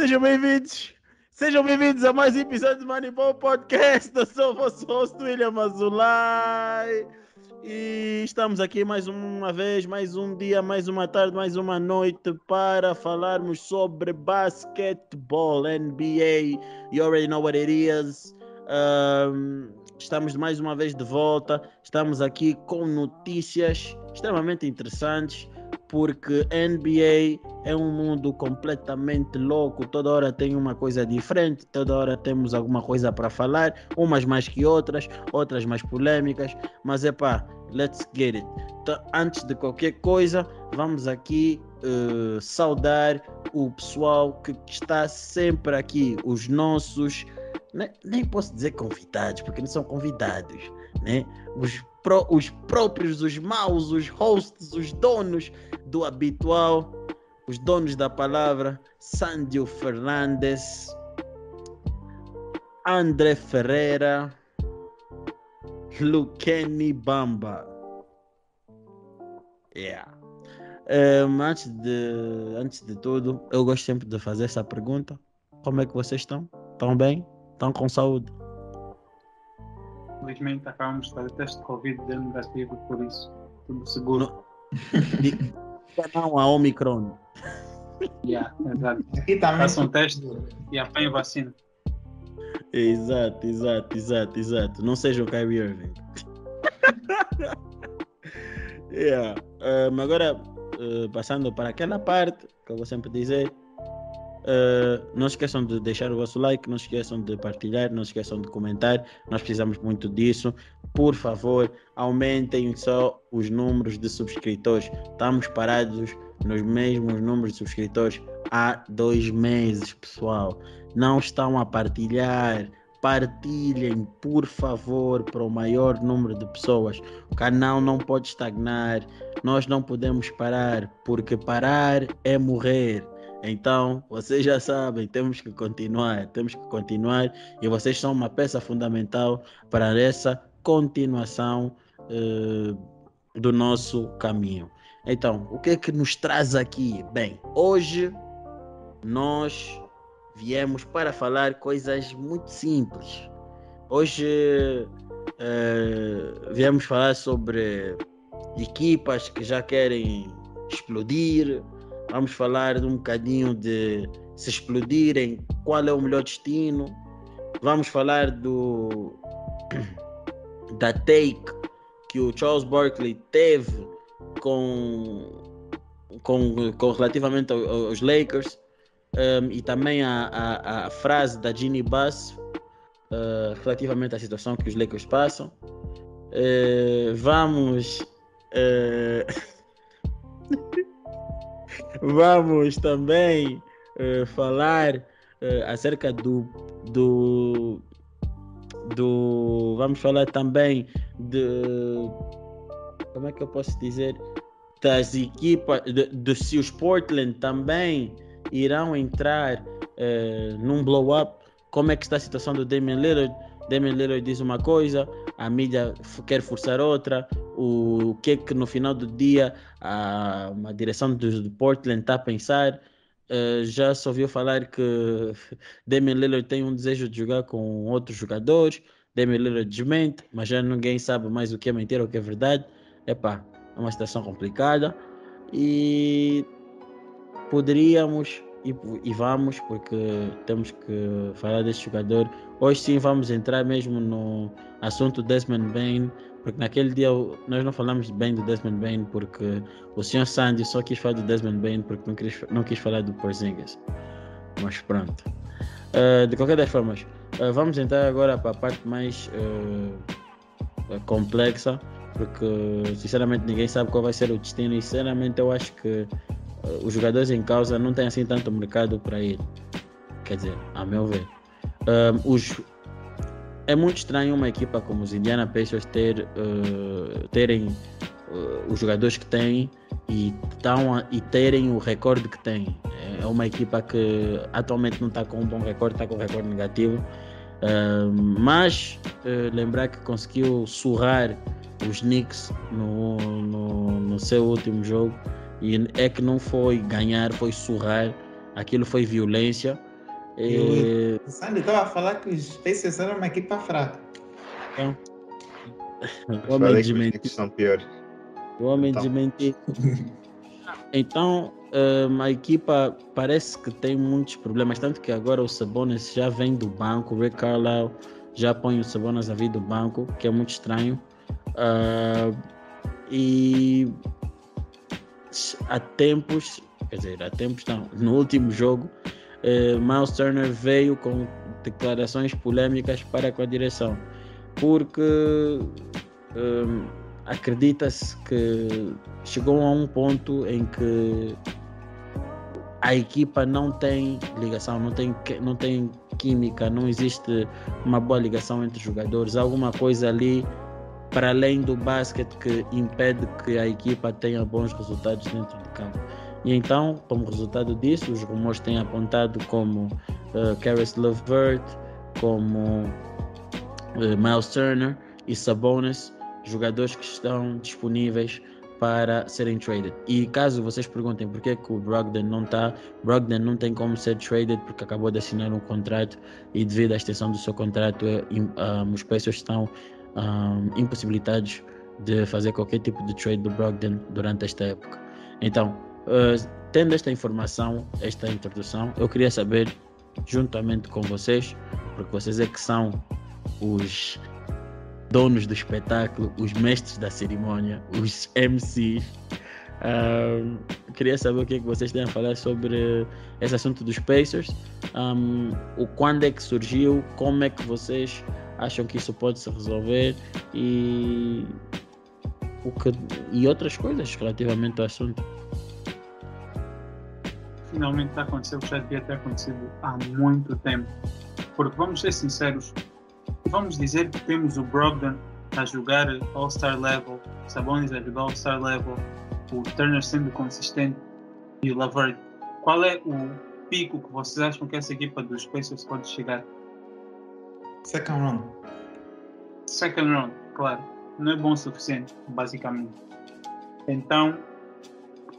Sejam 0.00 0.18
bem-vindos. 0.18 0.94
Sejam 1.30 1.62
bem-vindos 1.62 2.04
a 2.04 2.12
mais 2.14 2.34
um 2.34 2.38
episódio 2.38 2.78
do 2.78 2.86
Moneyball 2.86 3.34
Podcast. 3.34 4.10
Eu 4.14 4.24
sou 4.24 4.52
o 4.52 4.54
vosso 4.54 4.86
host, 4.86 5.14
William 5.22 5.52
Azulay. 5.60 7.06
E 7.62 8.22
estamos 8.24 8.60
aqui 8.60 8.82
mais 8.82 9.06
uma 9.08 9.52
vez, 9.52 9.84
mais 9.84 10.16
um 10.16 10.34
dia, 10.34 10.62
mais 10.62 10.88
uma 10.88 11.06
tarde, 11.06 11.36
mais 11.36 11.54
uma 11.54 11.78
noite 11.78 12.32
para 12.46 12.94
falarmos 12.94 13.60
sobre 13.60 14.14
basquetebol, 14.14 15.64
NBA. 15.64 16.58
You 16.90 17.04
already 17.04 17.28
know 17.28 17.42
what 17.42 17.58
it 17.58 17.70
is. 17.70 18.34
Um, 18.70 19.68
estamos 19.98 20.34
mais 20.34 20.60
uma 20.60 20.74
vez 20.74 20.94
de 20.94 21.04
volta. 21.04 21.60
Estamos 21.84 22.22
aqui 22.22 22.54
com 22.66 22.86
notícias 22.86 23.94
extremamente 24.14 24.66
interessantes 24.66 25.46
porque 25.90 26.46
NBA 26.52 27.40
é 27.64 27.74
um 27.74 27.90
mundo 27.90 28.32
completamente 28.32 29.36
louco, 29.36 29.86
toda 29.86 30.10
hora 30.10 30.32
tem 30.32 30.54
uma 30.54 30.74
coisa 30.74 31.04
diferente, 31.04 31.66
toda 31.66 31.96
hora 31.96 32.16
temos 32.16 32.54
alguma 32.54 32.80
coisa 32.80 33.12
para 33.12 33.28
falar, 33.28 33.74
umas 33.96 34.24
mais 34.24 34.48
que 34.48 34.64
outras, 34.64 35.08
outras 35.32 35.64
mais 35.64 35.82
polêmicas, 35.82 36.56
mas 36.84 37.04
é 37.04 37.10
pá, 37.10 37.44
let's 37.72 38.06
get 38.14 38.36
it. 38.36 38.46
Então, 38.82 38.98
antes 39.12 39.42
de 39.42 39.54
qualquer 39.54 39.92
coisa, 40.00 40.46
vamos 40.74 41.08
aqui 41.08 41.60
uh, 41.82 42.40
saudar 42.40 43.20
o 43.52 43.70
pessoal 43.72 44.40
que 44.42 44.54
está 44.68 45.08
sempre 45.08 45.74
aqui, 45.74 46.16
os 46.24 46.46
nossos, 46.46 47.26
nem, 47.74 47.90
nem 48.04 48.24
posso 48.24 48.54
dizer 48.54 48.70
convidados, 48.72 49.42
porque 49.42 49.60
não 49.60 49.68
são 49.68 49.82
convidados, 49.82 50.70
né? 51.02 51.24
Os 51.56 51.82
pro, 52.02 52.26
os 52.30 52.50
próprios, 52.68 53.22
os 53.22 53.38
maus, 53.38 53.90
os 53.90 54.08
hosts, 54.08 54.72
os 54.72 54.92
donos 54.92 55.52
do 55.86 56.04
habitual, 56.04 56.92
os 57.46 57.58
donos 57.58 57.96
da 57.96 58.08
palavra, 58.08 58.80
Sandio 58.98 59.66
Fernandes, 59.66 60.94
André 62.86 63.34
Ferreira, 63.34 64.32
Luqueni 66.00 66.92
Bamba. 66.92 67.66
Yeah. 69.76 70.12
Um, 70.90 71.40
antes, 71.40 71.68
de, 71.68 72.54
antes 72.56 72.84
de 72.84 72.96
tudo, 72.96 73.40
eu 73.52 73.64
gosto 73.64 73.84
sempre 73.84 74.08
de 74.08 74.18
fazer 74.18 74.44
essa 74.44 74.64
pergunta. 74.64 75.18
Como 75.62 75.80
é 75.80 75.86
que 75.86 75.94
vocês 75.94 76.22
estão? 76.22 76.48
Estão 76.72 76.96
bem? 76.96 77.24
Estão 77.52 77.72
com 77.72 77.88
saúde? 77.88 78.39
Infelizmente 80.22 80.68
acabamos 80.68 81.08
de 81.08 81.14
fazer 81.14 81.30
teste 81.32 81.58
de 81.58 81.64
Covid 81.64 81.98
deu 82.06 82.20
negativo, 82.20 82.76
por 82.88 83.04
isso 83.04 83.32
tudo 83.66 83.86
seguro. 83.86 84.44
Não, 86.14 86.38
a 86.38 86.46
Omicron. 86.46 87.18
Yeah, 88.24 88.54
exato. 88.74 89.04
Aqui 89.18 89.36
também. 89.36 89.58
Faça 89.58 89.80
um 89.80 89.88
teste 89.88 90.22
e 90.72 90.78
apanhe 90.78 91.08
vacina. 91.10 91.54
Exato, 92.72 93.46
exato, 93.46 93.96
exato, 93.96 94.38
exato. 94.38 94.84
Não 94.84 94.94
seja 94.94 95.22
o 95.22 95.26
Kyrie 95.26 95.58
Irving. 95.58 95.92
yeah. 98.92 99.34
Um, 99.60 100.00
agora, 100.00 100.34
uh, 100.34 101.10
passando 101.12 101.52
para 101.52 101.70
aquela 101.70 101.98
parte 101.98 102.46
que 102.64 102.72
eu 102.72 102.76
vou 102.76 102.86
sempre 102.86 103.10
dizer, 103.10 103.52
Uh, 104.50 105.06
não 105.14 105.28
esqueçam 105.28 105.64
de 105.64 105.78
deixar 105.78 106.10
o 106.10 106.16
vosso 106.16 106.36
like, 106.36 106.68
não 106.68 106.76
esqueçam 106.76 107.22
de 107.22 107.36
partilhar, 107.36 107.92
não 107.92 108.02
esqueçam 108.02 108.40
de 108.40 108.48
comentar. 108.48 109.04
Nós 109.30 109.42
precisamos 109.42 109.78
muito 109.78 110.08
disso. 110.08 110.52
Por 110.92 111.14
favor, 111.14 111.70
aumentem 111.94 112.74
só 112.74 113.16
os 113.30 113.48
números 113.48 113.96
de 113.96 114.08
subscritores. 114.08 114.90
Estamos 115.12 115.46
parados 115.46 116.16
nos 116.44 116.62
mesmos 116.62 117.20
números 117.20 117.52
de 117.52 117.58
subscritores 117.58 118.20
há 118.50 118.82
dois 118.88 119.30
meses, 119.30 119.94
pessoal. 119.94 120.58
Não 120.96 121.20
estão 121.20 121.56
a 121.56 121.64
partilhar. 121.64 122.68
Partilhem, 123.00 124.04
por 124.20 124.44
favor, 124.46 125.22
para 125.22 125.44
o 125.44 125.48
maior 125.48 126.02
número 126.02 126.36
de 126.36 126.44
pessoas. 126.46 127.00
O 127.30 127.36
canal 127.36 127.80
não 127.80 127.98
pode 127.98 128.28
estagnar. 128.28 129.06
Nós 129.44 129.68
não 129.68 129.80
podemos 129.80 130.28
parar, 130.32 130.88
porque 131.04 131.36
parar 131.36 132.02
é 132.24 132.36
morrer. 132.36 133.06
Então, 133.42 134.04
vocês 134.10 134.44
já 134.44 134.60
sabem, 134.60 135.08
temos 135.08 135.40
que 135.40 135.50
continuar, 135.50 136.26
temos 136.28 136.54
que 136.54 136.62
continuar 136.68 137.32
e 137.62 137.68
vocês 137.68 137.98
são 137.98 138.12
uma 138.12 138.28
peça 138.28 138.60
fundamental 138.60 139.42
para 139.70 139.98
essa 139.98 140.40
continuação 140.62 141.74
uh, 142.00 142.78
do 143.34 143.50
nosso 143.50 144.08
caminho. 144.18 144.70
Então, 145.06 145.48
o 145.50 145.58
que 145.58 145.70
é 145.70 145.76
que 145.76 145.90
nos 145.90 146.14
traz 146.14 146.54
aqui? 146.54 147.02
Bem, 147.12 147.40
hoje 147.54 148.12
nós 149.02 149.80
viemos 150.36 150.84
para 150.84 151.12
falar 151.12 151.54
coisas 151.54 152.12
muito 152.12 152.50
simples. 152.50 153.26
Hoje 153.88 154.86
uh, 155.26 156.52
viemos 156.52 156.84
falar 156.84 157.16
sobre 157.16 157.96
equipas 158.58 159.30
que 159.30 159.42
já 159.42 159.62
querem 159.62 160.30
explodir, 160.70 161.62
Vamos 162.10 162.32
falar 162.32 162.76
um 162.78 162.96
bocadinho 162.96 163.54
de 163.54 164.08
se 164.36 164.50
explodirem, 164.50 165.38
qual 165.64 165.86
é 165.86 165.92
o 165.92 166.00
melhor 166.00 166.22
destino. 166.24 166.86
Vamos 167.62 167.88
falar 167.88 168.30
do 168.30 169.14
da 170.78 170.92
take 170.92 171.40
que 172.10 172.18
o 172.18 172.36
Charles 172.36 172.64
Barkley 172.64 173.14
teve 173.30 173.86
com, 174.40 175.30
com, 176.22 176.72
com 176.72 176.92
relativamente 176.92 177.52
aos 177.52 178.00
Lakers 178.00 178.58
um, 179.16 179.50
e 179.50 179.60
também 179.62 180.02
a, 180.02 180.28
a, 180.28 180.86
a, 180.86 180.90
frase 180.90 181.38
da 181.38 181.52
Ginny 181.52 181.82
Bass 181.82 182.36
uh, 183.12 183.54
relativamente 183.62 184.14
à 184.14 184.18
situação 184.18 184.56
que 184.56 184.68
os 184.68 184.74
Lakers 184.74 185.04
passam. 185.04 185.52
Uh, 186.32 187.14
vamos. 187.14 188.00
Uh, 188.54 189.60
Vamos 192.02 192.76
também 192.76 193.62
uh, 193.96 194.26
falar 194.26 194.96
uh, 194.96 195.64
acerca 195.66 196.12
do, 196.12 196.46
do, 196.92 197.80
do. 198.94 199.76
Vamos 199.76 199.98
falar 199.98 200.26
também 200.26 200.86
de. 201.18 201.62
Como 203.12 203.26
é 203.26 203.32
que 203.32 203.42
eu 203.42 203.48
posso 203.48 203.78
dizer? 203.80 204.14
Das 204.82 205.14
equipas, 205.14 205.82
de, 205.82 206.06
de 206.06 206.34
se 206.34 206.58
os 206.58 206.70
Portland 206.70 207.34
também 207.34 208.14
irão 208.50 208.96
entrar 208.96 209.62
uh, 209.62 210.58
num 210.58 210.82
blow-up. 210.82 211.38
Como 211.70 211.92
é 211.92 211.96
que 211.96 212.04
está 212.04 212.16
a 212.16 212.20
situação 212.20 212.52
do 212.52 212.64
Damian 212.64 212.96
Lillard? 212.96 213.34
Damian 213.70 213.92
Lillard 213.92 214.20
diz 214.20 214.40
uma 214.40 214.58
coisa, 214.58 215.08
a 215.38 215.48
mídia 215.48 215.94
quer 216.26 216.42
forçar 216.42 216.80
outra, 216.80 217.28
o 217.56 218.16
que 218.20 218.32
é 218.32 218.36
que 218.36 218.52
no 218.52 218.66
final 218.66 218.92
do 218.92 219.06
dia 219.06 219.54
a, 219.80 220.52
a 220.66 220.72
direção 220.72 221.14
do, 221.14 221.50
Portland 221.52 222.00
está 222.00 222.14
a 222.14 222.18
pensar. 222.18 222.80
Uh, 223.30 223.64
já 223.64 223.94
se 223.94 224.08
ouviu 224.08 224.26
falar 224.26 224.66
que 224.66 224.82
Damian 225.86 226.14
Lillard 226.14 226.48
tem 226.48 226.64
um 226.64 226.74
desejo 226.74 227.08
de 227.08 227.18
jogar 227.18 227.44
com 227.44 227.86
outros 227.86 228.16
jogadores. 228.16 228.82
Damian 229.14 229.38
Lillard 229.38 229.70
desmente, 229.70 230.24
mas 230.32 230.48
já 230.48 230.60
ninguém 230.60 230.98
sabe 230.98 231.28
mais 231.28 231.52
o 231.52 231.58
que 231.58 231.68
é 231.68 231.72
mentira 231.72 232.02
ou 232.02 232.08
o 232.08 232.10
que 232.10 232.18
é 232.18 232.20
verdade. 232.20 232.64
Epá, 233.06 233.44
é 233.76 233.80
uma 233.80 233.92
situação 233.92 234.24
complicada 234.24 234.96
e 235.52 236.44
poderíamos 237.50 238.42
e, 238.64 238.74
e, 239.04 239.12
vamos, 239.14 239.58
porque 239.60 239.96
temos 240.44 240.72
que 240.72 241.30
falar 241.34 241.62
desse 241.62 241.84
jogador. 241.84 242.28
Hoje 242.60 242.80
sim 242.80 242.98
vamos 242.98 243.30
entrar 243.30 243.64
mesmo 243.64 243.98
no 243.98 244.50
assunto 244.82 245.22
Desmond 245.22 245.72
Bain, 245.72 246.12
porque 246.42 246.58
naquele 246.58 246.92
dia 246.92 247.08
nós 247.48 247.64
não 247.64 247.72
falamos 247.72 248.10
bem 248.10 248.34
do 248.34 248.42
Desmond 248.42 248.76
Bain, 248.76 249.04
porque 249.06 249.62
o 249.96 250.02
senhor 250.02 250.26
Sandy 250.26 250.62
só 250.64 250.82
quis 250.82 250.98
falar 250.98 251.14
do 251.14 251.22
Desmond 251.22 251.58
Bain 251.58 251.80
porque 251.80 252.02
não 252.06 252.14
quis, 252.14 252.44
não 252.50 252.62
quis 252.62 252.78
falar 252.78 253.02
do 253.02 253.14
Porzingis. 253.14 253.78
Mas 254.62 254.78
pronto. 254.82 255.24
Uh, 255.94 256.26
de 256.26 256.36
qualquer 256.36 256.56
das 256.56 256.68
formas, 256.68 257.06
uh, 257.40 257.50
vamos 257.50 257.78
entrar 257.78 258.06
agora 258.06 258.36
para 258.36 258.50
a 258.50 258.54
parte 258.54 258.86
mais 258.86 259.30
uh, 259.34 261.00
complexa, 261.06 261.80
porque 262.12 262.94
sinceramente 262.94 263.46
ninguém 263.46 263.66
sabe 263.66 263.90
qual 263.90 264.04
vai 264.04 264.12
ser 264.12 264.30
o 264.30 264.38
destino 264.38 264.74
e 264.74 264.82
sinceramente 264.82 265.40
eu 265.40 265.50
acho 265.50 265.72
que 265.74 266.06
os 266.84 266.92
jogadores 266.92 267.30
em 267.30 267.42
causa 267.42 267.78
não 267.78 267.94
têm 267.94 268.06
assim 268.06 268.26
tanto 268.26 268.52
mercado 268.52 269.00
para 269.00 269.18
ir. 269.18 269.38
Quer 270.24 270.36
dizer, 270.36 270.54
a 270.74 270.84
meu 270.84 271.06
ver. 271.06 271.26
Uh, 271.82 272.20
os, 272.24 272.60
é 273.66 273.74
muito 273.74 273.98
estranho 273.98 274.34
uma 274.34 274.48
equipa 274.48 274.80
como 274.80 275.02
os 275.02 275.14
Indiana 275.14 275.46
Pacers 275.46 275.84
ter, 275.86 276.28
uh, 276.36 277.28
terem 277.28 277.74
os 278.68 278.78
jogadores 278.78 279.16
que 279.16 279.26
têm 279.26 279.68
e, 280.08 280.32
tão, 280.62 281.04
e 281.10 281.20
terem 281.20 281.72
o 281.72 281.78
recorde 281.78 282.28
que 282.28 282.38
têm. 282.44 282.78
É 283.20 283.26
uma 283.26 283.44
equipa 283.44 283.82
que 283.82 284.40
atualmente 284.52 285.00
não 285.00 285.08
está 285.08 285.24
com 285.24 285.40
um 285.40 285.44
bom 285.44 285.58
recorde, 285.58 285.96
está 285.96 286.06
com 286.06 286.14
um 286.14 286.18
recorde 286.18 286.48
negativo. 286.48 287.04
mas 288.38 289.00
lembrar 289.52 289.88
que 289.88 289.98
conseguiu 290.02 290.64
surrar 290.64 291.36
os 291.88 292.02
Knicks 292.02 292.52
no, 292.70 293.16
no, 293.16 294.00
no 294.00 294.18
seu 294.20 294.44
último 294.44 294.84
jogo 294.84 295.12
e 295.62 295.88
é 295.96 296.08
que 296.08 296.22
não 296.22 296.38
foi 296.38 296.78
ganhar, 296.78 297.32
foi 297.32 297.52
surrar. 297.52 298.14
aquilo 298.56 298.84
foi 298.84 299.04
violência. 299.04 299.78
E... 300.40 301.20
O 301.26 301.30
Sandy 301.30 301.60
estava 301.60 301.82
a 301.82 301.86
falar 301.86 302.14
que 302.16 302.30
os 302.30 302.56
Pacers 302.58 302.98
eram 302.98 303.16
uma 303.18 303.26
equipa 303.26 303.58
fraca. 303.58 304.00
Então, 304.72 304.96
o 306.48 306.54
homem 306.54 306.74
desmentiu. 306.74 307.20
são 307.26 307.48
piores. 307.50 307.86
O 308.58 308.64
homem 308.64 308.90
então. 308.90 309.02
desmentiu. 309.02 309.54
Então, 310.92 311.52
um, 311.72 312.20
a 312.20 312.30
equipa 312.30 312.96
parece 313.14 313.56
que 313.58 313.70
tem 313.70 313.96
muitos 313.96 314.34
problemas, 314.36 314.78
tanto 314.78 315.00
que 315.00 315.12
agora 315.12 315.40
o 315.40 315.48
Sabonis 315.48 316.14
já 316.14 316.28
vem 316.28 316.56
do 316.56 316.66
banco, 316.66 317.14
o 317.14 317.20
Rick 317.20 317.36
Carlisle 317.36 317.92
já 318.34 318.52
põe 318.52 318.80
o 318.80 318.84
Sabonis 318.84 319.30
a 319.30 319.34
vir 319.34 319.50
do 319.50 319.60
banco, 319.60 320.06
que 320.18 320.26
é 320.26 320.30
muito 320.30 320.50
estranho. 320.50 321.00
Uh, 321.50 322.36
e 323.08 323.92
há 325.68 325.78
tempos, 325.78 326.60
quer 326.88 326.96
dizer, 326.96 327.22
há 327.22 327.30
tempos 327.30 327.64
não, 327.66 327.88
no 327.96 328.16
último 328.16 328.50
jogo, 328.50 328.90
uh, 329.44 329.80
Miles 329.80 330.10
Turner 330.12 330.50
veio 330.52 330.96
com 330.96 331.26
declarações 331.62 332.34
polêmicas 332.34 333.02
para 333.04 333.30
com 333.30 333.42
a 333.42 333.46
direção, 333.46 333.96
porque 334.56 335.02
um, 336.36 336.86
acredita-se 337.26 338.16
que 338.24 338.94
chegou 339.24 339.60
a 339.60 339.70
um 339.70 339.86
ponto 339.86 340.46
em 340.46 340.64
que 340.66 341.36
a 342.82 342.94
equipa 342.94 343.44
não 343.44 343.70
tem 343.72 344.18
ligação, 344.38 344.80
não 344.80 344.90
tem, 344.90 345.14
não 345.42 345.54
tem 345.54 345.90
química, 346.18 346.70
não 346.70 346.88
existe 346.88 347.46
uma 347.84 348.00
boa 348.00 348.18
ligação 348.18 348.64
entre 348.64 348.78
os 348.78 348.84
jogadores, 348.84 349.36
alguma 349.36 349.70
coisa 349.72 350.08
ali 350.08 350.44
para 351.10 351.30
além 351.30 351.60
do 351.60 351.76
basquete 351.76 352.36
que 352.38 352.64
impede 352.72 353.26
que 353.44 353.58
a 353.58 353.66
equipa 353.66 354.12
tenha 354.12 354.44
bons 354.44 354.72
resultados 354.72 355.26
dentro 355.26 355.58
de 355.58 355.68
campo. 355.70 355.98
E 356.44 356.54
então, 356.54 357.00
como 357.08 357.24
resultado 357.24 357.74
disso, 357.76 358.12
os 358.12 358.22
rumores 358.22 358.60
têm 358.60 358.78
apontado 358.78 359.44
como 359.46 359.86
uh, 359.86 360.56
Caris 360.60 360.96
LeVert, 360.96 361.62
como 362.20 362.84
uh, 363.96 364.16
Miles 364.18 364.46
Turner 364.48 364.96
e 365.26 365.36
Sabonis, 365.36 366.12
jogadores 366.44 366.96
que 366.96 367.04
estão 367.04 367.58
disponíveis 367.58 368.40
para 368.80 369.28
serem 369.28 369.58
traded. 369.58 369.92
E 370.08 370.26
caso 370.26 370.62
vocês 370.62 370.86
perguntem 370.86 371.28
por 371.28 371.40
que, 371.42 371.54
que 371.54 371.72
o 371.72 371.78
Brogdon 371.78 372.22
não 372.22 372.44
está, 372.44 372.74
Brogdon 373.04 373.38
não 373.38 373.56
tem 373.56 373.74
como 373.74 373.94
ser 373.94 374.16
traded 374.16 374.58
porque 374.64 374.84
acabou 374.84 375.10
de 375.10 375.18
assinar 375.18 375.52
um 375.52 375.60
contrato 375.60 376.18
e 376.54 376.64
devido 376.64 376.92
à 376.92 376.96
extensão 376.96 377.30
do 377.30 377.36
seu 377.36 377.52
contrato, 377.52 378.06
um, 378.06 378.48
eh, 378.56 378.94
os 378.94 379.02
Pacers 379.02 379.36
estão 379.36 379.68
um, 380.16 380.78
impossibilitados 380.78 381.62
de 382.06 382.24
fazer 382.24 382.52
qualquer 382.52 382.78
tipo 382.78 383.04
de 383.04 383.14
trade 383.16 383.42
do 383.42 383.50
Brogdon 383.50 384.00
durante 384.10 384.46
esta 384.46 384.64
época. 384.64 384.98
Então, 385.42 385.76
uh, 386.10 386.50
tendo 386.72 386.94
esta 386.94 387.10
informação, 387.10 387.86
esta 388.00 388.28
introdução, 388.28 388.92
eu 388.98 389.08
queria 389.08 389.30
saber, 389.30 389.72
juntamente 390.26 390.88
com 390.88 391.00
vocês, 391.02 391.56
porque 391.96 392.10
vocês 392.10 392.40
é 392.40 392.46
que 392.46 392.60
são 392.60 392.92
os 393.60 394.18
donos 395.10 395.46
do 395.46 395.54
espetáculo, 395.54 396.32
os 396.38 396.52
mestres 396.54 396.98
da 396.98 397.10
cerimônia, 397.10 397.82
os 398.00 398.30
MCs. 398.36 399.04
Um, 399.82 400.58
queria 400.92 401.16
saber 401.16 401.40
o 401.40 401.46
que, 401.46 401.54
é 401.54 401.58
que 401.58 401.64
vocês 401.64 401.90
têm 401.90 402.02
a 402.02 402.06
falar 402.06 402.36
sobre 402.36 403.06
esse 403.40 403.54
assunto 403.54 403.82
dos 403.82 403.98
Pacers, 403.98 404.54
um, 404.94 405.52
o 405.78 405.86
quando 405.86 406.24
é 406.24 406.30
que 406.30 406.42
surgiu, 406.42 407.02
como 407.16 407.42
é 407.44 407.50
que 407.50 407.62
vocês 407.62 408.22
acham 408.58 408.84
que 408.84 408.98
isso 408.98 409.12
pode 409.14 409.38
se 409.38 409.48
resolver 409.48 410.14
e, 410.52 411.46
o 412.64 412.70
que, 412.72 412.92
e 413.32 413.46
outras 413.46 413.76
coisas 413.76 414.14
relativamente 414.14 414.80
ao 414.80 414.86
assunto. 414.86 415.24
Finalmente 417.72 418.10
está 418.10 418.22
acontecendo 418.22 418.58
o 418.58 418.64
que 418.64 418.70
já 418.70 418.78
devia 418.78 419.00
ter 419.02 419.12
acontecido 419.14 419.70
há 419.82 419.96
muito 420.08 420.56
tempo. 420.56 420.88
Porque 421.56 421.76
vamos 421.76 422.00
ser 422.00 422.12
sinceros, 422.12 422.74
vamos 423.48 423.78
dizer 423.78 424.10
que 424.10 424.20
temos 424.22 424.56
o 424.56 424.62
Brogdon 424.64 425.14
a 425.56 425.64
jogar 425.64 426.06
All-Star 426.34 426.78
level, 426.78 427.20
Sabonis 427.48 427.92
a 427.92 428.00
jogar 428.00 428.22
All-Star 428.22 428.60
level, 428.60 428.96
o 429.52 429.62
Turner 429.76 430.02
sendo 430.02 430.30
consistente 430.30 430.96
e 431.62 431.72
o 431.72 431.76
Lavert. 431.76 432.16
Qual 432.62 432.84
é 432.84 433.00
o 433.04 433.30
pico 433.68 433.98
que 434.00 434.12
vocês 434.12 434.38
acham 434.46 434.66
que 434.66 434.76
essa 434.76 434.92
equipa 434.92 435.22
dos 435.22 435.46
Pacers 435.46 435.84
pode 435.84 436.08
chegar? 436.08 436.44
Second 437.84 438.20
round. 438.20 438.44
Second 439.66 440.10
round, 440.10 440.34
claro. 440.54 440.82
Não 441.18 441.32
é 441.32 441.36
bom 441.36 441.52
o 441.52 441.56
suficiente, 441.56 442.14
basicamente. 442.28 442.92
Então, 443.88 444.38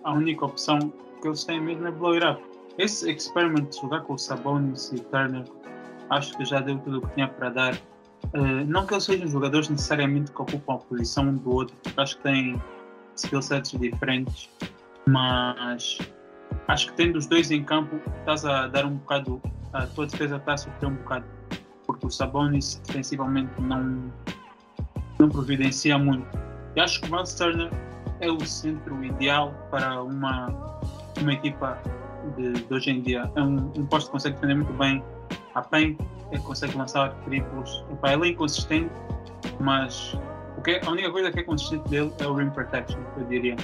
a 0.03 0.13
única 0.13 0.45
opção 0.45 0.91
que 1.21 1.27
eles 1.27 1.43
têm 1.43 1.61
mesmo 1.61 1.87
é 1.87 1.91
blow 1.91 2.13
it 2.13 2.25
up. 2.25 2.41
Esse 2.77 3.11
experiment 3.11 3.69
de 3.69 3.77
jogar 3.77 4.01
com 4.01 4.13
o 4.13 4.17
Sabonis 4.17 4.91
e 4.91 4.99
Turner, 4.99 5.45
acho 6.09 6.35
que 6.37 6.45
já 6.45 6.59
deu 6.59 6.77
tudo 6.79 6.99
o 6.99 7.01
que 7.01 7.13
tinha 7.13 7.27
para 7.27 7.49
dar. 7.49 7.75
Uh, 8.33 8.65
não 8.67 8.85
que 8.85 8.93
eles 8.93 9.03
sejam 9.03 9.27
jogadores 9.27 9.69
necessariamente 9.69 10.31
que 10.31 10.41
ocupam 10.41 10.75
a 10.75 10.77
posição 10.77 11.25
um 11.25 11.35
do 11.35 11.55
outro, 11.55 11.75
acho 11.97 12.17
que 12.17 12.23
têm 12.23 12.61
skill 13.15 13.41
sets 13.41 13.71
diferentes, 13.71 14.49
mas 15.07 15.97
acho 16.67 16.87
que 16.87 16.93
tendo 16.93 17.17
os 17.17 17.25
dois 17.25 17.51
em 17.51 17.63
campo, 17.63 17.99
estás 18.19 18.45
a 18.45 18.67
dar 18.67 18.85
um 18.85 18.95
bocado, 18.95 19.41
a 19.73 19.85
tua 19.87 20.05
defesa 20.05 20.37
está 20.37 20.53
a 20.53 20.57
sofrer 20.57 20.87
um 20.87 20.95
bocado 20.95 21.25
porque 21.91 22.07
o 22.07 22.09
Sabonis 22.09 22.81
defensivamente 22.87 23.61
não, 23.61 24.11
não 25.19 25.29
providencia 25.29 25.97
muito. 25.97 26.25
E 26.75 26.79
acho 26.79 27.01
que 27.01 27.09
o 27.09 27.11
Miles 27.11 27.33
Turner 27.33 27.69
é 28.21 28.31
o 28.31 28.39
centro 28.45 29.03
ideal 29.03 29.53
para 29.69 30.01
uma, 30.01 30.79
uma 31.21 31.33
equipa 31.33 31.77
de, 32.37 32.53
de 32.53 32.73
hoje 32.73 32.91
em 32.91 33.01
dia. 33.01 33.31
É 33.35 33.41
um, 33.41 33.71
um 33.77 33.85
posto 33.85 34.07
que 34.07 34.11
consegue 34.13 34.35
defender 34.35 34.55
muito 34.55 34.73
bem 34.73 35.03
a 35.55 35.61
PEN, 35.61 35.97
ele 36.31 36.41
consegue 36.43 36.77
lançar 36.77 37.13
triplos. 37.25 37.85
Epá, 37.91 38.13
ele 38.13 38.27
é 38.27 38.31
inconsistente, 38.31 38.91
mas 39.59 40.17
o 40.57 40.61
que, 40.61 40.71
é, 40.71 40.85
a 40.85 40.89
única 40.89 41.11
coisa 41.11 41.31
que 41.31 41.39
é 41.39 41.43
consistente 41.43 41.89
dele 41.89 42.11
é 42.19 42.27
o 42.27 42.33
rim 42.33 42.49
protection, 42.49 42.99
eu 43.17 43.25
diria. 43.25 43.55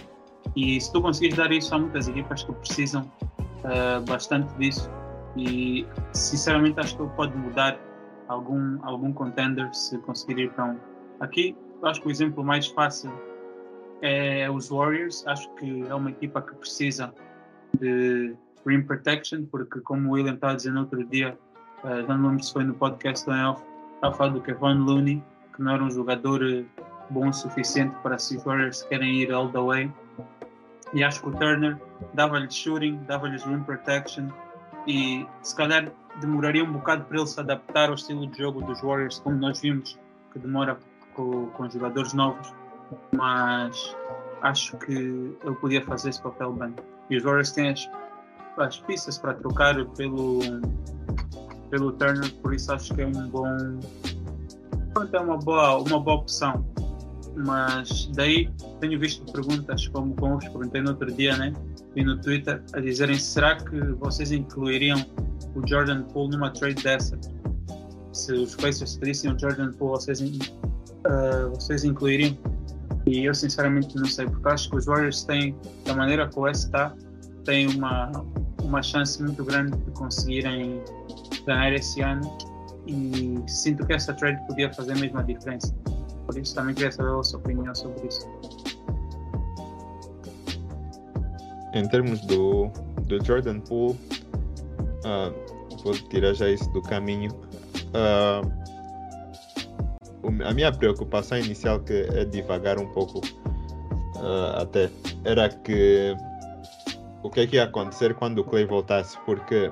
E 0.55 0.79
se 0.79 0.91
tu 0.91 1.01
conseguires 1.01 1.37
dar 1.37 1.51
isso 1.51 1.73
a 1.75 1.79
muitas 1.79 2.07
equipas 2.07 2.43
que 2.43 2.51
precisam 2.53 3.09
uh, 3.39 4.01
bastante 4.07 4.53
disso, 4.55 4.89
e 5.35 5.85
sinceramente 6.13 6.79
acho 6.79 6.95
que 6.95 7.03
ele 7.03 7.11
pode 7.15 7.37
mudar 7.37 7.79
algum, 8.27 8.79
algum 8.83 9.13
contender 9.13 9.73
se 9.73 9.97
conseguir 9.99 10.39
ir 10.39 10.51
para 10.51 10.65
um. 10.65 10.77
Aqui, 11.19 11.55
acho 11.83 12.01
que 12.01 12.07
o 12.07 12.11
exemplo 12.11 12.43
mais 12.43 12.67
fácil 12.67 13.11
é 14.01 14.49
os 14.49 14.69
Warriors. 14.69 15.25
Acho 15.27 15.49
que 15.55 15.83
é 15.87 15.93
uma 15.93 16.09
equipa 16.09 16.41
que 16.41 16.55
precisa 16.55 17.13
de 17.77 18.35
rim 18.65 18.81
protection, 18.81 19.45
porque, 19.45 19.79
como 19.81 20.09
o 20.09 20.11
William 20.13 20.33
estava 20.33 20.55
dizendo 20.55 20.79
outro 20.79 21.03
dia, 21.05 21.37
uh, 21.83 22.07
não 22.07 22.29
lembro 22.29 22.43
se 22.43 22.53
foi 22.53 22.63
no 22.63 22.73
podcast 22.73 23.25
do 23.25 23.33
Elf, 23.33 23.61
estava 23.95 24.13
a 24.13 24.17
falar 24.17 24.29
do 24.31 24.41
Kevin 24.41 24.79
Looney, 24.79 25.23
que 25.55 25.61
não 25.61 25.73
era 25.73 25.83
um 25.83 25.89
jogador 25.89 26.43
eh, 26.43 26.63
bom 27.09 27.29
o 27.29 27.33
suficiente 27.33 27.95
para 28.03 28.17
se 28.19 28.37
os 28.37 28.43
Warriors 28.43 28.83
querem 28.83 29.21
ir 29.21 29.33
all 29.33 29.49
the 29.49 29.59
way. 29.59 29.91
E 30.93 31.03
acho 31.03 31.21
que 31.21 31.29
o 31.29 31.31
Turner 31.31 31.77
dava-lhe 32.13 32.49
shooting, 32.49 32.97
dava-lhes 33.07 33.43
rim 33.43 33.61
protection 33.63 34.29
e 34.85 35.25
se 35.41 35.55
calhar 35.55 35.91
demoraria 36.21 36.63
um 36.63 36.71
bocado 36.71 37.03
para 37.05 37.17
ele 37.17 37.27
se 37.27 37.39
adaptar 37.39 37.89
ao 37.89 37.95
estilo 37.95 38.27
de 38.27 38.37
jogo 38.37 38.61
dos 38.61 38.81
Warriors, 38.81 39.19
como 39.19 39.35
nós 39.37 39.59
vimos 39.59 39.99
que 40.31 40.39
demora 40.39 40.77
com, 41.13 41.47
com 41.47 41.69
jogadores 41.69 42.13
novos, 42.13 42.53
mas 43.11 43.95
acho 44.41 44.77
que 44.77 44.93
ele 44.93 45.55
podia 45.59 45.83
fazer 45.83 46.09
esse 46.09 46.21
papel 46.21 46.53
bem. 46.53 46.73
E 47.09 47.17
os 47.17 47.23
Warriors 47.23 47.51
têm 47.51 47.69
as, 47.69 47.89
as 48.57 48.79
pistas 48.79 49.17
para 49.17 49.33
trocar 49.35 49.75
pelo, 49.95 50.39
pelo 51.69 51.91
Turner, 51.93 52.33
por 52.35 52.53
isso 52.53 52.71
acho 52.73 52.93
que 52.93 53.01
é 53.01 53.07
um 53.07 53.29
bom. 53.29 53.47
É 55.13 55.19
uma 55.19 55.37
boa, 55.37 55.77
uma 55.77 55.99
boa 55.99 56.17
opção. 56.17 56.65
Mas 57.35 58.09
daí 58.15 58.49
tenho 58.79 58.99
visto 58.99 59.31
perguntas, 59.31 59.87
como, 59.89 60.15
como 60.15 60.35
vos 60.35 60.45
perguntei 60.45 60.81
no 60.81 60.89
outro 60.89 61.11
dia, 61.11 61.37
né? 61.37 61.53
E 61.95 62.03
no 62.03 62.19
Twitter, 62.19 62.63
a 62.73 62.79
dizerem: 62.79 63.17
será 63.19 63.57
que 63.57 63.79
vocês 63.93 64.31
incluiriam 64.31 65.05
o 65.57 65.67
Jordan 65.67 66.03
Poole 66.03 66.31
numa 66.35 66.51
trade 66.51 66.81
dessa. 66.83 67.17
Se 68.13 68.33
os 68.33 68.55
Pacers 68.55 68.97
pedissem 68.97 69.31
o 69.31 69.39
Jordan 69.39 69.71
Poole, 69.73 70.01
vocês, 70.01 70.19
uh, 70.19 71.49
vocês 71.53 71.83
incluiriam? 71.83 72.37
E 73.07 73.23
eu 73.23 73.33
sinceramente 73.33 73.95
não 73.95 74.05
sei, 74.05 74.25
porque 74.27 74.49
acho 74.49 74.69
que 74.69 74.75
os 74.75 74.85
Warriors 74.85 75.23
têm, 75.23 75.55
da 75.85 75.95
maneira 75.95 76.27
que 76.27 76.37
o 76.37 76.41
West 76.41 76.65
está, 76.65 76.93
têm 77.45 77.67
uma, 77.67 78.11
uma 78.61 78.83
chance 78.83 79.23
muito 79.23 79.45
grande 79.45 79.77
de 79.77 79.91
conseguirem 79.91 80.81
ganhar 81.45 81.73
esse 81.73 82.01
ano 82.01 82.37
e 82.85 83.41
sinto 83.47 83.85
que 83.85 83.93
essa 83.93 84.13
trade 84.13 84.45
podia 84.45 84.71
fazer 84.73 84.91
a 84.91 84.95
mesma 84.97 85.23
diferença. 85.23 85.73
Por 86.25 86.37
isso 86.37 86.53
também 86.53 86.75
queria 86.75 86.91
saber 86.91 87.17
a 87.17 87.23
sua 87.23 87.39
opinião 87.39 87.73
sobre 87.73 88.07
isso. 88.07 88.27
Em 91.73 91.87
termos 91.87 92.19
do, 92.25 92.69
do 93.03 93.23
Jordan 93.23 93.61
Poole, 93.61 93.97
uh, 95.05 95.77
vou 95.81 95.93
tirar 95.93 96.33
já 96.33 96.49
isso 96.49 96.69
do 96.73 96.81
caminho. 96.81 97.31
Uh, 97.93 98.56
a 100.45 100.53
minha 100.53 100.71
preocupação 100.71 101.37
inicial 101.37 101.79
que 101.79 102.07
é 102.13 102.25
devagar 102.25 102.79
um 102.79 102.87
pouco 102.87 103.19
uh, 104.15 104.61
até 104.61 104.89
era 105.23 105.49
que 105.49 106.15
o 107.23 107.29
que 107.29 107.41
é 107.41 107.47
que 107.47 107.55
ia 107.55 107.63
acontecer 107.63 108.13
quando 108.15 108.39
o 108.39 108.43
Clay 108.43 108.65
voltasse, 108.65 109.17
porque 109.25 109.71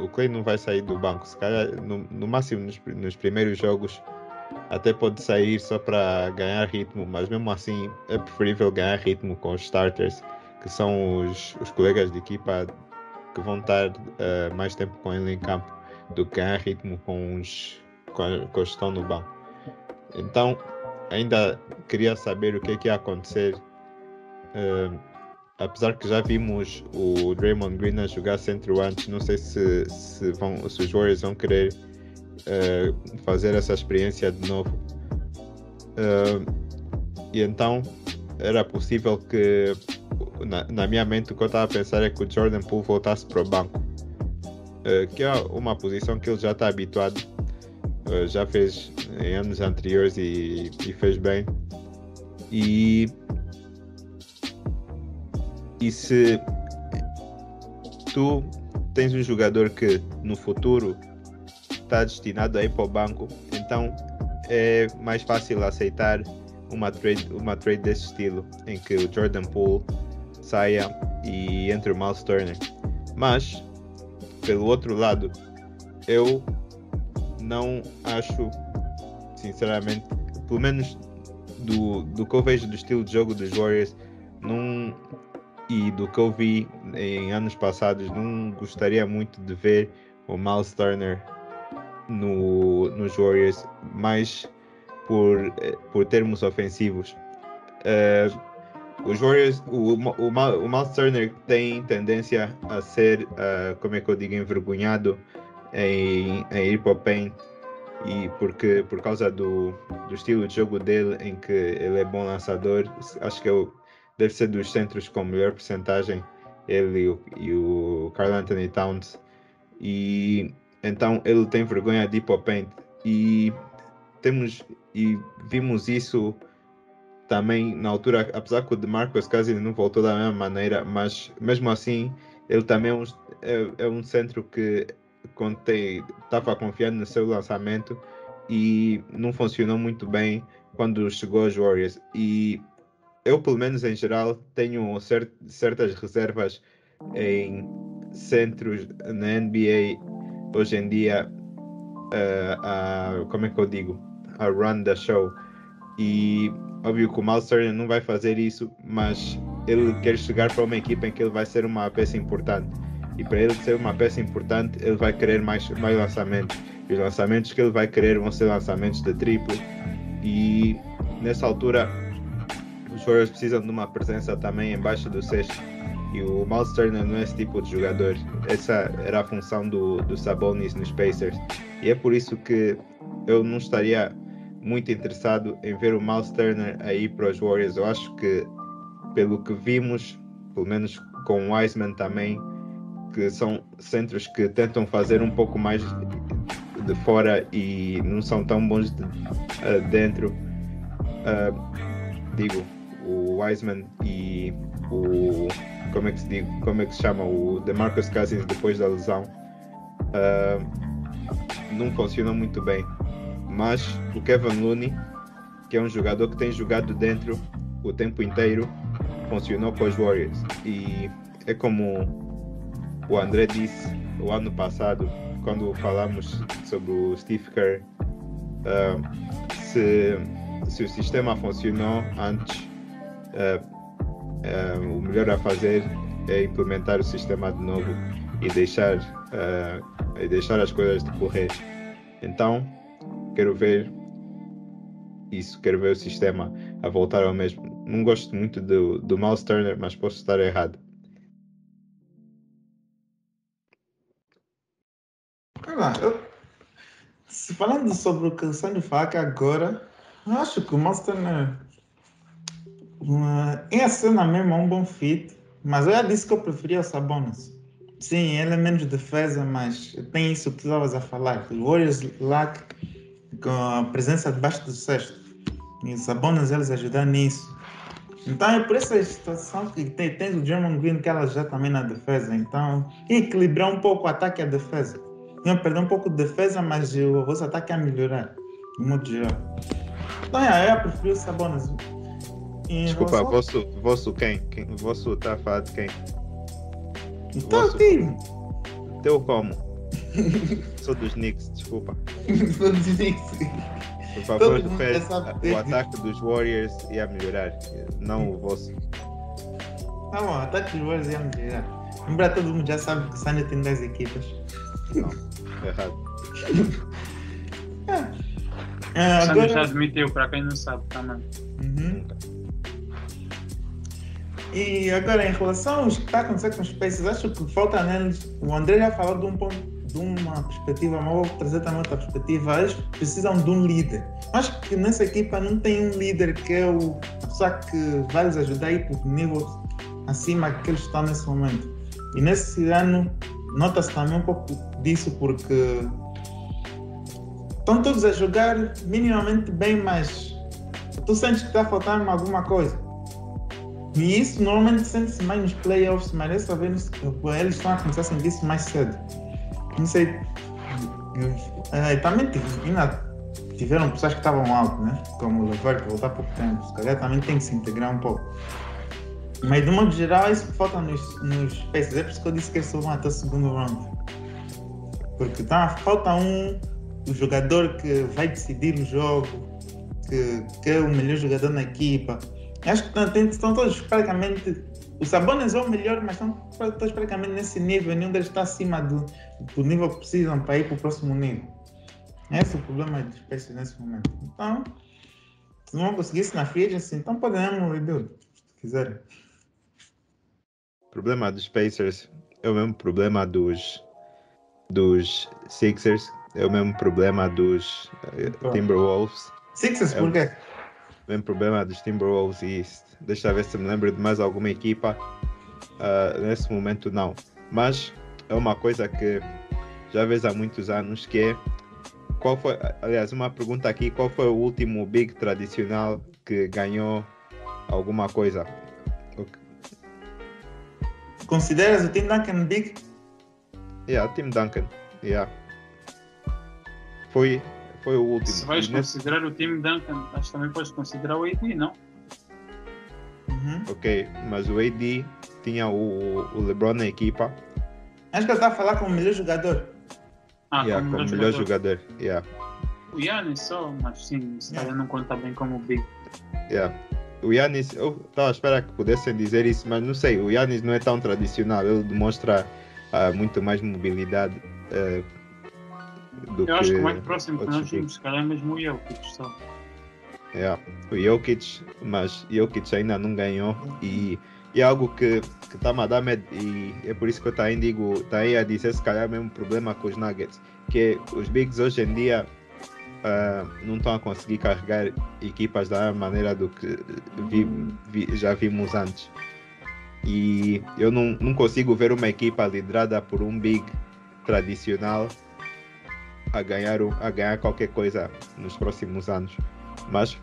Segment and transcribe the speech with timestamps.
[0.00, 1.26] o Clay não vai sair do banco.
[1.26, 4.02] Se calhar, no, no máximo nos, nos primeiros jogos,
[4.70, 9.52] até pode sair só para ganhar ritmo, mas mesmo assim é preferível ganhar ritmo com
[9.52, 10.22] os starters,
[10.62, 12.66] que são os, os colegas de equipa
[13.34, 15.72] que vão estar uh, mais tempo com ele em campo
[16.14, 17.80] do que ganhar ritmo com os,
[18.12, 19.31] com, com os que estão no banco.
[20.14, 20.56] Então,
[21.10, 23.54] ainda queria saber o que é que ia acontecer.
[24.54, 24.98] Uh,
[25.58, 30.32] apesar que já vimos o Draymond Green a jogar centro antes, não sei se, se,
[30.32, 34.70] vão, se os Warriors vão querer uh, fazer essa experiência de novo.
[35.92, 36.44] Uh,
[37.32, 37.82] e então
[38.38, 39.74] era possível que,
[40.46, 42.84] na, na, minha mente, o que eu estava a pensar é que o Jordan Poole
[42.84, 47.20] voltasse para o banco, uh, que é uma posição que ele já está habituado,
[48.26, 51.46] já fez em anos anteriores e, e fez bem.
[52.50, 53.06] E
[55.82, 56.40] e se
[58.14, 58.44] tu
[58.94, 60.96] tens um jogador que no futuro
[61.68, 63.92] está destinado a ir para o banco, então
[64.48, 66.22] é mais fácil aceitar
[66.70, 69.82] uma trade, uma trade desse estilo, em que o Jordan Poole
[70.40, 70.94] saia
[71.24, 72.56] e entre o Miles Turner.
[73.16, 73.60] Mas,
[74.46, 75.32] pelo outro lado,
[76.06, 76.44] eu
[77.52, 78.50] não acho,
[79.36, 80.08] sinceramente,
[80.48, 80.98] pelo menos
[81.58, 83.94] do, do que eu vejo do estilo de jogo dos Warriors,
[84.40, 84.96] não,
[85.68, 89.90] e do que eu vi em anos passados, não gostaria muito de ver
[90.28, 91.22] o Miles Turner
[92.08, 94.48] no, nos Warriors, mais
[95.06, 95.38] por,
[95.92, 97.14] por termos ofensivos.
[97.84, 98.40] Uh,
[99.04, 104.08] os Warriors, o, o, o Miles Turner tem tendência a ser, uh, como é que
[104.08, 105.18] eu digo, envergonhado
[105.72, 107.32] em, em ir para o paint
[108.04, 109.72] e porque por causa do,
[110.08, 112.84] do estilo de jogo dele em que ele é bom lançador
[113.20, 113.72] acho que eu
[114.18, 116.22] deve ser dos centros com melhor porcentagem,
[116.68, 119.20] ele e o, e o Carl Anthony Towns.
[119.80, 122.68] E então ele tem vergonha de ir para o paint.
[123.04, 123.52] E
[124.20, 124.64] temos
[124.94, 126.34] e vimos isso
[127.28, 131.70] também na altura, apesar que o DeMarcus Cousins não voltou da mesma maneira, mas mesmo
[131.70, 132.12] assim
[132.48, 133.04] ele também é um,
[133.40, 134.86] é, é um centro que
[135.24, 137.98] estava confiando no seu lançamento
[138.48, 140.42] e não funcionou muito bem
[140.74, 142.00] quando chegou aos Warriors.
[142.14, 142.60] E
[143.24, 146.62] eu, pelo menos em geral, tenho cert certas reservas
[147.14, 147.68] em
[148.12, 149.98] centros na NBA
[150.54, 151.30] hoje em dia.
[152.12, 153.98] Uh, a, como é que eu digo?
[154.38, 155.30] A run da show.
[155.98, 156.52] E
[156.84, 160.76] óbvio que o Miles Turner não vai fazer isso, mas ele quer chegar para uma
[160.76, 162.68] equipa em que ele vai ser uma peça importante.
[163.22, 166.58] E para ele ser uma peça importante, ele vai querer mais, mais lançamentos.
[166.88, 169.54] E os lançamentos que ele vai querer vão ser lançamentos de triplo.
[170.24, 170.76] E
[171.20, 171.88] nessa altura,
[172.92, 175.54] os Warriors precisam de uma presença também embaixo do cesto.
[176.12, 178.16] E o Miles Turner não é esse tipo de jogador.
[178.48, 181.38] Essa era a função do, do Sabonis nos Pacers.
[181.80, 182.76] E é por isso que
[183.28, 184.12] eu não estaria
[184.60, 187.76] muito interessado em ver o Miles Turner aí para os Warriors.
[187.76, 188.44] Eu acho que,
[189.14, 190.18] pelo que vimos,
[190.54, 192.36] pelo menos com o Wiseman também,
[193.12, 195.82] que são centros que tentam fazer um pouco mais
[196.84, 200.30] de fora e não são tão bons de, uh, dentro.
[200.30, 202.64] Uh, digo,
[203.06, 204.52] o Wiseman e
[204.90, 205.48] o
[205.92, 207.22] como é que se diz, como é que se chama?
[207.22, 212.84] O DeMarcus Cousins depois da lesão uh, não funcionam muito bem.
[213.48, 214.92] Mas o Kevin Looney
[215.72, 217.40] que é um jogador que tem jogado dentro
[217.82, 218.68] o tempo inteiro
[219.30, 220.38] funcionou com os Warriors.
[220.66, 221.10] E
[221.46, 222.21] é como
[223.12, 223.88] o André disse
[224.18, 225.06] o ano passado
[225.44, 230.16] quando falamos sobre o Steve Kerr uh, se,
[230.66, 232.66] se o sistema funcionou antes
[233.34, 235.84] uh, uh, o melhor a fazer
[236.26, 237.90] é implementar o sistema de novo
[238.40, 238.96] e deixar,
[240.20, 241.48] e deixar as coisas decorrer.
[242.22, 242.64] Então,
[243.34, 243.92] quero ver
[245.32, 246.52] isso, quero ver o sistema
[246.82, 247.84] a voltar ao mesmo.
[247.86, 250.78] Não gosto muito do, do Miles Turner, mas posso estar errado.
[257.26, 259.88] Se falando sobre o que o Sandro Faca agora,
[260.26, 261.56] eu acho que o Miles Turner
[263.70, 266.82] em cena mesmo é um bom fit, mas eu já disse que eu preferia o
[266.82, 267.52] Sabonis.
[267.98, 271.46] Sim, ele é menos defesa, mas tem isso que estavas a falar.
[271.50, 272.60] Os Warriors lack
[273.42, 275.20] com a presença debaixo do cesto.
[275.84, 277.56] E os Sabonis eles ajudam nisso.
[278.26, 281.70] Então é por essa situação que tem, tem o German Green que ela já também
[281.70, 282.34] na defesa.
[282.34, 285.00] Então, equilibrar um pouco o ataque e a defesa.
[285.44, 288.34] Iam perder um pouco de defesa, mas o vosso ataque ia melhorar.
[288.78, 289.56] De modo geral.
[290.26, 291.70] Então, é, eu prefiro o Sabonis.
[292.68, 293.30] Desculpa, relação...
[293.30, 294.38] vosso, vosso quem?
[294.50, 294.64] quem?
[294.76, 295.88] Vosso tá a falar de quem?
[297.34, 298.16] Então, Vosso- time.
[299.02, 299.52] Teu como?
[300.80, 301.96] Sou dos Knicks, desculpa.
[302.58, 303.14] Todos dizem
[304.14, 307.52] Por favor, defende- o ataque dos Warriors ia melhorar,
[307.98, 308.72] não o vosso.
[310.12, 311.82] Tá bom, ataque dos Warriors ia melhorar.
[312.08, 314.24] Lembra, todo mundo já sabe que o Sunday tem 10 equipas.
[314.94, 315.08] Não,
[315.66, 315.94] errado.
[318.94, 321.16] Ah, Sandro já agora, admitiu, para quem não sabe também.
[321.62, 321.74] Uhum.
[321.78, 322.16] Nunca.
[324.52, 328.36] E agora, em relação ao que está acontecendo com os Pacers, acho que falta neles.
[328.42, 331.96] O André já falou de, um ponto, de uma perspectiva, mas vou trazer também outra
[331.96, 332.60] perspectiva.
[332.60, 334.04] Eles precisam de um líder.
[334.34, 338.28] Acho que nessa equipa não tem um líder que é o, a pessoa que vai
[338.28, 339.62] os ajudar a ir para o nível
[340.06, 341.72] acima que eles estão nesse momento.
[342.14, 343.10] E nesse ano,
[343.56, 344.46] nota-se também um pouco
[344.82, 345.86] disso, porque
[347.58, 350.34] estão todos a jogar minimamente bem, mas
[351.06, 352.78] tu sentes que está faltando alguma coisa.
[353.94, 356.90] E isso normalmente sente-se mais nos playoffs, mas dessa vez
[357.38, 358.96] eles estão a começar a sentir isso mais cedo.
[359.78, 360.18] Não sei.
[361.72, 362.30] eh, também
[362.64, 363.04] ainda
[363.56, 365.00] tiveram pessoas que estavam alto, né?
[365.18, 366.64] Como o Levert, que voltar pouco tempo.
[366.66, 368.20] Se calhar também tem que se integrar um pouco.
[369.44, 371.96] Mas de modo geral, isso que falta nos, nos Pacers.
[371.96, 373.88] É por isso que eu disse que eles vão até o segundo round.
[375.18, 376.60] Porque tá, falta um
[377.08, 379.26] o jogador que vai decidir o jogo,
[380.08, 382.18] que, que é o melhor jogador na equipa.
[382.64, 384.62] Acho que estão, estão todos praticamente.
[385.00, 387.94] O Sabonis é o melhor, mas estão todos praticamente nesse nível.
[387.94, 389.04] Nenhum deles está acima do,
[389.56, 391.44] do nível que precisam para ir para o próximo nível.
[392.30, 394.10] Esse é o problema dos Pacers nesse momento.
[394.22, 394.62] Então,
[395.66, 398.96] se não vão conseguir isso na free agency, então podemos rebuild, se quiserem.
[400.92, 402.08] Problema dos Pacers
[402.42, 403.82] é o mesmo problema dos,
[404.70, 408.52] dos Sixers, é o mesmo problema dos Então.
[408.52, 410.30] Timberwolves, Sixers, É por quê?
[411.08, 412.62] o mesmo problema dos Timberwolves e
[413.00, 414.96] deixa eu ver se me lembro de mais alguma equipa.
[415.80, 417.14] Ah, nesse momento não.
[417.50, 417.90] Mas
[418.28, 419.20] é uma coisa que
[419.92, 421.36] já vejo há muitos anos que é
[422.20, 427.04] qual foi, aliás, uma pergunta aqui, qual foi o último big tradicional que ganhou
[427.68, 428.46] alguma coisa?
[431.26, 432.74] Consideras o Tim Duncan Big?
[433.88, 434.64] Yeah, Tim Duncan.
[435.02, 435.30] Yeah.
[437.10, 437.40] Foi,
[437.82, 438.26] foi o último.
[438.36, 441.72] Se vais nesse- considerar o time Duncan, acho que também podes considerar o AD, não?
[443.28, 443.64] Uhum.
[443.70, 445.04] Ok, mas o AD
[445.42, 447.32] tinha o, o LeBron na equipa,
[448.12, 449.68] Acho que ele está a falar como o melhor jogador.
[450.50, 451.78] Ah, yeah, como como melhor melhor jogador.
[451.78, 451.98] jogador.
[452.02, 452.26] Yeah,
[452.92, 455.82] O Yannis só, mas sim, se calhar não conta bem como o Big.
[456.50, 456.74] yeah.
[457.22, 460.62] O Yannis, eu estava à espera que pudessem dizer isso, mas não sei, o Yannis
[460.62, 462.46] não é tão tradicional, ele demonstra
[462.92, 464.34] ah, muito mais mobilidade
[464.72, 465.02] ah,
[466.36, 468.54] do Eu acho que o mais que próximo que nós vimos, se calhar é mesmo
[468.54, 469.34] o Jokic só.
[470.34, 470.60] Yeah.
[470.90, 474.18] O Jokic, mas Jokic ainda não ganhou e,
[474.54, 475.20] e é algo que
[475.54, 478.42] está-me a dar medo e é por isso que eu também digo, tá aí a
[478.42, 481.94] dizer se calhar é o mesmo problema com os Nuggets, que os Bigs hoje em
[481.94, 482.26] dia
[483.04, 486.78] ah, não estão a conseguir carregar equipas da maneira do que
[487.28, 487.48] vi-
[487.88, 489.10] vi- já vimos antes.
[490.04, 493.64] E eu não, não consigo ver uma equipa liderada por um Big
[494.26, 495.08] tradicional
[496.32, 499.36] a ganhar, a ganhar qualquer coisa nos próximos anos.
[499.90, 500.18] Mas,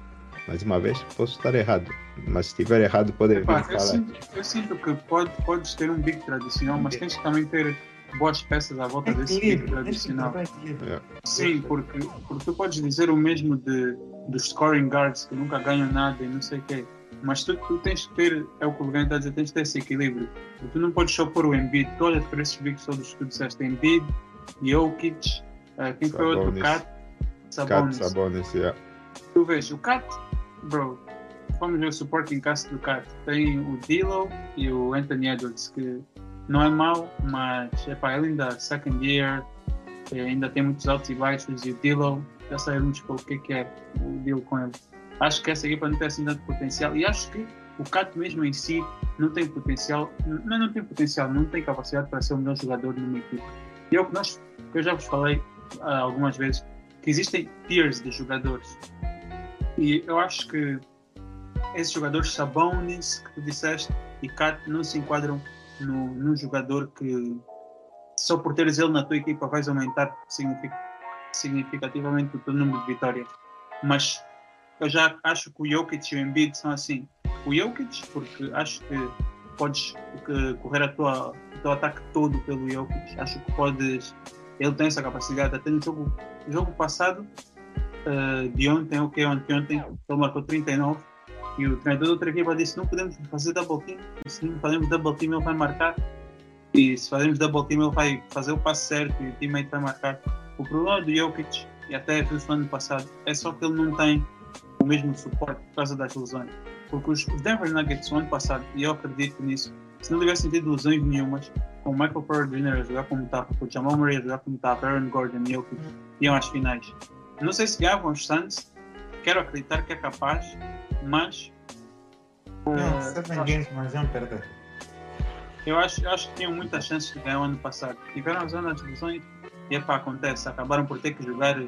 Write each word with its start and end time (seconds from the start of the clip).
mais 0.47 0.63
uma 0.63 0.79
vez, 0.79 0.99
posso 1.15 1.37
estar 1.37 1.53
errado. 1.55 1.89
Mas 2.27 2.47
se 2.47 2.51
estiver 2.53 2.81
errado, 2.81 3.13
podem 3.13 3.37
vir 3.37 3.49
eu, 3.49 3.63
falar. 3.63 3.79
sinto, 3.79 4.13
eu 4.35 4.43
sinto 4.43 4.75
que 4.75 4.93
pode, 5.07 5.29
podes 5.45 5.73
ter 5.75 5.89
um 5.89 5.95
Big 6.01 6.17
tradicional, 6.25 6.77
mas 6.79 6.95
tens 6.97 7.15
que 7.15 7.23
também 7.23 7.45
ter 7.45 7.77
boas 8.17 8.41
peças 8.41 8.79
à 8.79 8.87
volta 8.87 9.13
desse 9.13 9.39
Big 9.39 9.51
Equilíbrio. 9.51 9.83
tradicional. 9.83 10.29
Encontrar 10.29 10.43
equilíbrio. 10.43 11.01
Sim, 11.25 11.61
porque, 11.61 11.99
porque 12.27 12.45
tu 12.45 12.53
podes 12.53 12.81
dizer 12.81 13.09
o 13.09 13.15
mesmo 13.15 13.55
de, 13.57 13.97
dos 14.29 14.49
scoring 14.49 14.89
guards 14.89 15.25
que 15.25 15.35
nunca 15.35 15.59
ganham 15.59 15.91
nada 15.91 16.23
e 16.23 16.27
não 16.27 16.41
sei 16.41 16.59
o 16.59 16.61
quê. 16.63 16.85
Mas 17.23 17.43
tu, 17.43 17.55
tu 17.55 17.77
tens 17.79 18.07
que 18.07 18.15
ter, 18.15 18.45
é 18.59 18.65
o 18.65 18.73
que 18.73 18.81
o 18.81 18.85
Lugano 18.85 19.03
está 19.03 19.15
a 19.15 19.17
dizer, 19.19 19.31
tens 19.33 19.49
que 19.49 19.55
ter 19.55 19.61
esse 19.61 19.79
equilíbrio. 19.79 20.29
E 20.63 20.67
tu 20.67 20.79
não 20.79 20.91
podes 20.91 21.13
só 21.13 21.25
pôr 21.25 21.45
o 21.45 21.53
Embiid, 21.53 21.89
tu 21.97 22.05
olhas 22.05 22.23
para 22.25 22.41
esses 22.41 22.55
bigs 22.57 22.85
todos 22.85 23.13
que 23.13 23.17
tu 23.17 23.25
disseste, 23.25 23.63
Embiid, 23.63 24.05
Jokic, 24.63 25.43
eh, 25.77 25.93
quem 25.93 26.09
foi 26.09 26.25
o 26.25 26.29
outro? 26.29 26.45
Sabonis. 26.45 26.61
Cat, 26.61 26.85
Cat 26.85 26.95
Sabonis. 27.49 27.95
Sabonis, 27.97 28.53
yeah. 28.53 28.77
Tu 29.33 29.43
vês, 29.43 29.71
o 29.71 29.77
Cat, 29.79 30.05
bro, 30.63 30.97
vamos 31.59 31.79
ver 31.79 31.87
o 31.87 31.91
supporting 31.91 32.39
cast 32.39 32.69
do 32.69 32.79
Cat. 32.79 33.05
Tem 33.25 33.59
o 33.59 33.77
Dilo 33.85 34.29
e 34.55 34.71
o 34.71 34.93
Anthony 34.93 35.27
Edwards, 35.29 35.69
que 35.75 36.01
não 36.49 36.63
é 36.63 36.69
mau, 36.69 37.09
mas 37.23 37.87
epá, 37.87 38.17
ele 38.17 38.29
ainda 38.29 38.59
second 38.59 39.05
year, 39.05 39.45
eh, 40.11 40.21
ainda 40.21 40.49
tem 40.49 40.63
muitos 40.63 40.87
altos 40.87 41.09
e 41.11 41.15
baixos, 41.15 41.63
e 41.63 41.71
o 41.71 41.75
Dilo, 41.75 42.25
já 42.49 42.57
sabemos 42.57 43.03
o 43.07 43.15
que 43.15 43.35
é 43.35 43.37
que 43.37 43.53
é 43.53 43.73
o 44.01 44.17
deal 44.23 44.41
com 44.41 44.59
ele. 44.59 44.71
Acho 45.19 45.43
que 45.43 45.51
essa 45.51 45.67
equipa 45.67 45.87
não 45.87 45.97
tem 45.97 46.07
assim 46.07 46.25
tanto 46.25 46.41
potencial, 46.41 46.97
e 46.97 47.05
acho 47.05 47.29
que 47.31 47.47
o 47.77 47.83
Cat 47.83 48.17
mesmo 48.17 48.43
em 48.43 48.51
si 48.51 48.83
não 49.19 49.29
tem 49.29 49.47
potencial, 49.47 50.11
não, 50.25 50.57
não 50.57 50.73
tem 50.73 50.83
potencial, 50.83 51.31
não 51.31 51.45
tem 51.45 51.61
capacidade 51.61 52.09
para 52.09 52.21
ser 52.21 52.33
o 52.33 52.37
melhor 52.37 52.57
jogador 52.57 52.95
numa 52.95 53.19
equipa. 53.19 53.45
E 53.91 53.95
é 53.95 54.01
o 54.01 54.05
que, 54.05 54.13
nós, 54.13 54.41
eu 54.73 54.81
já 54.81 54.95
vos 54.95 55.05
falei 55.05 55.41
ah, 55.81 55.99
algumas 55.99 56.35
vezes, 56.35 56.65
que 57.03 57.11
existem 57.11 57.47
tiers 57.67 58.01
de 58.01 58.11
jogadores. 58.11 58.75
E 59.77 60.03
eu 60.07 60.17
acho 60.17 60.47
que 60.47 60.79
esses 61.75 61.93
jogadores 61.93 62.33
Sabonis 62.33 63.19
que 63.19 63.35
tu 63.35 63.41
disseste 63.41 63.93
e 64.23 64.27
Cat 64.27 64.59
não 64.67 64.83
se 64.83 64.97
enquadram 64.97 65.39
no, 65.83 66.13
no 66.13 66.35
jogador 66.35 66.91
que 66.97 67.37
só 68.17 68.37
por 68.37 68.53
teres 68.53 68.77
ele 68.77 68.91
na 68.91 69.03
tua 69.03 69.17
equipa 69.17 69.47
vais 69.47 69.67
aumentar 69.67 70.15
signific- 70.27 70.73
significativamente 71.33 72.35
o 72.35 72.39
teu 72.39 72.53
número 72.53 72.79
de 72.81 72.87
vitórias. 72.93 73.27
Mas 73.83 74.23
eu 74.79 74.89
já 74.89 75.17
acho 75.23 75.51
que 75.51 75.61
o 75.61 75.65
Jokic 75.65 76.13
e 76.13 76.17
o 76.17 76.19
Embiid 76.19 76.57
são 76.57 76.71
assim. 76.71 77.07
O 77.45 77.53
Jokic, 77.55 78.05
porque 78.07 78.51
acho 78.53 78.81
que 78.81 78.95
podes 79.57 79.93
correr 80.61 80.83
a 80.83 80.87
tua, 80.89 81.29
o 81.31 81.59
teu 81.61 81.71
ataque 81.71 82.01
todo 82.13 82.37
pelo 82.41 82.69
Jokic. 82.69 83.19
Acho 83.19 83.39
que 83.39 83.51
podes. 83.53 84.15
Ele 84.59 84.73
tem 84.73 84.87
essa 84.87 85.01
capacidade. 85.01 85.55
Até 85.55 85.69
no 85.69 85.81
jogo, 85.81 86.11
jogo 86.49 86.71
passado, 86.73 87.25
eh, 88.05 88.47
de 88.53 88.69
ontem, 88.69 88.99
ou 88.99 89.09
que 89.09 89.21
anteontem, 89.21 89.79
ele 89.79 90.19
marcou 90.19 90.41
39 90.41 91.01
e 91.59 91.67
o 91.67 91.77
treinador 91.77 92.07
da 92.07 92.13
outra 92.13 92.29
equipa 92.29 92.55
disse: 92.55 92.77
Não 92.77 92.85
podemos 92.85 93.17
fazer 93.29 93.53
double 93.53 93.85
team, 93.85 93.99
se 94.27 94.45
não 94.45 94.59
fazemos 94.59 94.89
double 94.89 95.15
team, 95.15 95.33
ele 95.33 95.43
vai 95.43 95.53
marcar. 95.53 95.95
E 96.73 96.97
se 96.97 97.09
fazemos 97.09 97.37
double 97.37 97.65
team, 97.65 97.81
ele 97.81 97.91
vai 97.93 98.23
fazer 98.29 98.51
o 98.51 98.57
passo 98.57 98.87
certo 98.87 99.21
e 99.21 99.29
o 99.29 99.31
teammate 99.33 99.69
vai 99.69 99.81
marcar. 99.81 100.19
O 100.57 100.63
problema 100.63 101.01
do 101.01 101.15
Jokic, 101.15 101.67
e 101.89 101.95
até 101.95 102.21
viu 102.21 102.37
no 102.47 102.53
ano 102.53 102.67
passado, 102.67 103.09
é 103.25 103.33
só 103.33 103.51
que 103.51 103.65
ele 103.65 103.73
não 103.73 103.95
tem 103.95 104.25
o 104.81 104.85
mesmo 104.85 105.15
suporte 105.17 105.59
por 105.69 105.75
causa 105.75 105.95
das 105.95 106.15
lesões. 106.15 106.49
Porque 106.89 107.11
os 107.11 107.25
Denver 107.25 107.71
Nuggets, 107.71 108.09
no 108.11 108.19
ano 108.19 108.29
passado, 108.29 108.63
e 108.75 108.83
eu 108.83 108.91
acredito 108.91 109.41
nisso, 109.43 109.73
se 110.01 110.11
não 110.11 110.19
tivessem 110.19 110.49
tido 110.49 110.71
lesões 110.71 111.03
nenhumas, 111.03 111.51
com 111.83 111.91
o 111.91 111.93
Michael 111.93 112.21
Porter 112.21 112.47
Jr. 112.47 112.79
a 112.79 112.83
jogar 112.83 113.03
como 113.05 113.23
estava, 113.23 113.47
com 113.57 113.65
o 113.65 113.71
Jamal 113.71 113.97
Murray 113.97 114.17
a 114.17 114.21
jogar 114.21 114.37
como 114.39 114.55
estava, 114.55 114.87
Aaron 114.87 115.09
Gordon 115.09 115.43
e 115.47 115.53
Jokic, 115.53 115.81
iam 116.21 116.35
às 116.35 116.47
finais. 116.47 116.93
Não 117.41 117.51
sei 117.51 117.67
se 117.67 117.79
ganhavam 117.81 118.11
os 118.11 118.25
Suns, 118.25 118.71
quero 119.23 119.39
acreditar 119.41 119.83
que 119.83 119.93
é 119.93 119.95
capaz, 119.95 120.57
mas. 121.03 121.51
Não, 122.65 123.01
seven 123.01 123.39
acho- 123.39 123.45
games, 123.51 123.67
mas 123.73 123.93
vão 123.93 124.07
perder. 124.07 124.43
eu 125.65 125.77
acho, 125.79 126.03
eu 126.03 126.11
acho 126.11 126.29
que 126.29 126.35
tinham 126.35 126.51
muitas 126.53 126.85
chances 126.85 127.13
de 127.13 127.19
ganhar 127.19 127.39
o 127.39 127.43
ano 127.43 127.57
passado. 127.57 127.97
Tiveram 128.13 128.41
as 128.41 128.51
zonas 128.51 128.81
de 128.81 128.87
lesões 128.87 129.23
e 129.69 129.75
epá, 129.75 129.95
acontece. 129.95 130.47
Acabaram 130.49 130.85
por 130.85 130.99
ter 130.99 131.13
que 131.13 131.23
jogar 131.23 131.59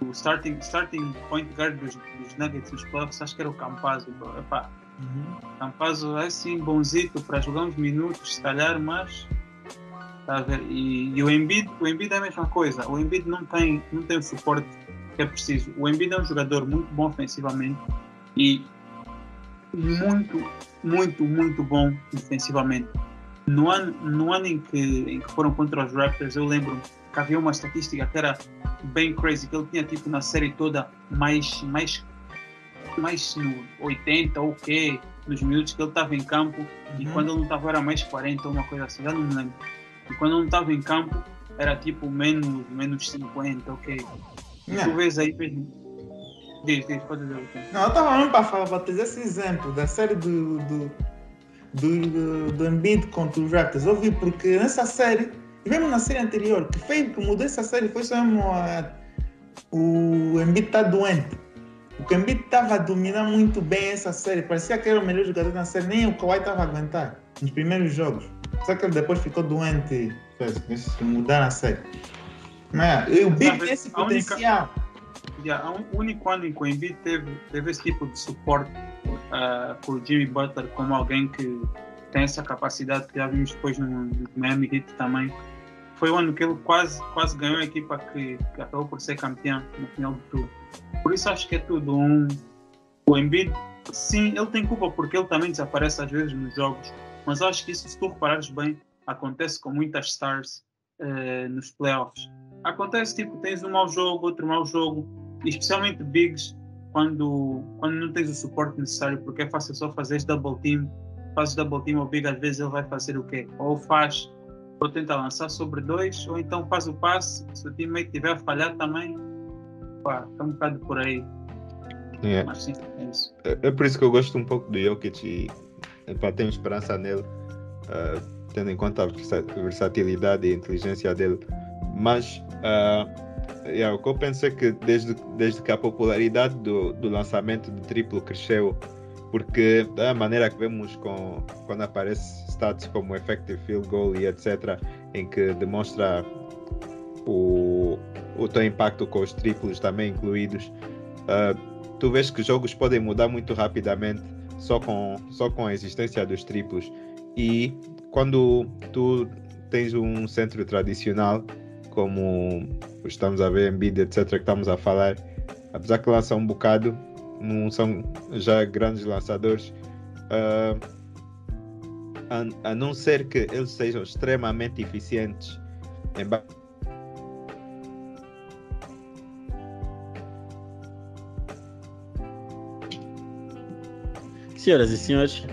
o 0.00 0.10
starting, 0.10 0.58
starting 0.60 1.12
point 1.28 1.50
guard 1.54 1.76
dos, 1.78 1.94
dos 1.94 2.36
Nuggets 2.36 2.70
nos 2.72 2.84
playoffs, 2.86 3.22
acho 3.22 3.34
que 3.36 3.42
era 3.42 3.48
o 3.50 3.54
Campazzo. 3.54 4.10
bro. 4.12 4.38
Epá, 4.38 4.68
Campazzo 5.58 6.16
é 6.18 6.26
assim 6.26 6.58
bonzito 6.58 7.20
para 7.22 7.40
jogar 7.40 7.62
uns 7.62 7.76
minutos, 7.76 8.34
se 8.36 8.42
calhar, 8.42 8.78
mas. 8.80 9.26
Tá 10.26 10.38
a 10.38 10.40
ver? 10.42 10.60
E, 10.62 11.10
e 11.14 11.22
o 11.22 11.30
Embiid, 11.30 11.70
o 11.80 11.86
Embiid 11.86 12.12
é 12.12 12.16
a 12.16 12.20
mesma 12.20 12.46
coisa. 12.46 12.88
O 12.88 12.98
Embiid 12.98 13.28
não 13.28 13.44
tem, 13.44 13.82
não 13.92 14.02
tem 14.02 14.16
o 14.18 14.22
suporte 14.22 14.66
que 15.14 15.22
é 15.22 15.26
preciso. 15.26 15.72
O 15.76 15.88
Embiid 15.88 16.12
é 16.12 16.20
um 16.20 16.24
jogador 16.24 16.66
muito 16.66 16.92
bom 16.92 17.06
ofensivamente 17.06 17.78
e 18.36 18.64
muito, 19.72 20.44
muito, 20.82 21.24
muito 21.24 21.62
bom 21.62 21.92
defensivamente. 22.12 22.88
No 23.46 23.70
ano, 23.70 23.92
no 24.02 24.32
ano 24.32 24.46
em, 24.46 24.58
que, 24.58 24.78
em 24.78 25.20
que 25.20 25.30
foram 25.32 25.52
contra 25.52 25.84
os 25.84 25.92
Raptors, 25.92 26.36
eu 26.36 26.44
lembro 26.44 26.80
que 27.12 27.20
havia 27.20 27.38
uma 27.38 27.50
estatística 27.50 28.06
que 28.06 28.18
era 28.18 28.38
bem 28.84 29.14
crazy, 29.14 29.46
que 29.48 29.56
ele 29.56 29.66
tinha 29.70 29.84
tipo 29.84 30.08
na 30.08 30.20
série 30.20 30.52
toda 30.52 30.88
mais, 31.10 31.62
mais, 31.62 32.04
mais 32.96 33.36
no 33.36 33.64
80 33.80 34.40
ou 34.40 34.50
o 34.50 34.54
quê, 34.54 34.98
nos 35.26 35.42
minutos 35.42 35.74
que 35.74 35.82
ele 35.82 35.88
estava 35.90 36.14
em 36.14 36.22
campo, 36.22 36.64
e 36.98 37.06
Uhum. 37.06 37.12
quando 37.12 37.28
ele 37.28 37.36
não 37.36 37.42
estava 37.44 37.68
era 37.70 37.82
mais 37.82 38.02
40 38.02 38.48
ou 38.48 38.54
uma 38.54 38.64
coisa 38.64 38.84
assim, 38.84 39.02
já 39.02 39.12
não 39.12 39.22
me 39.22 39.34
lembro. 39.34 39.54
E 40.10 40.14
quando 40.14 40.32
ele 40.32 40.38
não 40.40 40.44
estava 40.46 40.72
em 40.72 40.82
campo 40.82 41.22
era 41.58 41.76
tipo 41.76 42.10
menos, 42.10 42.64
menos 42.70 43.10
50, 43.10 43.72
ok. 43.72 44.04
E 44.68 44.76
tu 44.76 44.88
Não, 44.88 44.96
vês 44.96 45.18
aí, 45.18 45.32
vês... 45.32 45.52
Diz, 46.64 46.86
diz, 46.86 47.02
pode 47.02 47.26
dizer 47.26 47.46
não, 47.72 47.82
eu 47.82 47.88
estava 47.88 48.16
mesmo 48.16 48.30
para 48.30 48.42
falar, 48.42 48.66
para 48.66 48.80
trazer 48.80 49.02
esse 49.02 49.20
exemplo 49.20 49.70
da 49.72 49.86
série 49.86 50.14
do, 50.14 50.58
do, 50.60 50.90
do, 51.74 52.00
do, 52.00 52.52
do 52.52 52.66
Embiid 52.66 53.06
contra 53.08 53.38
os 53.42 53.52
Raptors. 53.52 53.84
Eu 53.84 54.00
vi 54.00 54.10
porque 54.10 54.58
nessa 54.58 54.86
série, 54.86 55.30
e 55.66 55.68
mesmo 55.68 55.88
na 55.88 55.98
série 55.98 56.20
anterior, 56.20 56.66
que 56.68 56.78
fez 56.78 57.14
que 57.14 57.20
mudou 57.20 57.44
essa 57.44 57.62
série 57.62 57.88
foi 57.90 58.02
só 58.02 58.24
mesmo 58.24 58.42
a, 58.50 58.90
o 59.70 60.40
Embiid 60.40 60.68
está 60.68 60.82
doente. 60.82 61.38
O 61.98 62.14
Embiid 62.14 62.40
estava 62.40 62.76
a 62.76 62.78
dominar 62.78 63.24
muito 63.24 63.60
bem 63.60 63.90
essa 63.90 64.12
série. 64.12 64.42
Parecia 64.42 64.78
que 64.78 64.88
era 64.88 64.98
o 64.98 65.06
melhor 65.06 65.26
jogador 65.26 65.52
na 65.52 65.64
série. 65.64 65.86
Nem 65.86 66.06
o 66.06 66.16
Kawhi 66.16 66.38
estava 66.38 66.62
a 66.62 66.64
aguentar 66.64 67.20
nos 67.40 67.50
primeiros 67.50 67.92
jogos. 67.92 68.24
Só 68.64 68.74
que 68.74 68.86
ele 68.86 68.94
depois 68.94 69.18
ficou 69.20 69.42
doente 69.42 69.94
e 69.94 70.12
fez 70.38 70.58
fez 70.58 71.00
mudar 71.00 71.42
a 71.42 71.50
série. 71.50 71.78
E 73.08 73.24
o 73.24 73.30
Sabe, 73.30 73.38
tem 73.38 73.70
esse 73.70 73.88
a 73.88 73.90
potencial. 73.92 74.70
Yeah, 75.44 75.70
um 75.70 75.98
único 75.98 76.28
ano 76.28 76.46
em 76.46 76.52
que 76.52 76.62
o 76.62 76.66
Embiid 76.66 76.94
teve, 77.04 77.30
teve 77.50 77.70
esse 77.70 77.82
tipo 77.82 78.06
de 78.06 78.18
suporte 78.18 78.70
uh, 79.06 79.74
por 79.84 80.04
Jimmy 80.04 80.26
Butler 80.26 80.66
como 80.68 80.94
alguém 80.94 81.28
que 81.28 81.60
tem 82.12 82.22
essa 82.22 82.42
capacidade 82.42 83.06
que 83.08 83.18
já 83.18 83.26
vimos 83.26 83.52
depois 83.52 83.78
no, 83.78 83.86
no 83.86 84.28
Miami 84.36 84.68
Heat 84.72 84.92
também. 84.94 85.32
Foi 85.96 86.10
o 86.10 86.16
ano 86.16 86.32
que 86.32 86.42
ele 86.42 86.54
quase, 86.64 87.00
quase 87.12 87.36
ganhou 87.36 87.58
a 87.58 87.64
equipa 87.64 87.98
que, 87.98 88.36
que 88.36 88.62
acabou 88.62 88.86
por 88.86 89.00
ser 89.00 89.16
campeão 89.16 89.62
no 89.78 89.86
final 89.88 90.14
de 90.14 90.20
tudo. 90.30 90.50
Por 91.02 91.14
isso 91.14 91.28
acho 91.28 91.48
que 91.48 91.56
é 91.56 91.58
tudo 91.58 91.96
um. 91.96 92.26
O 93.06 93.18
Embiid, 93.18 93.52
sim, 93.92 94.28
ele 94.36 94.46
tem 94.46 94.66
culpa 94.66 94.90
porque 94.90 95.16
ele 95.16 95.26
também 95.26 95.50
desaparece 95.50 96.02
às 96.02 96.10
vezes 96.10 96.32
nos 96.32 96.54
jogos, 96.54 96.92
mas 97.26 97.42
acho 97.42 97.64
que 97.64 97.72
isso, 97.72 97.86
se 97.88 97.98
tu 97.98 98.08
reparares 98.08 98.48
bem, 98.48 98.80
acontece 99.06 99.60
com 99.60 99.70
muitas 99.70 100.06
stars 100.06 100.64
eh, 101.00 101.48
nos 101.48 101.70
playoffs. 101.72 102.30
Acontece 102.64 103.16
tipo, 103.16 103.36
tens 103.38 103.62
um 103.62 103.70
mau 103.70 103.88
jogo, 103.88 104.26
outro 104.26 104.46
mau 104.46 104.64
jogo, 104.64 105.06
especialmente 105.44 106.02
bigs, 106.02 106.56
quando, 106.92 107.62
quando 107.78 107.94
não 107.94 108.12
tens 108.12 108.30
o 108.30 108.34
suporte 108.34 108.80
necessário, 108.80 109.18
porque 109.22 109.42
é 109.42 109.50
fácil 109.50 109.74
só 109.74 109.92
fazer 109.92 110.22
double 110.24 110.56
team, 110.62 110.90
fazes 111.34 111.54
double 111.54 111.82
team 111.84 112.00
ao 112.00 112.06
big, 112.08 112.26
às 112.26 112.38
vezes 112.38 112.60
ele 112.60 112.70
vai 112.70 112.84
fazer 112.84 113.18
o 113.18 113.24
quê? 113.24 113.46
Ou 113.58 113.76
faz, 113.76 114.32
ou 114.80 114.88
tenta 114.88 115.14
lançar 115.16 115.48
sobre 115.50 115.80
dois, 115.82 116.26
ou 116.28 116.38
então 116.38 116.66
faz 116.68 116.86
o 116.88 116.94
passe, 116.94 117.44
se 117.52 117.68
o 117.68 117.72
teammate 117.72 118.10
tiver 118.12 118.32
a 118.32 118.38
falhar 118.38 118.74
também, 118.76 119.18
pá, 120.02 120.26
é 120.38 120.42
um 120.42 120.52
bocado 120.52 120.78
por 120.80 120.98
aí, 120.98 121.24
Yeah. 122.22 122.46
mas 122.46 122.62
sim, 122.62 122.72
é 122.98 123.04
isso. 123.04 123.34
É, 123.44 123.58
é 123.68 123.70
por 123.70 123.84
isso 123.84 123.98
que 123.98 124.04
eu 124.04 124.10
gosto 124.10 124.38
um 124.38 124.44
pouco 124.44 124.70
do 124.70 124.78
Jokic 124.78 125.26
e 125.26 125.50
epá, 126.10 126.32
tenho 126.32 126.48
esperança 126.48 126.96
nele, 126.96 127.22
ah, 127.90 128.18
tendo 128.54 128.70
em 128.70 128.76
conta 128.76 129.02
a 129.02 129.06
versa- 129.06 129.42
versatilidade 129.42 130.46
e 130.46 130.52
a 130.52 130.54
inteligência 130.54 131.14
dele. 131.14 131.38
Mas 131.96 132.42
ah, 132.62 133.06
yeah, 133.66 133.94
o 133.94 133.98
que 133.98 134.08
eu 134.08 134.14
penso 134.14 134.46
é 134.46 134.50
que 134.50 134.72
desde, 134.72 135.14
desde 135.36 135.62
que 135.62 135.72
a 135.72 135.76
popularidade 135.76 136.54
do, 136.56 136.92
do 136.94 137.08
lançamento 137.08 137.70
de 137.70 137.80
triplo 137.82 138.20
cresceu, 138.20 138.76
porque 139.30 139.86
da 139.94 140.14
maneira 140.14 140.50
que 140.50 140.58
vemos 140.58 140.96
com, 140.96 141.42
quando 141.66 141.82
aparece 141.82 142.50
stats 142.50 142.86
como 142.88 143.14
effective 143.14 143.58
field 143.66 143.88
goal 143.88 144.14
e 144.16 144.26
etc., 144.26 144.78
em 145.12 145.28
que 145.28 145.52
demonstra 145.54 146.24
o, 147.26 147.98
o 148.38 148.48
teu 148.48 148.64
impacto 148.64 149.06
com 149.06 149.20
os 149.20 149.32
triplos 149.32 149.78
também 149.78 150.10
incluídos. 150.10 150.72
ah, 151.28 151.54
tu 151.98 152.10
vês 152.10 152.30
que 152.30 152.42
jogos 152.42 152.74
podem 152.74 153.00
mudar 153.00 153.28
muito 153.28 153.54
rapidamente 153.54 154.22
só 154.58 154.80
com, 154.80 155.16
só 155.30 155.50
com 155.50 155.66
a 155.66 155.72
existência 155.72 156.24
dos 156.26 156.44
triplos. 156.44 156.90
E 157.36 157.72
quando 158.10 158.66
tu 158.92 159.28
tens 159.70 159.94
um 159.94 160.26
centro 160.26 160.64
tradicional, 160.64 161.42
como 161.94 162.68
estamos 163.04 163.40
a 163.40 163.48
ver 163.48 163.72
Embiid, 163.72 164.00
etc., 164.00 164.28
que 164.28 164.36
estamos 164.36 164.68
a 164.68 164.76
falar, 164.76 165.16
apesar 165.72 165.98
que 165.98 166.10
lançam 166.10 166.38
um 166.38 166.46
bocado, 166.46 166.96
não 167.40 167.70
são 167.70 168.02
já 168.32 168.64
grandes 168.64 169.04
lançadores, 169.04 169.72
ah, 170.30 170.76
a, 172.30 172.70
a 172.70 172.74
não 172.74 172.92
ser 172.92 173.28
que 173.28 173.46
eles 173.52 173.70
sejam 173.70 174.02
extremamente 174.02 174.82
eficientes 174.82 175.60
em 176.18 176.28
Senhoras 184.56 184.90
e 184.90 184.96
senhores, 184.96 185.46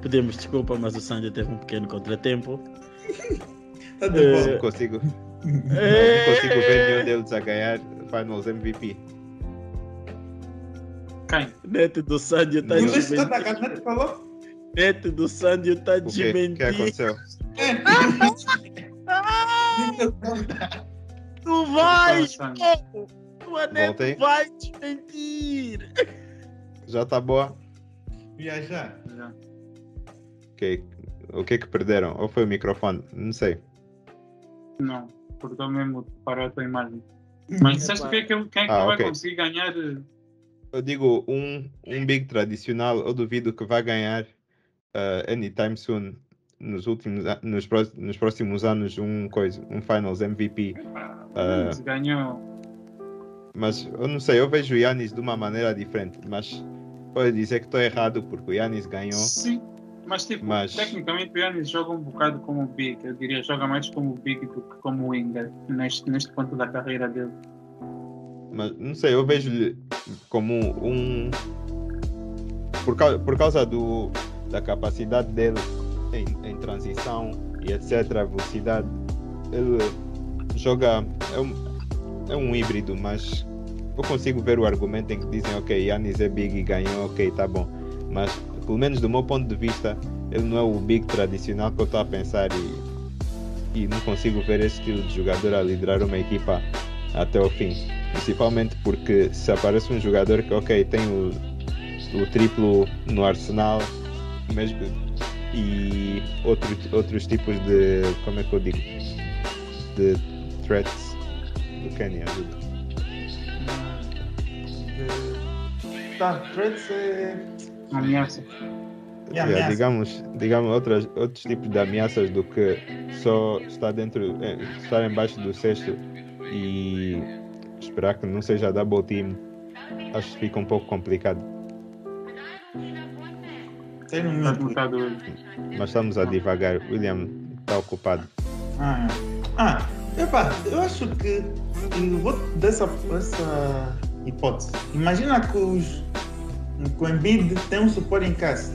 pedimos 0.00 0.36
desculpa, 0.36 0.78
mas 0.78 0.96
o 0.96 1.00
Sandy 1.00 1.30
teve 1.30 1.52
um 1.52 1.58
pequeno 1.58 1.88
contratempo. 1.88 2.60
Tá 3.98 4.08
de 4.08 4.50
não 4.52 4.58
consigo 4.58 5.00
É. 5.46 6.26
Não 6.26 6.34
consigo 6.34 6.54
ver 6.60 6.90
nenhum 6.92 7.04
deles 7.04 7.32
a 7.32 7.40
ganhar 7.40 7.78
Finals 8.10 8.46
MVP. 8.46 8.96
Quem? 11.28 11.48
Neto 11.68 12.02
do 12.02 12.18
Sandy 12.18 12.58
está 12.58 12.76
Tu 12.76 12.86
de 12.86 12.92
mentir. 12.92 13.82
falou? 13.82 14.40
Neto 14.76 15.10
do 15.12 15.28
Sandy 15.28 15.70
está 15.72 15.94
O 15.96 16.00
de 16.00 16.22
que, 16.22 16.32
que 16.32 16.32
mentir. 16.32 16.66
aconteceu? 16.66 17.16
Tu 21.42 21.66
vais, 21.66 22.36
pô! 22.36 23.06
Tua 23.44 23.66
Neto 23.68 23.86
Voltei. 23.98 24.14
vai 24.16 24.50
desmentir! 24.50 25.92
Já 26.86 27.04
tá 27.06 27.20
boa? 27.20 27.56
Viajar. 28.36 29.00
Já. 29.16 29.32
Ok. 30.52 30.84
O 31.32 31.44
que 31.44 31.54
é 31.54 31.58
que 31.58 31.66
perderam? 31.68 32.16
Ou 32.18 32.28
foi 32.28 32.44
o 32.44 32.46
microfone? 32.46 33.02
Não 33.12 33.32
sei. 33.32 33.58
Não, 34.80 35.08
porque 35.38 35.60
eu 35.60 35.68
mesmo 35.70 36.04
parar 36.24 36.46
a 36.46 36.50
tua 36.50 36.64
imagem. 36.64 37.02
Mas 37.62 37.76
disseste 37.76 38.08
que 38.08 38.16
é 38.16 38.22
que- 38.22 38.44
quem 38.48 38.62
é 38.62 38.66
que 38.66 38.72
Ah, 38.72 38.86
vai 38.86 38.94
ok. 38.94 39.06
conseguir 39.06 39.36
ganhar? 39.36 39.74
Eu 40.72 40.82
digo, 40.82 41.24
um, 41.28 41.70
um 41.86 42.04
big 42.04 42.26
tradicional, 42.26 42.98
eu 42.98 43.14
duvido 43.14 43.52
que 43.52 43.64
vai 43.64 43.82
ganhar 43.82 44.22
uh, 44.24 45.32
anytime 45.32 45.76
soon 45.76 46.14
nos 46.58 46.86
últimos 46.86 47.24
nos, 47.42 47.68
nos 47.94 48.16
próximos 48.16 48.64
anos 48.64 48.98
um 48.98 49.28
coisa, 49.28 49.62
um 49.70 49.80
Finals 49.80 50.20
MVP. 50.20 50.74
Ah. 51.34 51.70
se 51.72 51.82
ganhou. 51.82 52.40
Mas 53.54 53.84
eu 53.98 54.08
não 54.08 54.20
sei, 54.20 54.40
eu 54.40 54.48
vejo 54.50 54.74
o 54.74 54.78
Yannis 54.78 55.12
de 55.12 55.20
uma 55.20 55.36
maneira 55.36 55.74
diferente, 55.74 56.18
mas 56.28 56.62
pode 57.14 57.32
dizer 57.32 57.60
que 57.60 57.66
estou 57.66 57.80
errado 57.80 58.22
porque 58.24 58.50
o 58.50 58.54
Yannis 58.54 58.86
ganhou. 58.86 59.12
Sim, 59.12 59.62
mas 60.06 60.24
tipo, 60.26 60.44
Mas- 60.46 60.74
tecnicamente 60.74 61.32
o 61.34 61.38
Yannis 61.38 61.68
joga 61.68 61.92
um 61.92 61.98
bocado 61.98 62.38
como 62.40 62.66
Big. 62.66 62.98
Eu 63.04 63.14
diria 63.14 63.42
joga 63.42 63.66
mais 63.66 63.90
como 63.90 64.14
Big 64.14 64.46
do 64.46 64.60
que 64.62 64.76
como 64.80 65.08
Winger 65.08 65.50
neste, 65.68 66.08
neste 66.10 66.32
ponto 66.32 66.54
da 66.56 66.66
carreira 66.68 67.08
dele. 67.08 67.32
Mas 68.52 68.76
não 68.78 68.94
sei, 68.94 69.14
eu 69.14 69.26
vejo-lhe 69.26 69.76
como 70.28 70.54
um. 70.82 71.30
Por 72.84 72.96
causa, 72.96 73.18
por 73.18 73.36
causa 73.36 73.66
do, 73.66 74.10
da 74.50 74.62
capacidade 74.62 75.28
dele 75.32 75.58
em, 76.12 76.48
em 76.48 76.56
transição 76.56 77.32
e 77.66 77.72
etc. 77.72 78.08
Velocidade. 78.08 78.86
Ele 79.52 79.78
joga. 80.56 81.04
É 81.34 81.40
um, 81.40 81.52
é 82.30 82.36
um 82.36 82.54
híbrido, 82.54 82.96
mas 82.96 83.46
eu 83.96 84.02
consigo 84.04 84.40
ver 84.40 84.58
o 84.58 84.66
argumento 84.66 85.10
em 85.12 85.18
que 85.20 85.26
dizem, 85.26 85.54
ok, 85.56 85.86
Yannis 85.86 86.20
é 86.20 86.28
big 86.28 86.56
e 86.56 86.62
ganhou, 86.62 87.06
ok, 87.06 87.30
tá 87.32 87.46
bom. 87.46 87.66
Mas, 88.10 88.30
pelo 88.66 88.76
menos 88.76 89.00
do 89.00 89.08
meu 89.08 89.22
ponto 89.22 89.46
de 89.46 89.54
vista, 89.54 89.96
ele 90.32 90.42
não 90.42 90.58
é 90.58 90.62
o 90.62 90.74
big 90.74 91.06
tradicional 91.06 91.70
que 91.70 91.80
eu 91.80 91.84
estou 91.84 92.00
a 92.00 92.04
pensar 92.04 92.48
e, 92.52 93.80
e 93.80 93.86
não 93.86 94.00
consigo 94.00 94.42
ver 94.42 94.60
esse 94.60 94.80
estilo 94.80 95.02
de 95.04 95.14
jogador 95.14 95.54
a 95.54 95.62
liderar 95.62 96.02
uma 96.02 96.18
equipa 96.18 96.60
até 97.14 97.40
o 97.40 97.48
fim. 97.48 97.74
Principalmente 98.12 98.76
porque 98.82 99.32
se 99.32 99.52
aparece 99.52 99.92
um 99.92 100.00
jogador 100.00 100.42
que, 100.42 100.52
ok, 100.52 100.84
tem 100.84 101.00
o, 101.06 101.30
o 102.20 102.26
triplo 102.32 102.86
no 103.06 103.24
arsenal, 103.24 103.78
mesmo, 104.52 104.80
e 105.54 106.22
outro, 106.44 106.76
outros 106.92 107.26
tipos 107.26 107.56
de, 107.64 108.02
como 108.24 108.40
é 108.40 108.42
que 108.42 108.52
eu 108.52 108.60
digo, 108.60 108.78
de 109.96 110.16
threats 110.66 111.16
do 111.82 111.96
Kenny, 111.96 112.22
ajuda. 112.22 112.66
Tá, 116.18 116.38
threats 116.54 116.90
é. 116.90 117.55
Ameaça. 117.92 118.42
Yeah, 119.32 119.52
ameaça. 119.52 119.70
digamos, 119.70 120.24
digamos 120.36 120.70
outras, 120.70 121.08
outros 121.16 121.42
tipos 121.42 121.68
de 121.68 121.78
ameaças 121.78 122.30
do 122.30 122.44
que 122.44 122.78
só 123.22 123.58
estar 123.60 123.92
dentro, 123.92 124.36
eh, 124.42 124.56
estar 124.82 125.04
embaixo 125.04 125.40
do 125.40 125.52
cesto 125.52 125.96
e 126.52 127.22
esperar 127.80 128.14
que 128.14 128.26
não 128.26 128.40
seja 128.40 128.72
double 128.72 129.02
team. 129.02 129.36
Acho 130.14 130.32
que 130.34 130.40
fica 130.40 130.58
um 130.60 130.64
pouco 130.64 130.86
complicado. 130.86 131.40
Tem 134.08 134.22
mutado 134.24 134.98
ele. 134.98 135.16
Mas 135.78 135.90
estamos 135.90 136.16
a 136.16 136.24
divagar. 136.24 136.80
William 136.90 137.28
está 137.60 137.78
ocupado. 137.78 138.26
Ah, 138.78 139.06
ah, 139.58 139.86
epá, 140.18 140.50
eu 140.66 140.80
acho 140.80 141.08
que 141.16 141.42
eu 141.96 142.18
vou 142.18 142.38
dessa 142.56 142.88
essa 143.16 143.98
hipótese. 144.24 144.70
Imagina 144.94 145.40
que, 145.40 145.58
os, 145.58 146.04
que 146.12 146.25
o 146.98 147.08
Embiid 147.08 147.54
tem 147.68 147.80
um 147.80 147.88
suporte 147.88 148.26
em 148.26 148.34
casa, 148.34 148.72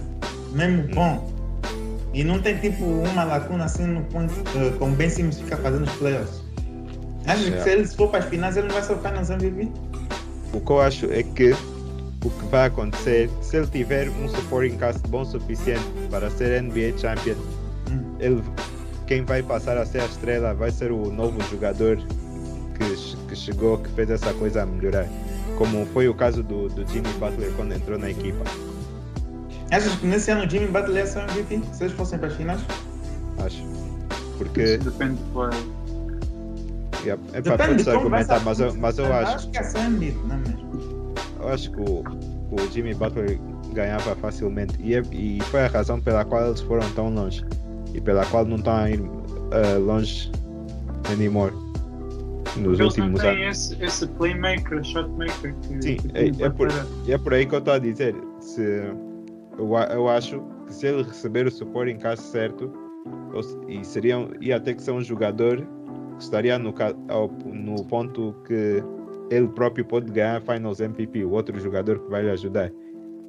mesmo 0.54 0.84
bom, 0.94 1.32
e 2.14 2.24
não 2.24 2.42
tem 2.42 2.58
tipo 2.58 2.84
uma 2.84 3.24
lacuna 3.24 3.66
assim 3.66 3.86
no 3.86 4.02
ponto, 4.06 4.34
eh, 4.56 4.74
como 4.78 4.96
Ben 4.96 5.10
Simmons 5.10 5.40
fica 5.40 5.58
fazendo 5.58 5.84
os 5.84 5.94
playoffs. 5.94 6.42
Achas 7.26 7.50
que 7.54 7.62
se 7.62 7.70
ele 7.70 7.88
for 7.88 8.10
para 8.10 8.20
as 8.20 8.26
finais 8.26 8.58
ele 8.58 8.68
não 8.68 8.74
vai 8.74 8.84
ser 8.84 8.94
o 8.94 8.98
Finals 8.98 9.30
MVP? 9.30 9.70
O 10.54 10.60
que 10.60 10.72
eu 10.72 10.82
acho 10.82 11.06
é 11.12 11.24
que 11.24 11.56
o 12.24 12.30
que 12.30 12.46
vai 12.50 12.68
acontecer, 12.68 13.30
se 13.42 13.58
ele 13.58 13.68
tiver 13.68 14.10
um 14.10 14.28
supporting 14.28 14.78
cast 14.78 15.08
bom 15.08 15.22
o 15.22 15.26
suficiente 15.26 15.86
para 16.10 16.30
ser 16.30 16.62
NBA 16.62 16.98
Champion, 16.98 17.36
Hum. 17.90 18.16
ele, 18.20 18.44
quem 19.08 19.24
vai 19.24 19.44
passar 19.44 19.78
a 19.78 19.86
ser 19.86 20.02
a 20.02 20.06
estrela 20.06 20.54
vai 20.54 20.72
ser 20.72 20.92
o 20.92 21.12
novo 21.12 21.38
jogador 21.50 21.98
que, 21.98 23.18
que 23.28 23.36
chegou, 23.36 23.78
que 23.78 23.90
fez 23.90 24.10
essa 24.10 24.34
coisa 24.34 24.64
a 24.64 24.66
melhorar. 24.66 25.08
Como 25.58 25.86
foi 25.88 26.08
o 26.08 26.14
caso 26.14 26.42
do, 26.44 26.68
do 26.70 26.86
Jimmy 26.88 27.10
Butler 27.20 27.52
quando 27.56 27.74
entrou 27.74 27.98
na 28.00 28.10
equipa. 28.10 28.44
Achas 29.72 29.94
que 29.96 30.06
nesse 30.06 30.32
ano 30.32 30.46
o 30.46 30.50
Jimmy 30.50 30.68
Butler 30.68 30.98
ia 30.98 31.08
ser 31.08 31.20
o 31.20 31.22
MVP? 31.32 31.62
Se 31.74 31.84
eles 31.84 31.94
fossem 31.96 32.20
para 32.20 32.28
as 32.30 32.36
finais? 32.36 32.62
Acho. 33.44 33.64
Porque 34.38 34.64
Isso 34.64 34.90
depende 34.90 35.16
do 35.16 35.34
player. 35.34 35.54
yeah, 37.04 37.22
epá, 37.30 37.42
Depende 37.52 37.58
pode-se 37.58 37.84
de 37.84 37.90
argumentar, 37.92 38.40
mas 38.44 38.60
eu, 38.60 38.74
mas 38.76 38.98
eu 38.98 39.14
acho, 39.14 39.36
Acho 39.36 39.50
que 39.50 39.64
ser 39.64 39.78
o 39.78 39.82
Embiid, 39.84 40.18
não 40.28 40.36
é 40.36 40.40
mesmo? 40.40 41.14
eu 41.42 41.50
acho 41.50 41.72
que 41.72 41.80
o, 41.80 42.04
o 42.52 42.72
Jimmy 42.72 42.94
Butler 42.94 43.40
ganhava 43.74 44.16
facilmente 44.16 44.76
e, 44.80 44.96
é- 44.96 45.04
e 45.12 45.40
foi 45.46 45.62
a 45.62 45.68
razão 45.68 46.00
pela 46.02 46.26
qual 46.26 46.46
eles 46.48 46.62
foram 46.62 46.88
tão 46.92 47.10
longe 47.14 47.44
e 47.94 48.02
pela 48.02 48.26
qual 48.26 48.46
não 48.46 48.58
estão 48.58 48.74
a 48.76 48.90
ir 48.90 49.02
eh, 49.52 49.78
longe 49.78 50.32
anymore 51.12 51.54
nos 52.58 52.80
Eles 52.80 52.80
não 52.80 52.86
últimos 52.88 53.24
anos. 53.24 53.42
esse, 53.74 53.84
esse 53.84 54.08
playmaker, 54.08 54.84
shotmaker 54.84 55.54
que, 55.62 55.82
Sim, 55.82 55.96
que 55.98 56.18
é- 56.18 56.46
é 56.46 56.50
por- 56.50 56.68
E 57.06 57.14
é 57.14 57.18
por 57.18 57.34
aí 57.34 57.46
que 57.46 57.56
eu 57.56 57.60
estou 57.60 57.74
a 57.74 57.80
dizer. 57.80 58.16
Se, 58.40 58.62
eu, 59.58 59.74
eu 59.92 60.10
acho 60.10 60.42
que 60.68 60.74
se 60.74 60.88
ele 60.88 61.04
receber 61.04 61.48
o 61.48 61.52
suporte 61.52 61.92
em 61.92 61.98
caso 61.98 62.22
certo, 62.24 62.72
e 63.68 63.84
seria, 63.86 64.18
um- 64.18 64.30
ia 64.42 64.60
ter 64.60 64.76
que 64.76 64.82
ser 64.82 64.92
um 64.92 65.02
jogador 65.02 65.58
que 66.18 66.24
estaria 66.24 66.58
no, 66.60 66.74
no 67.46 67.84
ponto 67.86 68.36
que 68.46 68.84
ele 69.30 69.48
próprio 69.48 69.86
pode 69.86 70.12
ganhar 70.12 70.42
Finals 70.42 70.80
MVP, 70.82 71.24
o 71.24 71.32
outro 71.32 71.58
jogador 71.60 72.00
que 72.00 72.10
vai 72.10 72.24
lhe 72.24 72.30
ajudar, 72.32 72.72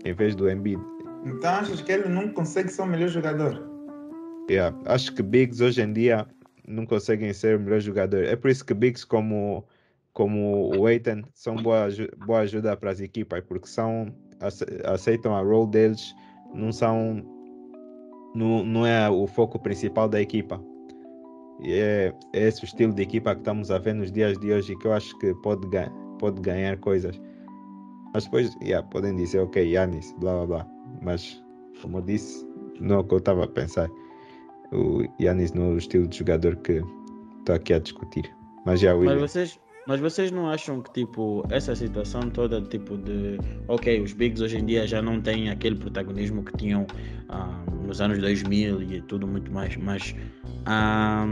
em 0.04 0.12
vez 0.12 0.34
do 0.34 0.50
Embiid. 0.50 0.82
Então 1.24 1.50
achas 1.50 1.80
que 1.80 1.92
ele 1.92 2.08
não 2.08 2.28
consegue 2.28 2.68
ser 2.68 2.82
o 2.82 2.86
melhor 2.86 3.08
jogador? 3.08 3.62
Yeah, 4.50 4.76
Acho 4.86 5.14
que 5.14 5.22
Bigs 5.22 5.60
hoje 5.60 5.80
em 5.80 5.92
dia 5.92 6.26
não 6.66 6.86
conseguem 6.86 7.32
ser 7.32 7.56
o 7.56 7.60
melhor 7.60 7.80
jogador. 7.80 8.24
É 8.24 8.36
por 8.36 8.50
isso 8.50 8.64
que 8.64 8.74
Bigs 8.74 9.04
como, 9.04 9.64
como 10.12 10.76
o 10.78 10.86
Aiton 10.86 11.22
são 11.34 11.56
boa, 11.56 11.88
boa 12.26 12.40
ajuda 12.40 12.76
para 12.76 12.90
as 12.90 13.00
equipas, 13.00 13.42
porque 13.44 13.66
são, 13.66 14.14
ace- 14.40 14.64
aceitam 14.84 15.34
a 15.34 15.42
role 15.42 15.70
deles, 15.70 16.14
não 16.54 16.72
são 16.72 17.22
não, 18.34 18.64
não 18.64 18.86
é 18.86 19.08
o 19.10 19.26
foco 19.26 19.58
principal 19.58 20.08
da 20.08 20.20
equipa. 20.20 20.62
E 21.60 21.72
é, 21.74 22.12
é 22.32 22.48
esse 22.48 22.62
o 22.62 22.64
estilo 22.64 22.92
de 22.92 23.02
equipa 23.02 23.34
que 23.34 23.40
estamos 23.40 23.70
a 23.70 23.78
ver 23.78 23.94
nos 23.94 24.10
dias 24.10 24.38
de 24.38 24.52
hoje 24.52 24.76
que 24.76 24.86
eu 24.86 24.92
acho 24.92 25.16
que 25.18 25.34
pode, 25.42 25.66
ga- 25.68 25.90
pode 26.18 26.40
ganhar 26.40 26.76
coisas. 26.78 27.20
Mas 28.14 28.24
depois 28.24 28.54
yeah, 28.62 28.86
podem 28.88 29.14
dizer, 29.16 29.38
ok, 29.40 29.70
Yanis, 29.70 30.12
blá 30.18 30.34
blá 30.38 30.46
blá. 30.46 30.66
Mas, 31.02 31.42
como 31.80 31.98
eu 31.98 32.02
disse, 32.02 32.46
não 32.80 32.96
é 32.96 32.98
o 32.98 33.04
que 33.04 33.14
eu 33.14 33.18
estava 33.18 33.44
a 33.44 33.48
pensar. 33.48 33.88
O 34.72 35.02
Yanis 35.20 35.52
não 35.52 35.64
é 35.64 35.74
o 35.74 35.78
estilo 35.78 36.06
de 36.08 36.18
jogador 36.18 36.56
que 36.56 36.82
estou 37.40 37.54
aqui 37.54 37.74
a 37.74 37.78
discutir. 37.78 38.30
Mas 38.64 38.80
já, 38.80 38.94
Mas 38.94 39.00
William. 39.00 39.18
vocês, 39.18 39.60
mas 39.86 40.00
vocês 40.00 40.30
não 40.30 40.48
acham 40.48 40.80
que 40.80 40.92
tipo 40.92 41.44
essa 41.50 41.74
situação 41.74 42.30
toda 42.30 42.62
tipo 42.62 42.96
de 42.96 43.38
ok 43.68 44.00
os 44.00 44.12
bigs 44.12 44.40
hoje 44.40 44.56
em 44.58 44.64
dia 44.64 44.86
já 44.86 45.02
não 45.02 45.20
têm 45.20 45.50
aquele 45.50 45.74
protagonismo 45.76 46.42
que 46.44 46.56
tinham 46.56 46.86
ah, 47.28 47.64
nos 47.86 48.00
anos 48.00 48.18
2000 48.18 48.82
e 48.82 49.02
tudo 49.02 49.26
muito 49.26 49.50
mais, 49.52 49.76
mas 49.76 50.14
ah, 50.66 51.26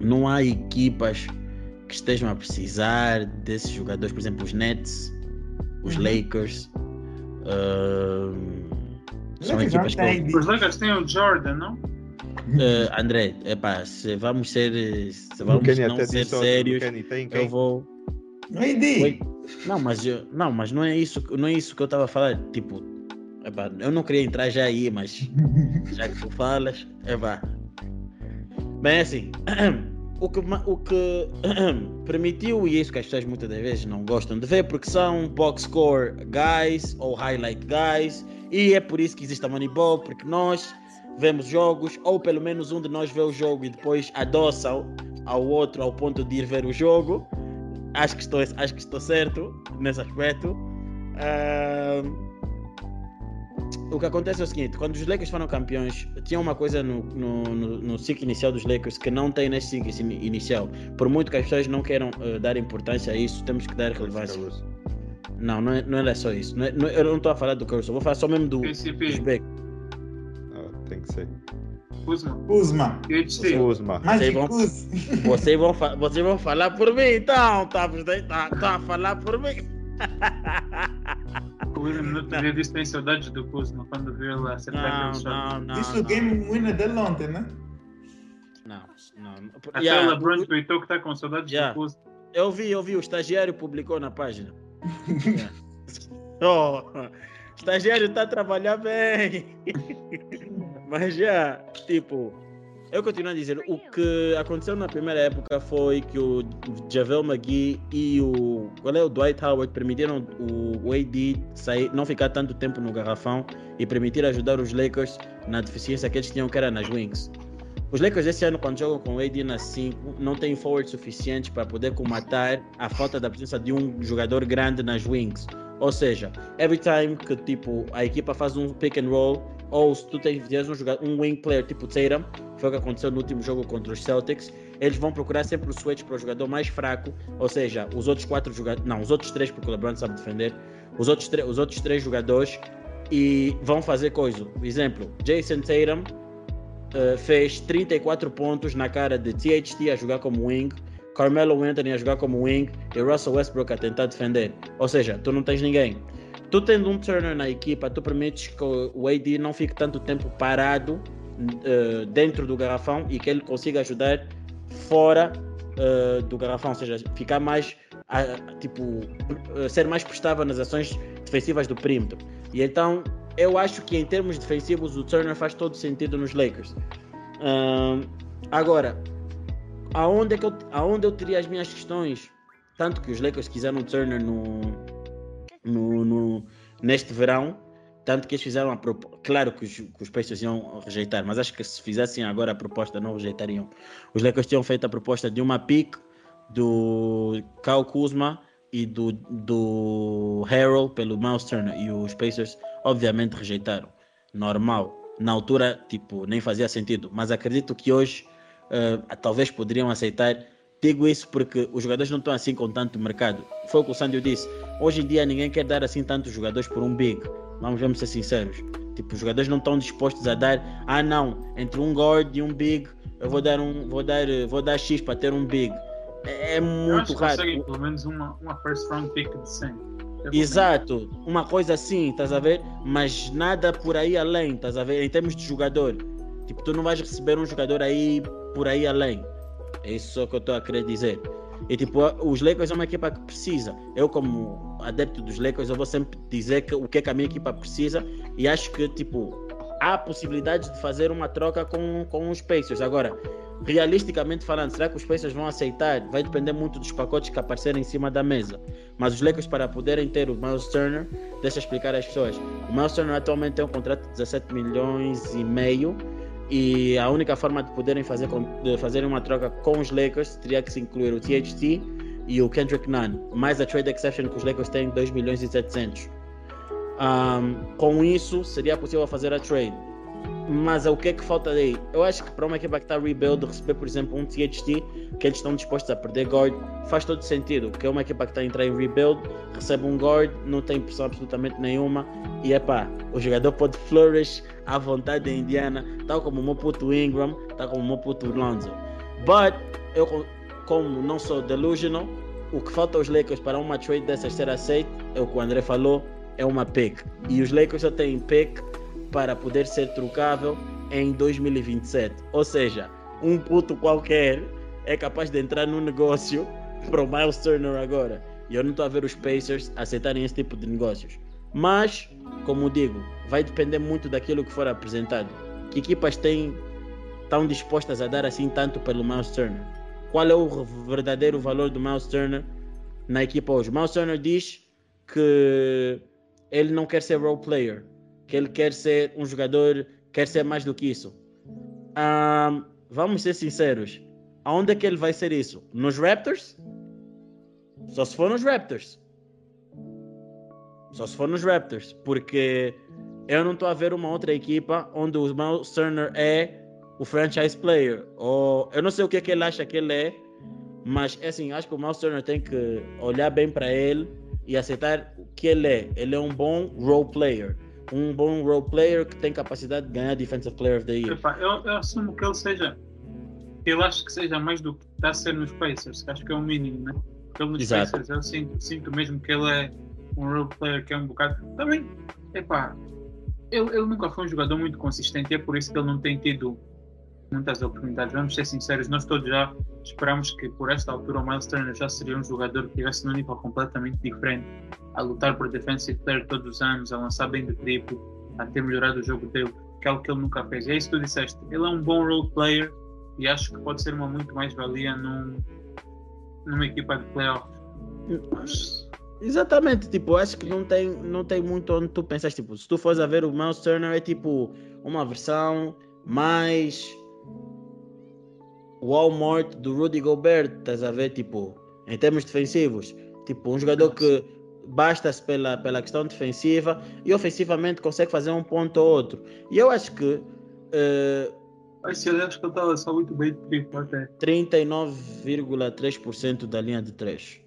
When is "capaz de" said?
314.96-315.38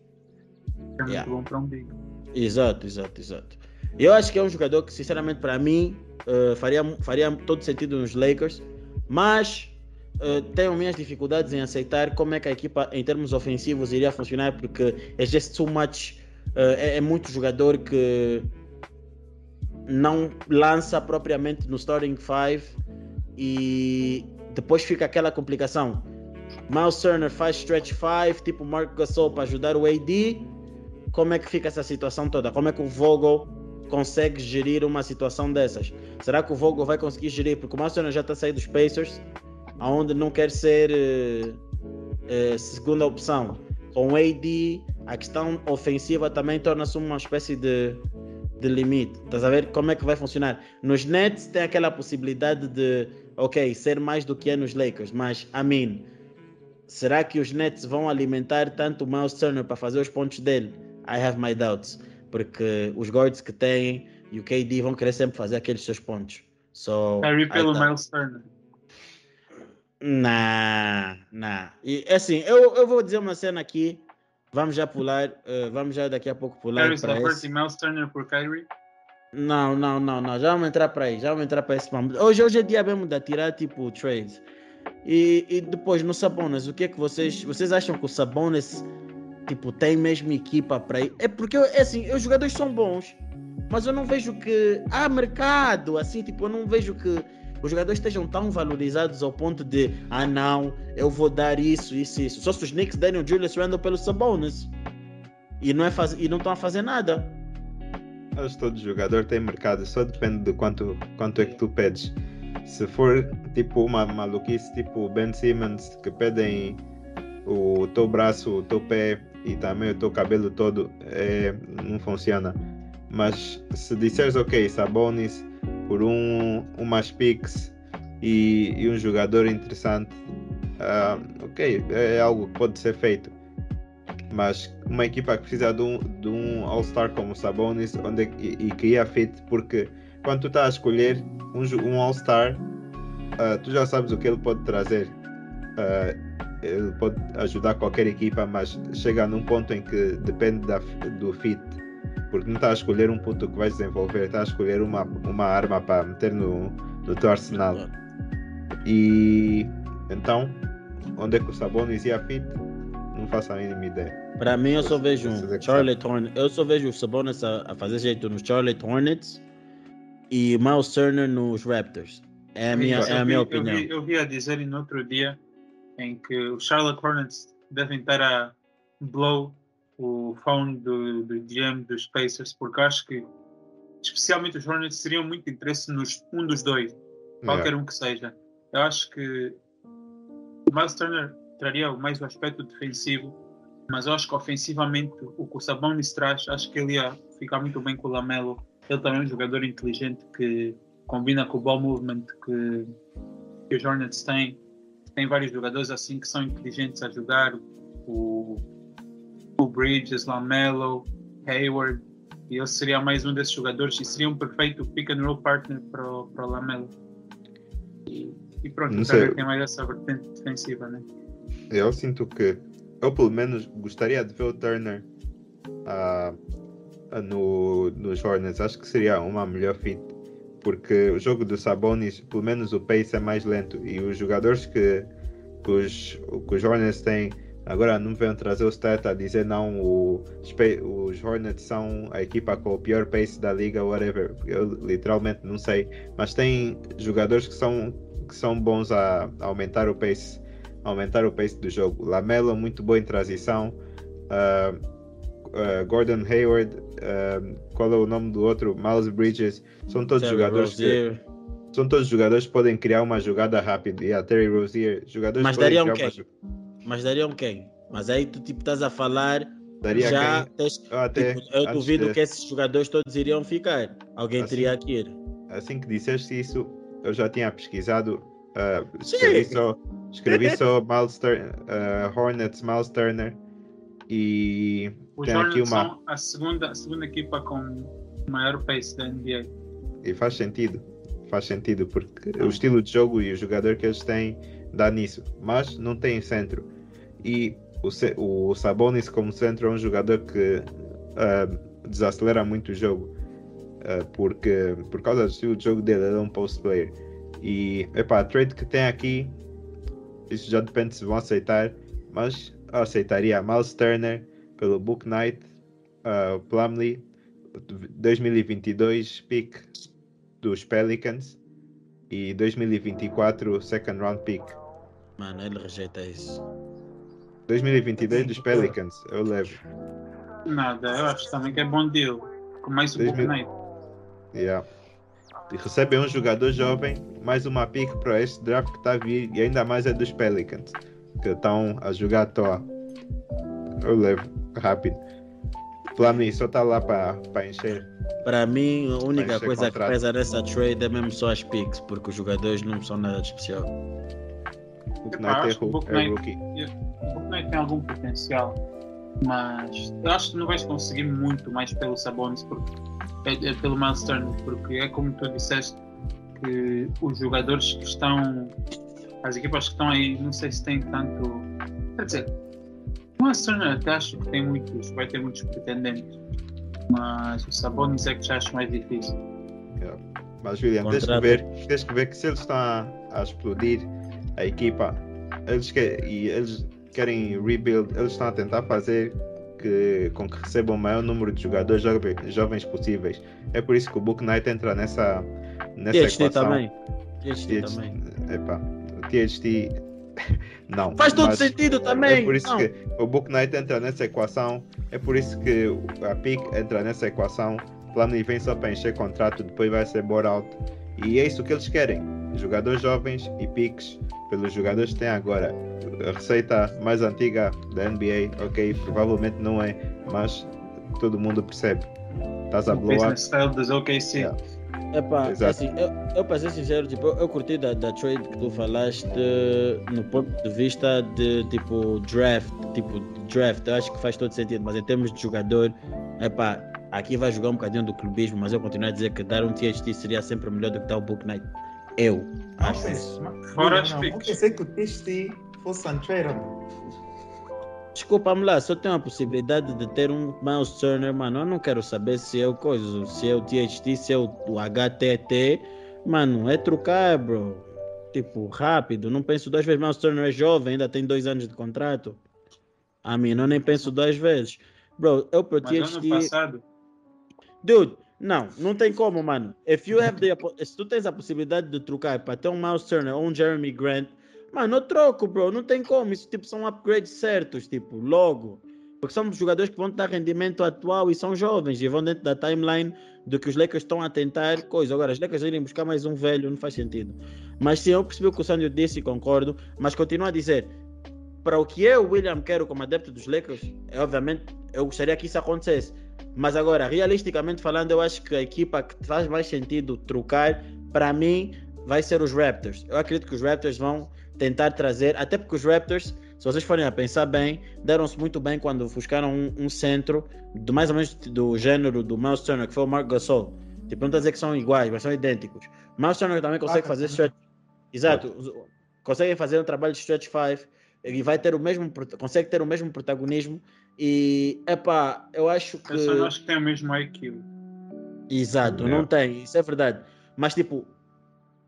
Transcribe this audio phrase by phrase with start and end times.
[0.78, 1.32] É muito Yeah.
[1.32, 1.88] bom para um big.
[2.34, 3.58] Exato, exato, exato.
[3.98, 5.96] Eu acho que é um jogador que, sinceramente, para mim,
[6.28, 8.62] eh, faria, faria todo sentido nos Lakers,
[9.08, 9.72] mas
[10.20, 14.11] eh, tenho minhas dificuldades em aceitar como é que a equipa, em termos ofensivos, iria
[14.11, 16.20] funcionar, porque é just too much.
[16.55, 18.43] eh, é, é muito jogador que
[19.88, 22.63] não lança propriamente no starting five
[23.38, 26.01] e depois fica aquela complicação.
[26.70, 30.41] Miles Turner faz stretch five, tipo Mark Gasol para ajudar o AD.
[31.11, 32.51] Como é que fica essa situação toda?
[32.51, 33.47] Como é que o Vogel
[33.89, 35.93] consegue gerir uma situação dessas?
[36.22, 37.57] Será que o Vogel vai conseguir gerir?
[37.57, 39.22] Porque o Miles Turner já está sair dos Pacers,
[39.80, 41.54] aonde não quer ser eh,
[42.28, 43.58] eh, segunda opção.
[43.94, 47.96] Com o AD, a questão ofensiva também torna-se uma espécie de,
[48.60, 49.20] de limite.
[49.26, 50.62] Estás a ver como é que vai funcionar?
[50.84, 53.08] Nos Nets tem aquela possibilidade de,
[53.38, 56.00] ok, ser mais do que é nos Lakers, mas, I mean,
[56.88, 60.74] será que os Nets vão alimentar tanto o Miles Turner para fazer os pontos dele?
[61.08, 62.00] I have my doubts.
[62.32, 66.44] Porque os guards que têm e o KD vão querer sempre fazer aqueles seus pontos.
[66.74, 67.86] So, Kyrie pelo doubt.
[67.86, 68.42] Miles Turner.
[70.08, 71.74] Nah, nah.
[71.84, 73.99] E assim, eu, eu vou dizer uma cena aqui.
[74.53, 78.08] Vamos já pular, eh, vamos já daqui a pouco pular Harris para e Miles Turner
[78.10, 78.68] por Kyrie.
[79.34, 80.39] Não, não, não, não.
[80.39, 81.20] Já vamos entrar para aí.
[81.20, 82.20] Já vamos entrar para esse momento.
[82.20, 84.39] Hoje, hoje é dia mesmo de tirar tipo trades.
[85.08, 88.86] E, e depois no Sabonis, o que é que vocês vocês acham que o Sabonis
[89.47, 91.14] tipo tem mesmo equipa para ir?
[91.18, 93.16] É porque é assim, os jogadores são bons,
[93.72, 97.26] mas eu não vejo que há mercado assim, tipo, eu não vejo que
[97.62, 102.22] os jogadores estejam tão valorizados ao ponto de ah não, eu vou dar isso, isso,
[102.22, 102.41] isso.
[102.41, 104.70] Só se os Knicks derem o Julius Randle pelo Sabonis.
[105.62, 106.14] E não é faz...
[106.14, 107.26] estão a fazer nada.
[108.38, 112.14] Acho que todo jogador tem mercado, só depende de quanto, quanto é que tu pedes.
[112.66, 116.76] Se for tipo uma maluquice, tipo o Ben Simmons, que pedem
[117.45, 122.53] o teu braço, o teu pé e também o teu cabelo todo, é, não funciona.
[123.10, 125.45] Mas se disseres, ok, Sabonis
[125.88, 127.74] por um, umas picks
[128.22, 130.10] e, e um jogador interessante,
[130.80, 133.32] ah, ok, é algo que pode ser feito.
[134.34, 138.32] Mas uma equipa que precisa de um, de um All-Star como o Sabonis onde, é
[138.38, 139.88] e, e que ia fit, porque
[140.24, 141.24] quando tu estás a escolher
[141.54, 142.58] um, um All-Star,
[143.40, 145.08] ah, tu já sabes o que ele pode trazer.
[145.78, 146.16] Ah,
[146.64, 150.80] ele pode ajudar qualquer equipa, mas chega num ponto em que depende da,
[151.20, 151.60] do fit.
[152.32, 155.45] Porque não está a escolher um ponto que vais desenvolver, está a escolher uma, uma
[155.45, 156.70] arma para meter no,
[157.06, 157.78] no teu arsenal.
[158.86, 159.66] E
[160.10, 160.49] então,
[161.18, 162.43] onde é que o Sabonis ia fit?
[163.18, 164.14] Não faço a mínima ideia.
[164.38, 166.36] Para mim, eu só vejo é um que Charlotte Hornets.
[166.36, 169.41] Eu só vejo o Sabonis a, a fazer jeito nos Charlotte Hornets
[170.30, 172.22] e Miles Turner nos Raptors.
[172.53, 173.76] É a minha, Eu é a vi- minha eu opinião.
[173.78, 175.39] vi- Eu vi a dizer no outro dia
[175.97, 178.51] em que os Charlotte Hornets devem estar a
[178.99, 179.53] blow
[179.98, 183.26] o phone do, do GM dos Pacers, porque acho que
[184.04, 186.96] especialmente os Hornets teriam muito interesse nos um dos dois,
[187.43, 188.36] qualquer um que seja.
[188.74, 189.54] Eu acho que
[190.70, 193.34] o Miles Turner traria mais o aspecto defensivo,
[193.89, 197.60] mas eu acho que ofensivamente o que o Sabonis traz, acho que ele ia ficar
[197.60, 198.62] muito bem com o Lamelo.
[198.89, 200.76] Ele também é um jogador inteligente que
[201.08, 202.88] combina com o ball movement que,
[203.70, 204.60] que os Hornets têm.
[205.16, 207.56] Tem vários jogadores assim que são inteligentes a jogar.
[208.08, 208.58] O
[209.76, 211.06] Bridges, Lamelo,
[211.48, 212.02] Hayward.
[212.50, 215.80] E ele seria mais um desses jogadores e seria um perfeito pick and roll partner
[215.92, 216.90] para o, Lamelo.
[218.08, 218.32] E,
[218.64, 219.20] e pronto, Não o sei.
[219.20, 221.02] Turner tem mais essa vertente defensiva, né?
[221.72, 222.58] Eu sinto que
[223.02, 225.04] eu pelo menos gostaria de ver o Turner
[225.88, 226.34] ah,
[227.24, 228.62] no, nos Hornets.
[228.62, 230.00] Acho que seria uma melhor fit.
[230.62, 233.80] Porque o jogo do Sabonis, pelo menos o pace é mais lento.
[233.86, 235.06] E os jogadores que,
[235.64, 237.32] que, os, que os Hornets têm
[237.66, 240.24] agora não vêm trazer o stat a dizer não, o,
[241.07, 244.36] os Hornets são a equipa com o pior pace da liga, whatever.
[244.45, 245.88] Eu literalmente não sei.
[246.18, 247.93] Mas tem jogadores que são,
[248.28, 250.43] que são bons a, a aumentar o pace
[250.86, 252.05] aumentar o pace do jogo.
[252.05, 253.74] Lamelo muito bom em transição.
[254.30, 254.74] Ah,
[255.53, 257.41] ah, Gordon Hayward, ah,
[257.74, 258.76] qual é o nome do outro?
[258.76, 259.63] Miles Bridges.
[259.88, 261.26] São todos Terry jogadores que Rozier.
[261.74, 264.05] são todos jogadores que podem criar uma jogada rápida.
[264.05, 266.26] E a Terry Rozier, jogadores Mas que podem criar uma quem?
[266.86, 267.70] Mas dariam quem?
[267.92, 269.46] Mas aí tu tipo estás a falar,
[269.82, 270.54] Daria já quem?
[270.56, 273.96] tens, Eu até tipo, eu duvido de- que esses jogadores todos iriam ficar.
[274.16, 274.56] Alguém Assim.
[274.56, 275.12] teria que ir.
[275.50, 276.66] assim que disseste isso,
[277.04, 278.22] eu já tinha pesquisado.
[278.56, 279.16] ah, Sim.
[279.18, 279.78] escrevi só,
[280.12, 283.36] escrevi só Miles Turner, ah, Hornets, Miles Turner
[284.10, 285.84] e Os tem aqui Hornets uma.
[285.84, 287.86] são a segunda, a segunda equipa com
[288.30, 289.46] maior pace da NBA.
[290.04, 290.82] E faz sentido.
[291.30, 294.38] Faz sentido, porque o estilo de jogo e o jogador que eles têm
[294.74, 295.24] dá nisso.
[295.42, 296.64] Mas não tem centro.
[297.26, 300.62] E o, o Sabonis como centro é um jogador que
[301.18, 301.48] ah,
[301.90, 303.18] desacelera muito o jogo.
[303.84, 306.94] ah, porque por causa do estilo de jogo dele, ele é um post player.
[307.42, 309.28] E epá, a trade que tem aqui,
[310.30, 311.74] isso já depende se vão aceitar.
[312.12, 314.24] Mas aceitaria Miles Turner
[314.58, 315.40] pelo Book Knight,
[316.04, 317.04] ah, Plumlee,
[317.96, 319.58] 2022 pick
[320.42, 321.40] dos Pelicans
[322.12, 324.44] e 2024 second round pick.
[325.18, 326.44] Mano, ele rejeita isso.
[327.48, 329.54] 2022 dos Pelicans, eu levo.
[330.46, 332.20] Nada, eu acho também que é bom deal.
[332.62, 333.50] Com mais um Knight.
[334.34, 334.66] Yeah.
[335.52, 339.30] E recebem um jogador jovem, mais uma pick para este draft que está a vir
[339.34, 340.72] e ainda mais é dos Pelicans,
[341.22, 342.64] que estão a jogar à toa.
[343.84, 344.28] Eu levo,
[344.58, 344.96] rápido.
[345.96, 347.86] Flamengo só está lá para encher.
[348.24, 349.91] Para mim, a única coisa que contrato.
[349.91, 353.28] pesa nessa trade é mesmo só as picks, porque os jogadores não são nada de
[353.28, 353.64] especial.
[355.04, 356.38] O Epá, Knight é, acho que o ru- Book é Knight- rookie.
[357.02, 358.56] O Book Knight tem algum potencial,
[359.26, 362.72] mas eu acho que não vais conseguir muito mais pelo Sabonis, porque,
[363.28, 365.78] é, é pelo Miles Turner, porque é como tu disseste
[366.43, 368.50] que os jogadores que estão,
[369.24, 371.41] as equipas que estão aí, não sei se têm tanto.
[371.98, 372.34] Quer dizer,
[373.20, 376.20] o Miles Turner até acho que tem muitos, vai ter muitos pretendentes,
[376.91, 379.18] mas o Sabonis é que já acho mais difícil.
[380.43, 383.80] Mas William, tens que, ver, tens que ver que se eles estão a, a explodir
[384.38, 384.96] a equipa
[385.48, 389.14] eles que, e eles querem rebuild, eles estão a tentar fazer
[389.60, 393.22] que, com que recebam o maior número de jogadores jove- jovens possíveis.
[393.54, 395.24] É por isso que o Book Knight entra nessa,
[395.76, 396.44] nessa THT equação.
[396.44, 396.72] também.
[397.22, 398.04] THT THT também.
[398.34, 398.62] Epá,
[398.98, 399.82] o THT
[400.70, 400.96] não.
[400.96, 402.24] Faz todo sentido É também.
[402.24, 402.58] por isso Não.
[402.58, 404.64] que o Book Knight entra nessa equação.
[404.92, 405.68] É por isso que
[406.10, 407.58] a PIC entra nessa equação.
[407.94, 410.48] Plumlee vem só para encher contrato, depois vai ser bought out.
[411.06, 412.02] E é isso que eles querem.
[412.38, 415.54] Jogadores jovens e piques pelos jogadores que têm agora.
[416.08, 419.76] A receita mais antiga da NBA, ok, provavelmente não é,
[420.12, 420.48] mas
[421.00, 421.86] todo mundo percebe.
[422.46, 422.98] Estás a O blow up.
[422.98, 424.20] business style dos OKC.
[424.20, 424.38] Yeah.
[424.94, 425.52] Epá, Exato.
[425.52, 428.50] assim, eu, eu para ser sincero, tipo, eu, eu curti da, da trade que tu
[428.50, 429.08] falaste
[429.92, 433.00] no ponto de vista de tipo draft, tipo
[433.34, 435.74] draft, eu acho que faz todo sentido, mas em termos de jogador,
[436.22, 436.62] epá,
[436.92, 439.52] aqui vai jogar um bocadinho do clubismo, mas eu continuo a dizer que dar um
[439.54, 441.46] THT seria sempre melhor do que dar o Book Night.
[441.98, 442.26] Eu
[442.58, 443.22] acho isso.
[443.54, 444.28] Fora não, picks.
[444.28, 446.66] Eu pensei que o TXT fosse untradeable.
[447.93, 451.39] Desculpa-me lá, só tenho a possibilidade de ter um Miles Turner, mano.
[451.39, 454.30] Eu não quero saber se é o coisa, se é o THT, se é o,
[454.48, 455.62] o HTT.
[456.06, 457.56] Mano, é trocar, bro.
[458.12, 459.10] Tipo, rápido.
[459.10, 459.80] Não penso duas vezes.
[459.80, 462.18] Miles Turner é jovem, ainda tem dois anos de contrato.
[463.02, 464.58] A mim, eu nem penso duas vezes.
[465.00, 466.10] Bro, eu pro Mas ano THT.
[466.10, 466.64] passado,
[467.64, 469.53] Dude, não, não tem como, mano.
[469.68, 470.36] If you have the,
[470.66, 473.72] se tu tens a possibilidade de trocar para ter um Miles Turner ou um Jeremy
[473.72, 474.07] Grant,
[474.53, 475.51] mano, eu troco, bro.
[475.51, 476.13] Não tem como.
[476.13, 478.61] Isso tipo são upgrades certos, tipo, logo.
[479.01, 482.36] Porque são jogadores que vão dar rendimento atual e são jovens e vão dentro da
[482.36, 482.93] timeline
[483.28, 484.93] do que os Lakers estão a tentar coisa.
[484.93, 487.13] Agora, os Lakers irem buscar mais um velho não faz sentido.
[487.59, 490.68] Mas sim, eu percebi o que o Sandro disse e concordo, mas continuo a dizer,
[491.43, 495.26] para o que eu, William, quero como adepto dos Lakers, é, obviamente eu gostaria que
[495.26, 495.93] isso acontecesse.
[496.36, 501.14] Mas agora, realisticamente falando, eu acho que a equipa que faz mais sentido trocar, para
[501.14, 501.54] mim,
[501.86, 502.86] vai ser os Raptors.
[502.90, 506.84] Eu acredito que os Raptors vão tentar trazer, até porque os Raptors, se vocês forem
[506.86, 511.14] a pensar bem, deram-se muito bem quando buscaram um, um centro do mais ou menos
[511.14, 513.54] do gênero do Miles Turner, que foi o Mark Gasol.
[513.88, 515.66] Tipo, não estou a dizer que são iguais, mas são idênticos.
[515.98, 517.12] Miles Turner também consegue Ah, fazer tá.
[517.12, 517.34] stretch.
[517.94, 518.66] Exato.
[519.04, 520.68] Consegue fazer um trabalho de stretch 5
[521.04, 523.62] e vai ter o mesmo, consegue ter o mesmo protagonismo.
[523.98, 525.93] E, epá, eu acho que.
[525.93, 527.34] não acho que tem o mesmo IQ.
[528.30, 528.89] Exato, É.
[528.89, 530.00] não tem, isso é verdade.
[530.36, 530.86] Mas tipo,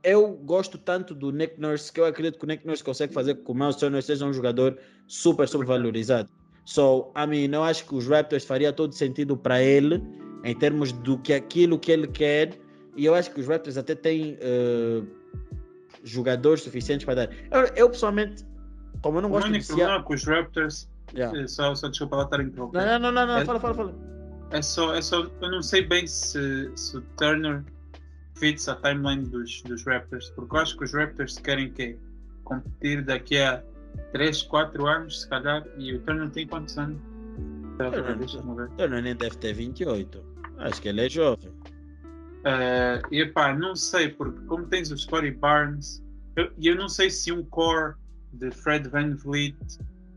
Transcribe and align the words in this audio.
eu 0.03 0.34
gosto 0.43 0.78
tanto 0.78 1.13
do 1.13 1.32
Nick 1.32 1.59
Nurse 1.59 1.91
que 1.93 1.99
eu 1.99 2.05
acredito 2.05 2.38
que 2.39 2.45
o 2.45 2.47
Nick 2.47 2.65
Nurse 2.65 2.84
consegue 2.84 3.13
fazer 3.13 3.36
com 3.36 3.43
que 3.45 3.51
o 3.51 3.55
Miles 3.55 3.75
Turner 3.75 4.01
seja 4.03 4.25
um 4.25 4.34
jogador 4.34 4.78
super 5.07 5.47
sobrevalorizado. 5.47 6.30
So, 6.65 7.13
I 7.15 7.25
mean, 7.25 7.55
eu 7.55 7.63
acho 7.63 7.86
que 7.86 7.95
os 7.95 8.07
Raptors 8.07 8.43
faria 8.43 8.73
todo 8.73 8.91
sentido 8.93 9.38
para 9.38 9.61
ele 9.61 10.03
em 10.43 10.53
termos 10.55 10.91
do 10.91 11.17
que 11.19 11.34
aquilo 11.34 11.80
que 11.80 11.91
ele 11.91 12.07
quer. 12.07 12.57
E 12.97 13.05
eu 13.05 13.13
acho 13.15 13.32
que 13.32 13.39
os 13.39 13.47
Raptors 13.47 13.78
até 13.78 13.95
têm 13.95 14.38
eh, 14.41 15.01
jogadores 16.03 16.63
suficientes 16.63 17.05
para 17.05 17.28
dar. 17.28 17.30
Eu, 17.51 17.61
eu, 17.75 17.89
pessoalmente, 17.89 18.43
como 19.01 19.19
eu 19.19 19.21
não 19.21 19.30
O 19.30 19.34
gosto 19.34 19.45
de 19.45 19.49
único 19.51 19.61
viciar... 19.65 19.78
problema 19.88 20.03
com 20.03 20.13
os 20.13 20.23
Raptors, 20.25 20.89
Yeah. 21.14 21.39
eh, 21.39 21.47
só, 21.47 21.74
só 21.76 21.88
desculpa 21.88 22.18
lá 22.18 22.24
estar 22.24 22.41
interrompendo, 22.41 22.86
Não, 22.86 22.99
não, 22.99 23.12
não, 23.12 23.26
não, 23.26 23.28
não, 23.28 23.38
É- 23.41 23.45
fala, 23.45 23.60
fala, 23.60 23.74
fala. 23.76 23.95
é 24.51 24.62
só, 24.62 24.93
é 24.93 25.01
só, 25.01 25.24
eu 25.41 25.51
não 25.51 25.62
sei 25.62 25.86
bem 25.86 26.05
se, 26.05 26.72
se 26.76 26.97
o 26.97 27.01
Turner 27.18 27.64
fits 28.36 28.68
a 28.68 28.76
timeline 28.76 29.24
dos, 29.26 29.62
dos 29.64 29.86
Raptors, 29.86 30.30
porque 30.32 30.55
eu 30.55 30.60
acho 30.60 30.78
que 30.78 30.84
os 30.84 30.93
Raptors 30.93 31.38
querem 31.39 31.72
que 31.72 31.97
competir 32.43 33.03
daqui 33.03 33.38
a 33.39 33.64
3, 34.12 34.43
4 34.43 34.86
anos, 34.88 35.22
se 35.22 35.30
calhar, 35.30 35.66
e 35.78 35.93
o 35.95 35.99
Turner 36.01 36.30
tem 36.30 36.45
quantos 36.47 36.78
anos? 36.78 36.99
O 37.80 38.68
Turner 38.78 39.01
nem 39.03 39.16
deve 39.16 39.38
ter 39.38 39.53
28. 39.53 40.24
Acho 40.60 40.82
que 40.82 40.89
ele 40.89 41.05
é 41.05 41.10
jovem. 41.10 41.49
Uh, 41.49 43.01
e 43.14 43.26
pá, 43.26 43.53
não 43.53 43.76
sei, 43.76 44.10
porque 44.10 44.39
como 44.45 44.66
tens 44.68 44.91
o 44.91 44.97
Scottie 44.97 45.32
Barnes, 45.32 46.03
eu, 46.36 46.51
eu 46.62 46.76
não 46.76 46.88
sei 46.88 47.10
se 47.10 47.32
um 47.32 47.43
core 47.43 47.95
de 48.34 48.51
Fred 48.51 48.88
Van 48.89 49.16
Vliet, 49.16 49.58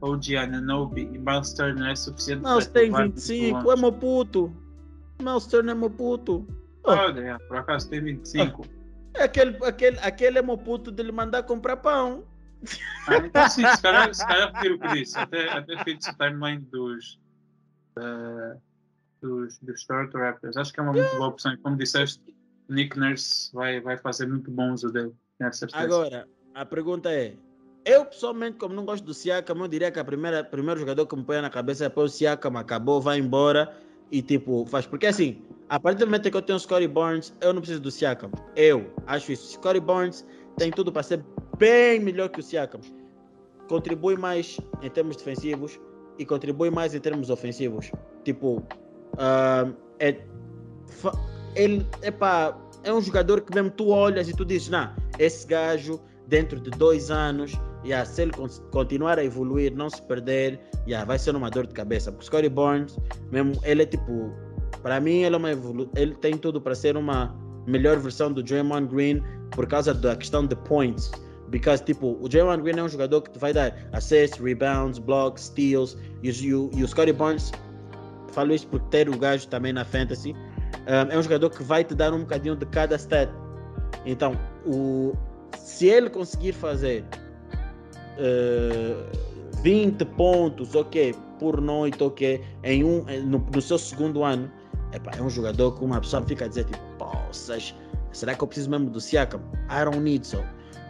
OG 0.01 0.37
Ananobi 0.37 1.03
e 1.03 1.19
Miles 1.19 1.53
Turner 1.53 1.91
é 1.91 1.97
suficiente 1.97 2.43
Miles 2.43 2.67
tem 2.69 2.93
25, 2.93 3.73
é 3.73 3.77
meu 3.77 3.93
puto. 3.93 4.53
Miles 5.21 5.47
Turner 5.47 5.75
é 5.75 5.79
meu 5.79 5.91
puto. 5.91 6.47
Oh. 6.85 6.91
Olha, 6.91 7.39
por 7.47 7.59
acaso 7.59 7.89
tem 7.91 8.03
25. 8.03 8.67
É 9.15 9.25
aquele, 9.25 9.57
aquele, 9.65 9.99
aquele 9.99 10.39
é 10.39 10.43
meu 10.43 10.57
puto 10.57 10.91
de 10.91 11.03
lhe 11.03 11.13
mandar 11.13 11.43
comprar 11.43 11.77
pão. 11.77 12.25
Ah, 13.07 13.17
então 13.17 13.49
sim, 13.49 13.67
se 13.67 13.83
calhar, 13.83 14.15
se 14.15 14.27
calhar 14.27 14.51
o 14.51 14.79
que 14.79 14.89
disse. 14.89 15.19
Até, 15.19 15.49
até 15.49 15.85
fiz 15.85 16.07
o 16.07 16.17
timeline 16.17 16.63
dos, 16.71 17.19
uh, 17.99 18.61
dos, 19.21 19.59
dos 19.59 19.85
Toronto 19.85 20.17
Raptors. 20.17 20.57
Acho 20.57 20.73
que 20.73 20.81
é 20.81 20.83
uma 20.83 20.93
muito 20.93 21.17
boa 21.17 21.29
opção. 21.29 21.57
Como 21.63 21.77
disseste, 21.77 22.23
Nick 22.69 22.99
Nurse 22.99 23.53
vai, 23.53 23.81
vai 23.81 23.97
fazer 23.97 24.27
muito 24.27 24.51
bom 24.51 24.73
uso 24.73 24.91
dele. 24.91 25.13
Agora, 25.73 26.29
a 26.55 26.67
pergunta 26.67 27.11
é: 27.11 27.35
eu 27.85 28.05
pessoalmente, 28.05 28.59
como 28.59 28.75
não 28.75 28.85
gosto 28.85 29.05
do 29.05 29.15
Siakam, 29.15 29.57
eu 29.59 29.69
diria 29.69 29.91
que 29.91 30.03
primeira 30.05 30.45
primeiro 30.45 30.81
jogador 30.81 31.07
que 31.07 31.17
me 31.17 31.25
põe 31.25 31.41
na 31.41 31.51
cabeça 31.51 31.87
é 31.87 31.93
o 31.95 32.09
Siakam 32.09 32.57
acabou, 32.57 33.01
vai 33.01 33.19
embora 33.19 33.75
e 34.11 34.21
tipo 34.23 34.67
faz. 34.67 34.87
Porque 34.87 35.07
assim, 35.07 35.43
a 35.69 35.79
partir 35.79 36.01
do 36.01 36.07
momento 36.07 36.31
que 36.31 36.37
eu 36.37 36.43
tenho 36.43 36.57
o 36.57 36.61
Scottie 36.61 36.89
Barnes, 36.89 37.35
eu 37.41 37.53
não 37.53 37.61
preciso 37.61 37.81
do 37.81 37.91
Siakam. 37.91 38.31
Eu 38.55 38.93
acho 39.07 39.33
isso. 39.33 39.53
Scottie 39.53 39.81
Barnes 39.81 40.27
tem 40.57 40.71
tudo 40.71 40.93
para 40.93 41.03
ser 41.03 41.25
bem 41.59 42.01
melhor 42.01 42.29
que 42.29 42.41
o 42.41 42.43
Siakam. 42.43 42.81
Contribui 43.69 44.17
mais 44.17 44.59
em 44.83 44.91
termos 44.91 45.17
defensivos 45.17 45.81
e 46.19 46.27
contribui 46.27 46.71
mais 46.71 46.95
em 46.95 47.01
termos 47.01 47.31
ofensivos. 47.31 47.91
Tipo, 48.25 48.57
uh, 49.15 49.75
é, 49.99 50.21
ele 51.55 51.87
epá, 52.03 52.59
é 52.83 52.93
um 52.93 53.01
jogador 53.01 53.41
que 53.41 53.55
mesmo 53.55 53.71
tu 53.71 53.89
olhas 53.89 54.29
e 54.29 54.35
tu 54.35 54.45
dizes, 54.45 54.69
não, 54.69 54.95
esse 55.19 55.47
gajo 55.47 56.01
dentro 56.27 56.61
de 56.61 56.71
dois 56.71 57.11
anos, 57.11 57.53
yeah, 57.85 58.05
se 58.05 58.23
ele 58.23 58.33
continuar 58.71 59.19
a 59.19 59.25
evoluir, 59.25 59.75
não 59.75 59.89
se 59.89 60.01
perder, 60.03 60.61
yeah, 60.87 61.07
vai 61.07 61.19
ser 61.19 61.35
uma 61.35 61.51
dor 61.51 61.67
de 61.67 61.75
cabeça. 61.75 62.11
Porque 62.11 62.27
Scottie 62.27 62.49
Barnes, 62.49 62.97
mesmo, 63.31 63.55
ele 63.65 63.83
é 63.83 63.87
tipo, 63.87 64.33
para 64.83 65.01
mim, 65.01 65.23
ele, 65.23 65.35
é 65.35 65.39
uma 65.39 65.51
evolu 65.51 65.91
ele 65.97 66.15
tem 66.15 66.37
tudo 66.37 66.61
para 66.61 66.75
ser 66.75 66.97
uma 66.97 67.35
melhor 67.67 67.99
versão 67.99 68.33
do 68.33 68.43
Draymond 68.43 68.89
Green 68.89 69.23
por 69.51 69.67
causa 69.67 69.93
da 69.93 70.17
questão 70.17 70.47
de 70.47 70.57
points. 70.57 71.11
Because, 71.49 71.83
tipo, 71.85 72.17
o 72.21 72.29
Draymond 72.29 72.63
Green 72.63 72.79
é 72.79 72.83
um 72.83 72.89
jogador 72.89 73.23
que 73.23 73.31
te 73.31 73.39
vai 73.39 73.53
dar 73.53 73.77
assists, 73.93 74.41
rebounds, 74.41 74.99
blocks, 74.99 75.45
steals. 75.45 75.97
E, 76.23 76.31
e, 76.31 76.49
e 76.49 76.85
o 76.85 76.89
Scottie 76.89 77.13
Barnes, 77.13 77.51
falo 78.33 78.55
isso 78.55 78.67
por 78.69 78.81
ter 78.83 79.09
o 79.09 79.19
gajo 79.19 79.49
também 79.49 79.73
na 79.73 79.85
fantasy, 79.85 80.35
um, 80.87 81.13
é 81.13 81.19
um 81.19 81.23
jogador 81.23 81.51
que 81.51 81.63
vai 81.63 81.83
te 81.83 81.95
dar 81.95 82.13
um 82.13 82.21
bocadinho 82.21 82.57
de 82.57 82.67
cada 82.67 82.97
stat. 82.97 83.31
Então, 84.07 84.39
o, 84.65 85.13
se 85.59 85.87
ele 85.87 86.09
conseguir 86.09 86.53
fazer 86.53 87.05
uh, 88.21 89.11
eh, 89.57 89.61
20 89.63 90.05
pontos, 90.05 90.75
ok, 90.75 91.15
por 91.39 91.61
noite, 91.61 92.03
ok, 92.03 92.43
em 92.63 92.85
um, 92.85 93.05
no, 93.25 93.39
no 93.39 93.63
seu 93.63 93.79
segundo 93.79 94.23
ano, 94.23 94.51
epa, 94.93 95.11
é 95.17 95.23
um 95.23 95.31
jogador 95.31 95.73
que 95.77 95.85
uma 95.85 96.01
pessoa 96.01 96.23
fica 96.23 96.45
a 96.45 96.49
dizer, 96.49 96.65
tipo, 96.65 96.79
poças, 96.99 97.75
será 98.13 98.35
que 98.35 98.43
eu 98.43 98.47
preciso 98.47 98.71
mesmo 98.71 98.91
do 98.91 99.01
Siakam? 99.01 99.41
I 99.71 99.85
don't 99.85 100.01
need 100.01 100.27
so. 100.27 100.43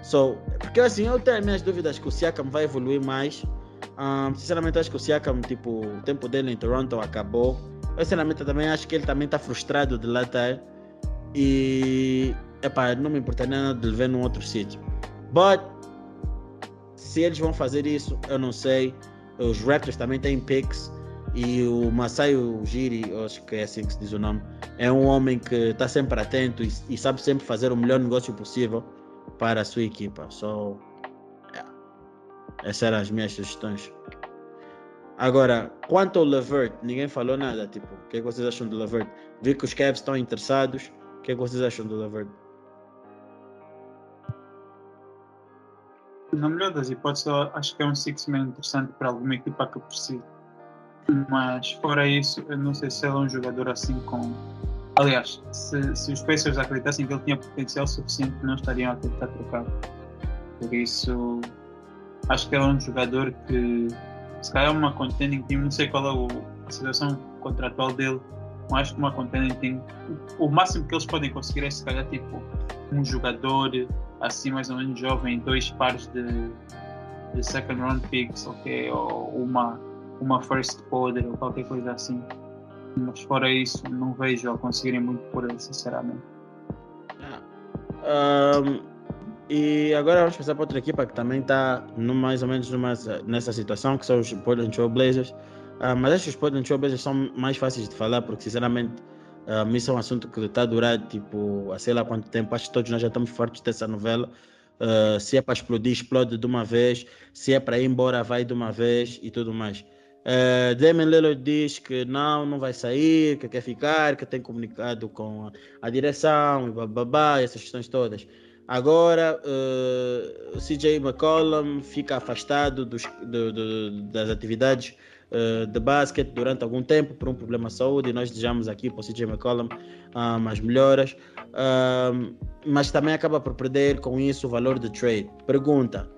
So, 0.02 0.36
porque 0.58 0.80
assim, 0.80 1.06
eu 1.06 1.18
tenho 1.20 1.44
minhas 1.44 1.62
dúvidas 1.62 1.98
que 1.98 2.08
o 2.08 2.10
Siakam 2.10 2.50
vai 2.50 2.64
evoluir 2.64 3.04
mais. 3.04 3.44
Um, 3.98 4.34
sinceramente, 4.34 4.78
acho 4.78 4.90
que 4.90 4.96
o 4.96 4.98
Siakam, 4.98 5.40
tipo, 5.42 5.84
o 5.84 6.02
tempo 6.02 6.26
dele 6.28 6.52
em 6.52 6.56
Toronto 6.56 6.98
acabou. 7.00 7.58
Eu, 7.96 8.04
sinceramente, 8.04 8.44
também 8.44 8.68
acho 8.68 8.88
que 8.88 8.94
ele 8.94 9.04
também 9.04 9.26
está 9.26 9.38
frustrado 9.38 9.98
de 9.98 10.06
lá 10.06 10.22
estar. 10.22 10.58
E 11.34 12.34
epá, 12.62 12.94
não 12.94 13.10
me 13.10 13.18
importa 13.18 13.46
nada 13.46 13.74
de 13.74 13.94
ver 13.94 14.08
num 14.08 14.22
outro 14.22 14.42
sítio. 14.42 14.80
But 15.32 15.60
se 17.00 17.22
eles 17.22 17.38
vão 17.38 17.52
fazer 17.52 17.86
isso, 17.86 18.18
eu 18.28 18.38
não 18.38 18.52
sei. 18.52 18.94
Os 19.38 19.58
Raptors 19.62 19.96
também 19.96 20.20
têm 20.20 20.38
picks. 20.38 20.92
E 21.34 21.62
o 21.62 21.90
Masai 21.90 22.36
Ujiri, 22.36 23.04
acho 23.24 23.42
que 23.46 23.56
é 23.56 23.62
assim 23.62 23.84
que 23.84 23.92
se 23.94 24.00
diz 24.00 24.12
o 24.12 24.18
nome, 24.18 24.42
é 24.78 24.90
um 24.92 25.06
homem 25.06 25.38
que 25.38 25.70
está 25.70 25.88
sempre 25.88 26.20
atento 26.20 26.62
e, 26.62 26.70
e, 26.88 26.98
sabe 26.98 27.22
sempre 27.22 27.46
fazer 27.46 27.72
o 27.72 27.76
melhor 27.76 28.00
negócio 28.00 28.34
possível 28.34 28.82
para 29.38 29.60
a 29.60 29.64
sua 29.64 29.82
equipa. 29.82 30.26
So, 30.28 30.76
yeah. 31.52 31.72
Essas 32.64 32.82
eram 32.82 32.98
as 32.98 33.10
minhas 33.10 33.32
sugestões. 33.32 33.92
Agora, 35.18 35.72
quanto 35.88 36.18
ao 36.18 36.24
Levert, 36.24 36.74
ninguém 36.82 37.08
falou 37.08 37.36
nada. 37.36 37.66
Tipo, 37.66 37.94
o 37.94 38.08
que, 38.08 38.18
é 38.18 38.20
que 38.20 38.26
vocês 38.26 38.46
acham 38.46 38.68
do 38.68 38.76
Levert? 38.76 39.08
Vi 39.40 39.54
que 39.54 39.64
os 39.64 39.72
Cavs 39.72 40.00
estão 40.00 40.16
interessados. 40.16 40.92
O 41.18 41.22
que, 41.22 41.32
é 41.32 41.34
que 41.34 41.40
vocês 41.40 41.62
acham 41.62 41.86
do 41.86 41.96
Levert? 41.96 42.28
Na 46.32 46.48
melhor 46.48 46.72
das 46.72 46.90
hipóteses, 46.90 47.26
acho 47.54 47.76
que 47.76 47.82
é 47.82 47.86
um 47.86 47.94
six-man 47.94 48.48
interessante 48.48 48.92
para 48.98 49.08
alguma 49.08 49.34
equipa 49.34 49.66
que 49.66 49.80
precise. 49.80 50.22
Mas, 51.28 51.72
fora 51.72 52.06
isso, 52.06 52.44
eu 52.48 52.56
não 52.56 52.72
sei 52.72 52.90
se 52.90 53.06
ele 53.06 53.14
é 53.14 53.18
um 53.18 53.28
jogador 53.28 53.68
assim 53.68 53.98
com. 54.00 54.32
Aliás, 54.96 55.42
se, 55.50 55.96
se 55.96 56.12
os 56.12 56.22
Pacers 56.22 56.56
acreditassem 56.58 57.06
que 57.06 57.12
ele 57.12 57.22
tinha 57.22 57.36
potencial 57.36 57.86
suficiente, 57.86 58.34
não 58.42 58.54
estariam 58.54 58.92
a 58.92 58.96
tentar 58.96 59.26
trocar. 59.28 59.64
Por 60.60 60.72
isso, 60.74 61.40
acho 62.28 62.48
que 62.48 62.54
ele 62.54 62.64
é 62.64 62.66
um 62.66 62.80
jogador 62.80 63.32
que, 63.46 63.88
se 64.42 64.52
calhar, 64.52 64.72
uma 64.72 64.92
contending 64.92 65.42
team, 65.42 65.62
não 65.62 65.70
sei 65.70 65.88
qual 65.88 66.06
é 66.06 66.12
o, 66.12 66.28
a 66.66 66.70
situação 66.70 67.16
contratual 67.40 67.92
dele, 67.92 68.20
mas 68.70 68.82
acho 68.82 68.94
que 68.94 69.00
uma 69.00 69.10
contending 69.10 69.54
team, 69.54 69.82
o, 70.38 70.46
o 70.46 70.50
máximo 70.50 70.86
que 70.86 70.94
eles 70.94 71.06
podem 71.06 71.32
conseguir 71.32 71.64
é, 71.64 71.70
se 71.70 71.84
calhar, 71.84 72.04
tipo, 72.06 72.42
um 72.92 73.04
jogador 73.04 73.70
assim 74.20 74.50
mais 74.50 74.70
ou 74.70 74.76
menos 74.76 74.98
jovem, 74.98 75.38
dois 75.40 75.70
pares 75.70 76.06
de, 76.08 76.50
de 77.34 77.42
second 77.42 77.80
round 77.80 78.06
picks, 78.08 78.46
ok? 78.46 78.90
Ou 78.90 79.28
uma, 79.42 79.78
uma 80.20 80.42
first 80.42 80.80
order 80.90 81.26
ou 81.26 81.36
qualquer 81.36 81.64
coisa 81.64 81.92
assim. 81.92 82.22
Mas 82.96 83.22
fora 83.22 83.50
isso, 83.50 83.82
não 83.90 84.12
vejo 84.14 84.50
a 84.50 84.58
conseguirem 84.58 85.00
muito 85.00 85.22
por 85.30 85.44
ele, 85.44 85.58
sinceramente. 85.58 86.20
Um, 88.00 88.80
e 89.48 89.94
agora 89.94 90.20
vamos 90.20 90.36
passar 90.36 90.54
para 90.54 90.62
outra 90.62 90.78
equipa 90.78 91.04
que 91.06 91.12
também 91.12 91.40
está 91.40 91.84
mais 91.96 92.42
ou 92.42 92.48
menos 92.48 92.70
numa, 92.70 92.94
nessa 93.26 93.52
situação, 93.52 93.98
que 93.98 94.06
são 94.06 94.20
os 94.20 94.32
Portland 94.32 94.70
Trail 94.70 94.88
Blazers. 94.88 95.30
Uh, 95.80 95.96
mas 95.96 96.14
acho 96.14 96.24
que 96.24 96.30
os 96.30 96.36
Portland 96.36 96.66
Trail 96.66 96.78
Blazers 96.78 97.02
são 97.02 97.30
mais 97.36 97.56
fáceis 97.56 97.88
de 97.88 97.94
falar, 97.94 98.22
porque 98.22 98.42
sinceramente 98.42 98.92
um, 99.46 99.76
isso 99.76 99.90
é 99.90 99.94
um 99.94 99.98
assunto 99.98 100.28
que 100.28 100.40
está 100.40 100.62
a 100.62 100.66
durar 100.66 100.98
tipo, 101.08 101.72
sei 101.78 101.94
lá 101.94 102.04
quanto 102.04 102.28
tempo. 102.30 102.54
Acho 102.54 102.66
que 102.66 102.72
todos 102.72 102.90
nós 102.90 103.00
já 103.00 103.08
estamos 103.08 103.30
fortes 103.30 103.60
dessa 103.62 103.86
novela. 103.88 104.30
Uh, 104.80 105.20
se 105.20 105.36
é 105.36 105.42
para 105.42 105.54
explodir, 105.54 105.92
explode 105.92 106.38
de 106.38 106.46
uma 106.46 106.64
vez. 106.64 107.04
Se 107.32 107.52
é 107.52 107.60
para 107.60 107.78
ir 107.78 107.84
embora, 107.84 108.22
vai 108.22 108.44
de 108.44 108.52
uma 108.52 108.72
vez 108.72 109.18
e 109.22 109.30
tudo 109.30 109.52
mais. 109.52 109.84
Uh, 110.20 110.74
Damon 110.76 111.04
Lillard 111.04 111.42
diz 111.42 111.78
que 111.78 112.04
não, 112.04 112.44
não 112.44 112.58
vai 112.58 112.72
sair, 112.72 113.38
que 113.38 113.48
quer 113.48 113.62
ficar, 113.62 114.16
que 114.16 114.26
tem 114.26 114.40
comunicado 114.40 115.08
com 115.08 115.46
a, 115.46 115.52
a 115.82 115.90
direção 115.90 116.68
e 116.68 116.86
babá, 116.86 117.40
essas 117.40 117.62
questões 117.62 117.88
todas. 117.88 118.26
Agora, 118.68 119.40
uh, 119.44 120.58
CJ 120.60 120.96
McCollum 120.96 121.82
fica 121.82 122.18
afastado 122.18 122.86
dos, 122.86 123.02
do, 123.22 123.52
do, 123.52 124.02
das 124.12 124.30
atividades 124.30 124.94
uh, 125.30 125.66
de 125.66 125.80
basquete 125.80 126.32
durante 126.32 126.62
algum 126.62 126.82
tempo 126.82 127.14
por 127.14 127.28
um 127.28 127.34
problema 127.34 127.68
de 127.68 127.74
saúde 127.74 128.10
e 128.10 128.12
nós 128.12 128.30
desejamos 128.30 128.68
aqui 128.68 128.90
para 128.90 129.00
o 129.00 129.04
CJ 129.04 129.24
McCollum 129.24 129.68
um, 130.14 130.48
as 130.48 130.60
melhoras, 130.60 131.16
um, 132.12 132.34
mas 132.66 132.90
também 132.90 133.14
acaba 133.14 133.40
por 133.40 133.54
perder 133.54 134.00
com 134.00 134.18
isso 134.18 134.46
o 134.46 134.50
valor 134.50 134.78
de 134.78 134.90
trade. 134.90 135.28
Pergunta: 135.46 136.08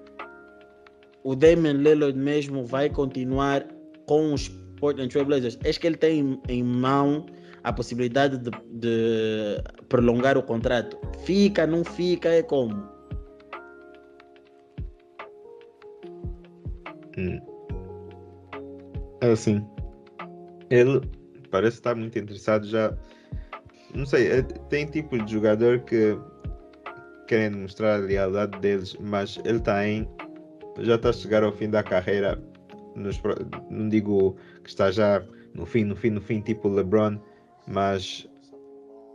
o 1.25 1.35
Damian 1.35 1.75
Lillard 1.75 2.19
mesmo 2.19 2.65
vai 2.65 2.89
continuar 2.89 3.67
com 4.07 4.33
os 4.33 4.49
Portland 4.79 5.09
Trail 5.11 5.27
Blazers? 5.27 5.59
É 5.63 5.73
que 5.73 5.87
ele 5.87 5.97
tem 5.97 6.41
em 6.49 6.63
mão 6.63 7.27
a 7.63 7.73
possibilidade 7.73 8.39
de, 8.39 8.51
de 8.73 9.63
prolongar 9.89 10.37
o 10.37 10.43
contrato? 10.43 10.99
Fica, 11.25 11.67
não 11.67 11.85
fica, 11.85 12.29
é 12.29 12.43
como? 12.43 12.91
Hum. 17.17 17.52
É 19.23 19.31
assim, 19.31 19.65
ele 20.69 21.01
parece 21.49 21.77
estar 21.77 21.95
muito 21.95 22.19
interessado 22.19 22.67
já. 22.67 22.93
Não 23.95 24.05
sei, 24.05 24.27
é, 24.27 24.43
tem 24.43 24.85
tipo 24.85 25.17
de 25.17 25.33
jogador 25.33 25.79
que 25.83 26.19
querem 27.29 27.61
mostrar 27.61 27.95
a 27.95 27.99
lealdade 27.99 28.59
deles, 28.59 28.97
mas 29.01 29.39
ele 29.45 29.59
está 29.59 29.87
em. 29.87 30.09
Já 30.81 30.97
está 30.97 31.11
a 31.11 31.13
chegar 31.13 31.45
ao 31.45 31.53
fim 31.53 31.71
da 31.71 31.85
carreira. 31.85 32.43
Nos, 32.97 33.23
não 33.71 33.89
digo 33.89 34.37
que 34.65 34.71
está 34.71 34.91
já 34.91 35.23
no 35.55 35.65
fim, 35.67 35.85
no 35.85 35.95
fim, 35.95 36.11
no 36.11 36.21
fim, 36.21 36.41
tipo 36.41 36.69
LeBron, 36.69 37.17
mas 37.69 38.29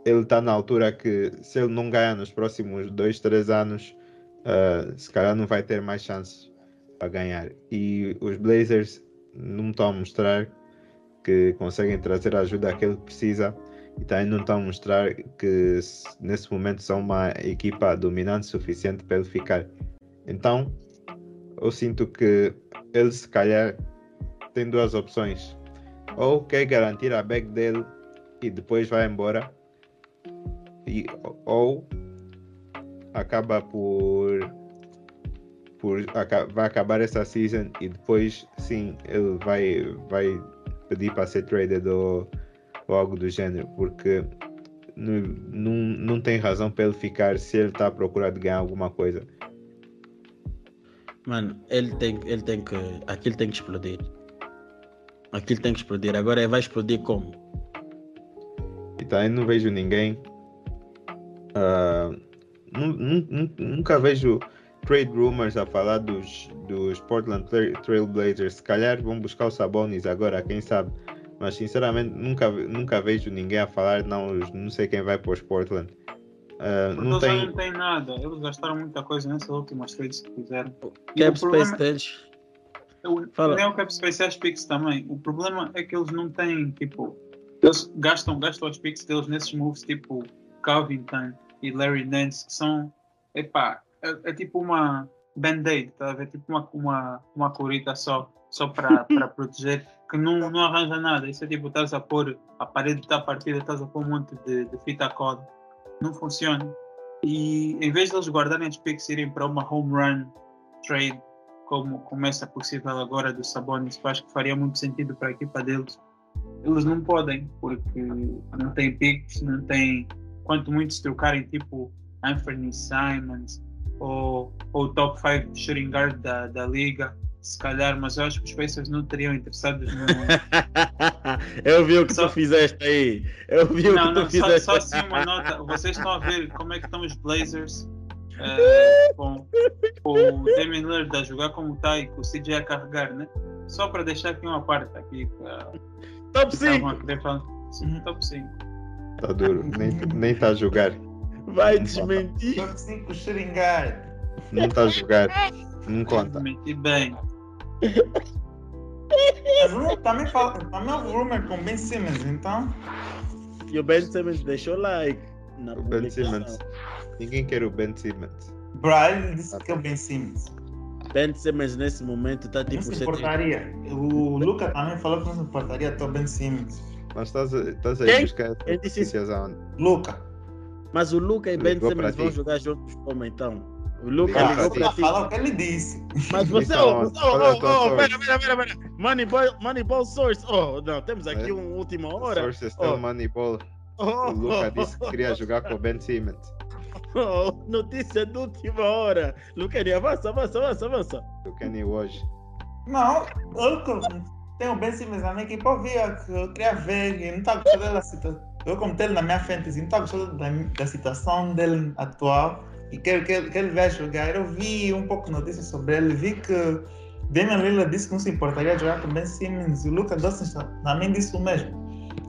ele 0.06 0.22
está 0.22 0.40
na 0.40 0.52
altura 0.52 0.90
que 0.90 1.32
se 1.42 1.58
ele 1.60 1.68
não 1.68 1.90
ganhar 1.90 2.16
nos 2.16 2.32
próximos 2.32 2.90
dois, 2.90 3.20
três 3.20 3.50
anos, 3.50 3.94
uh, 4.40 4.98
se 4.98 5.10
calhar 5.10 5.36
não 5.36 5.46
vai 5.46 5.62
ter 5.62 5.82
mais 5.82 6.02
chances 6.02 6.50
para 6.98 7.08
ganhar. 7.08 7.50
E 7.70 8.16
os 8.22 8.38
Blazers 8.38 9.06
não 9.38 9.70
estão 9.70 9.90
a 9.90 9.92
mostrar 9.92 10.48
que 11.24 11.54
conseguem 11.54 11.98
trazer 11.98 12.34
ajuda 12.34 12.74
que 12.74 12.84
ele 12.84 12.96
precisa 12.96 13.56
e 14.00 14.04
também 14.04 14.26
não 14.26 14.40
estão 14.40 14.58
a 14.58 14.60
mostrar 14.60 15.14
que 15.14 15.80
nesse 16.20 16.52
momento 16.52 16.82
são 16.82 17.00
uma 17.00 17.30
equipa 17.44 17.96
dominante 17.96 18.46
suficiente 18.46 19.04
para 19.04 19.16
ele 19.18 19.26
ficar. 19.26 19.66
Então, 20.26 20.72
eu 21.60 21.70
sinto 21.70 22.06
que 22.06 22.54
ele 22.94 23.12
se 23.12 23.28
calhar 23.28 23.76
tem 24.54 24.70
duas 24.70 24.94
opções. 24.94 25.56
Ou 26.16 26.44
quer 26.44 26.64
garantir 26.64 27.12
a 27.12 27.22
bag 27.22 27.48
dele 27.48 27.84
e 28.42 28.50
depois 28.50 28.88
vai 28.88 29.06
embora, 29.06 29.52
e, 30.86 31.04
ou 31.44 31.86
acaba 33.14 33.60
por, 33.60 34.40
por 35.78 36.04
vai 36.52 36.66
acabar 36.66 37.00
essa 37.00 37.24
season 37.24 37.70
e 37.80 37.88
depois 37.88 38.46
sim 38.58 38.96
ele 39.06 39.38
vai, 39.44 39.82
vai 40.10 40.40
pedir 40.88 41.12
para 41.14 41.26
ser 41.26 41.44
traded 41.44 41.86
ou, 41.86 42.28
ou 42.88 42.96
algo 42.96 43.16
do 43.16 43.28
gênero, 43.28 43.66
porque 43.76 44.24
não, 44.96 45.20
não, 45.52 45.72
não 45.72 46.20
tem 46.20 46.38
razão 46.38 46.70
para 46.70 46.86
ele 46.86 46.94
ficar 46.94 47.38
se 47.38 47.56
ele 47.56 47.68
está 47.68 47.86
à 47.86 47.90
procura 47.90 48.32
de 48.32 48.40
ganhar 48.40 48.56
alguma 48.58 48.90
coisa. 48.90 49.22
Mano, 51.26 51.60
ele 51.68 51.94
tem, 51.96 52.18
ele 52.24 52.42
tem 52.42 52.64
que. 52.64 52.74
Aquilo 53.06 53.36
tem 53.36 53.50
que 53.50 53.56
explodir. 53.56 53.98
Aquilo 55.30 55.60
tem 55.60 55.74
que 55.74 55.80
explodir. 55.80 56.16
Agora 56.16 56.48
vai 56.48 56.60
explodir 56.60 57.00
como? 57.00 57.32
E 58.98 59.04
também 59.04 59.28
não 59.28 59.46
vejo 59.46 59.70
ninguém. 59.70 60.18
Uh, 61.54 62.18
nunca 63.58 63.98
vejo 63.98 64.40
trade 64.88 65.10
rumors 65.12 65.54
a 65.54 65.66
falar 65.66 65.98
dos, 65.98 66.48
dos 66.66 66.98
Portland 67.00 67.44
Trail 67.82 68.06
Blazers. 68.06 68.54
Se 68.54 68.62
calhar 68.62 69.00
vão 69.02 69.20
buscar 69.20 69.48
os 69.48 69.54
Sabonis 69.54 70.06
agora, 70.06 70.42
quem 70.42 70.62
sabe. 70.62 70.90
Mas 71.38 71.56
sinceramente 71.56 72.14
nunca, 72.16 72.50
nunca 72.50 73.00
vejo 73.00 73.30
ninguém 73.30 73.58
a 73.58 73.66
falar, 73.66 74.02
não, 74.02 74.34
não 74.54 74.70
sei 74.70 74.88
quem 74.88 75.02
vai 75.02 75.18
para 75.18 75.32
os 75.32 75.42
Portland. 75.42 75.92
Uh, 76.54 77.00
não, 77.00 77.20
tem... 77.20 77.46
não 77.46 77.52
tem 77.52 77.70
nada, 77.70 78.14
eles 78.14 78.40
gastaram 78.40 78.76
muita 78.76 79.02
coisa 79.02 79.28
nessas 79.30 79.50
últimas 79.50 79.94
trades 79.94 80.22
que 80.22 80.32
fizeram. 80.32 80.74
Cap 81.16 81.38
Space 81.38 81.76
deles. 81.76 82.26
Fala. 83.34 83.54
Nem 83.56 83.66
o 83.66 83.74
Cap 83.74 83.92
Space 83.92 84.22
é 84.22 84.26
as 84.26 84.36
picks 84.38 84.64
também. 84.64 85.04
O 85.08 85.18
problema 85.18 85.70
é 85.74 85.82
que 85.82 85.94
eles 85.94 86.10
não 86.10 86.30
têm, 86.30 86.70
tipo, 86.70 87.14
eles 87.62 87.92
gastam, 87.96 88.40
gastam 88.40 88.68
as 88.68 88.78
picks 88.78 89.04
deles 89.04 89.28
nesses 89.28 89.52
moves 89.52 89.82
tipo 89.82 90.24
Covington 90.64 91.32
e 91.62 91.70
Larry 91.70 92.04
Nance, 92.04 92.46
que 92.46 92.52
são, 92.54 92.92
epá, 93.36 93.80
é, 94.02 94.30
é 94.30 94.32
tipo 94.32 94.60
uma 94.60 95.08
band-aid, 95.36 95.92
tá 95.92 96.10
a 96.10 96.14
ver? 96.14 96.28
Tipo 96.28 96.44
uma, 96.48 96.68
uma, 96.72 97.24
uma 97.34 97.50
corita 97.50 97.94
só, 97.94 98.30
só 98.50 98.68
para 98.68 99.04
proteger, 99.34 99.86
que 100.10 100.16
não, 100.16 100.50
não 100.50 100.60
arranja 100.60 100.98
nada. 101.00 101.28
Isso 101.28 101.44
é 101.44 101.46
tipo, 101.46 101.68
estás 101.68 101.92
a 101.92 102.00
pôr, 102.00 102.38
a 102.58 102.66
parede 102.66 103.00
está 103.00 103.20
partida, 103.20 103.58
estás 103.58 103.80
a 103.80 103.86
pôr 103.86 104.04
um 104.04 104.10
monte 104.10 104.34
de, 104.46 104.64
de 104.64 104.78
fita 104.84 105.08
coda. 105.10 105.46
Não 106.00 106.12
funciona. 106.12 106.68
E 107.22 107.76
em 107.80 107.90
vez 107.90 108.10
de 108.10 108.16
eles 108.16 108.28
guardarem 108.28 108.68
as 108.68 108.76
picks 108.76 109.08
e 109.08 109.12
irem 109.12 109.30
para 109.30 109.46
uma 109.46 109.66
home 109.72 109.92
run 109.92 110.26
trade, 110.86 111.20
como 111.66 111.98
começa 112.00 112.46
possível 112.46 112.98
agora 112.98 113.32
do 113.32 113.44
Sabonis, 113.44 113.98
que 113.98 114.06
acho 114.06 114.24
que 114.24 114.32
faria 114.32 114.56
muito 114.56 114.78
sentido 114.78 115.14
para 115.16 115.28
a 115.28 115.30
equipa 115.32 115.62
deles, 115.62 116.00
eles 116.64 116.84
não 116.84 117.00
podem, 117.00 117.50
porque 117.60 118.00
não 118.00 118.72
têm 118.74 118.96
picks, 118.96 119.42
não 119.42 119.62
têm. 119.64 120.06
Quanto 120.44 120.72
muito 120.72 120.94
se 120.94 121.02
trocarem 121.02 121.42
tipo 121.42 121.92
Anthony 122.24 122.72
Simons, 122.72 123.62
ou, 124.00 124.52
o 124.72 124.88
top 124.88 125.20
5 125.20 125.56
shooting 125.56 125.90
guard 125.90 126.16
da, 126.20 126.46
da 126.46 126.66
liga, 126.66 127.16
se 127.40 127.58
calhar, 127.58 127.98
mas 127.98 128.16
eu 128.16 128.24
acho 128.24 128.42
que 128.42 128.50
os 128.50 128.52
Pacers 128.54 128.88
não 128.88 129.04
teriam 129.04 129.34
interessados 129.34 129.92
no. 129.94 130.06
eu 131.64 131.84
vi 131.84 131.98
o 131.98 132.06
que 132.06 132.14
só... 132.14 132.28
tu 132.28 132.34
fizeste 132.34 132.84
aí. 132.84 133.24
Eu 133.48 133.66
vi 133.66 133.84
não, 133.84 133.90
o 133.90 134.08
que 134.08 134.14
não, 134.14 134.24
tu 134.24 134.30
fizeste. 134.30 134.60
Só, 134.60 134.80
só 134.80 134.96
assim 134.96 135.06
uma 135.06 135.24
nota. 135.24 135.62
Vocês 135.62 135.96
estão 135.96 136.12
a 136.12 136.18
ver 136.18 136.48
como 136.48 136.72
é 136.74 136.78
que 136.78 136.86
estão 136.86 137.00
os 137.00 137.14
Blazers 137.14 137.88
é, 138.40 139.12
com, 139.16 139.46
com, 140.02 140.12
o 140.12 140.44
Damian 140.44 140.80
Lillard 140.80 141.16
a 141.16 141.22
jogar 141.22 141.50
como 141.50 141.74
está 141.74 141.98
e 141.98 142.06
com 142.08 142.20
o 142.20 142.22
CJ 142.22 142.54
a 142.54 142.64
carregar, 142.64 143.12
né? 143.14 143.26
Só 143.66 143.88
para 143.88 144.02
deixar 144.02 144.30
aqui 144.30 144.46
uma 144.46 144.62
parte 144.62 144.96
aqui. 144.96 145.26
Pra... 145.38 145.70
Top 146.32 146.54
5! 146.54 147.02
Sim, 147.72 148.00
top 148.00 148.24
5. 148.24 148.48
Tá 149.20 149.32
duro, 149.32 149.64
nem 150.14 150.32
está 150.32 150.48
a 150.48 150.54
jogar. 150.54 150.92
Vai 151.48 151.78
desmentir. 151.78 152.56
Top 152.56 152.80
5 152.80 153.14
xeringar. 153.14 154.04
Não 154.52 154.64
está 154.64 154.82
a 154.82 154.88
jogar. 154.88 155.28
Não 155.86 156.04
conta. 156.04 156.40
Desmentir 156.40 156.76
bem. 156.76 157.16
Mas 159.72 159.96
também, 160.02 160.26
fala, 160.26 160.58
também 160.58 160.92
houve 160.92 161.12
rumor 161.12 161.42
com 161.48 161.62
Ben 161.62 161.76
Simmons, 161.76 162.24
então. 162.24 162.72
E 163.70 163.78
o 163.78 163.82
Ben 163.82 164.02
Simmons 164.02 164.42
deixou 164.44 164.78
like. 164.78 165.20
Na 165.58 165.74
o 165.74 165.82
Ben 165.82 166.10
Simmons. 166.10 166.58
Ninguém 167.18 167.44
quer 167.46 167.62
o 167.62 167.70
Ben 167.70 167.94
Simmons. 167.96 168.54
Brian 168.74 169.34
disse 169.34 169.56
que 169.58 169.72
é 169.72 169.74
o 169.74 169.78
Ben 169.78 169.96
Simmons. 169.96 170.52
Ben 171.12 171.34
Simmons 171.34 171.76
nesse 171.76 172.04
momento 172.04 172.46
está 172.46 172.64
tipo. 172.64 172.84
Não 172.84 172.94
se 172.94 173.02
importaria. 173.02 173.74
O 173.90 174.38
Luca 174.38 174.70
também 174.70 174.98
falou 174.98 175.20
que 175.20 175.28
não 175.28 175.34
se 175.34 175.40
importaria 175.40 175.88
até 175.88 176.04
o 176.04 176.08
Ben 176.08 176.26
Simmons. 176.26 176.82
Mas 177.14 177.28
estás, 177.28 177.52
estás 177.52 178.00
aí 178.02 178.20
buscar 178.20 178.50
notícias 178.50 179.30
aonde? 179.30 179.56
Luca. 179.78 180.27
Mas 180.92 181.12
o 181.12 181.18
Luca 181.18 181.52
e 181.52 181.56
Ben 181.56 181.78
Simmons 181.78 182.16
vão 182.16 182.30
jogar 182.30 182.58
juntos 182.58 182.94
como 183.04 183.24
então? 183.24 183.62
O 184.02 184.10
Luca 184.10 184.38
ah, 184.38 184.52
ligou 184.52 184.70
para 184.70 184.92
falar 184.92 185.22
o 185.22 185.28
que 185.28 185.34
ele 185.34 185.50
disse. 185.50 186.06
Mas 186.30 186.48
você, 186.48 186.72
então, 186.72 187.02
oh, 187.02 187.26
oh, 187.26 187.58
oh, 187.62 187.86
oh, 187.86 187.96
pera, 187.96 188.18
pera, 188.18 188.38
pera, 188.38 188.56
pera. 188.56 188.90
Moneyball, 188.96 189.58
Moneyball 189.60 190.04
Source. 190.04 190.44
Oh, 190.48 190.80
não, 190.80 191.02
temos 191.02 191.26
aqui 191.26 191.50
é. 191.50 191.52
uma 191.52 191.76
última 191.76 192.14
hora. 192.14 192.40
Source 192.42 192.66
é 192.66 192.70
oh. 192.78 192.96
Moneyball. 192.96 193.58
Oh, 193.98 194.04
o 194.04 194.30
Luca 194.30 194.70
disse 194.70 194.98
que 194.98 195.10
queria 195.10 195.34
jogar 195.34 195.62
com 195.62 195.74
o 195.74 195.78
Ben 195.78 196.00
Simmons. 196.00 196.54
Oh, 197.14 197.52
notícia 197.66 198.24
de 198.24 198.38
última 198.38 198.82
hora. 198.82 199.34
Lucani, 199.56 199.92
avança, 199.92 200.28
avança, 200.28 200.58
avança, 200.58 200.86
avança. 200.86 201.24
Lucani 201.44 201.82
hoje. 201.82 202.22
Não, 202.86 203.26
eu 203.56 203.82
tenho 204.58 204.72
o 204.72 204.76
Ben 204.76 204.92
Simmons 204.92 205.22
na 205.22 205.32
minha 205.34 205.44
equipe. 205.44 205.66
Eu 205.66 205.82
via 205.82 206.14
que 206.14 206.32
eu 206.32 206.52
queria 206.52 206.74
ver 206.76 207.20
e 207.20 207.30
não 207.32 207.38
estava 207.38 207.62
gostando 207.64 207.92
da 207.92 208.02
situação 208.02 208.57
eu 208.68 208.76
como 208.76 208.94
ele 208.98 209.14
na 209.14 209.22
minha 209.22 209.40
frente, 209.40 209.68
assim, 209.68 209.84
estou 209.84 210.26
da, 210.34 210.50
da 210.50 210.86
situação 210.86 211.54
dele 211.54 211.92
atual 211.96 212.64
e 212.92 212.98
quero 212.98 213.24
que, 213.24 213.40
que 213.50 213.58
ele 213.58 213.70
veja 213.70 214.04
jogar. 214.04 214.34
Eu 214.34 214.46
vi 214.46 214.92
um 214.92 215.06
pouco 215.06 215.26
de 215.26 215.32
notícias 215.32 215.66
sobre 215.66 215.96
ele, 215.96 216.14
vi 216.14 216.34
que 216.34 216.80
Damian 217.30 217.56
Lillard 217.56 217.90
disse 217.90 218.06
que 218.06 218.12
não 218.12 218.20
se 218.20 218.30
importaria 218.30 218.78
jogar 218.78 219.00
com 219.00 219.08
Ben 219.08 219.26
Simmons 219.26 219.84
e 219.84 219.88
o 219.88 219.94
Lucas 219.94 220.22
Dawson 220.22 220.44
também 220.84 221.12
disse 221.12 221.34
o 221.36 221.40
mesmo. 221.40 221.70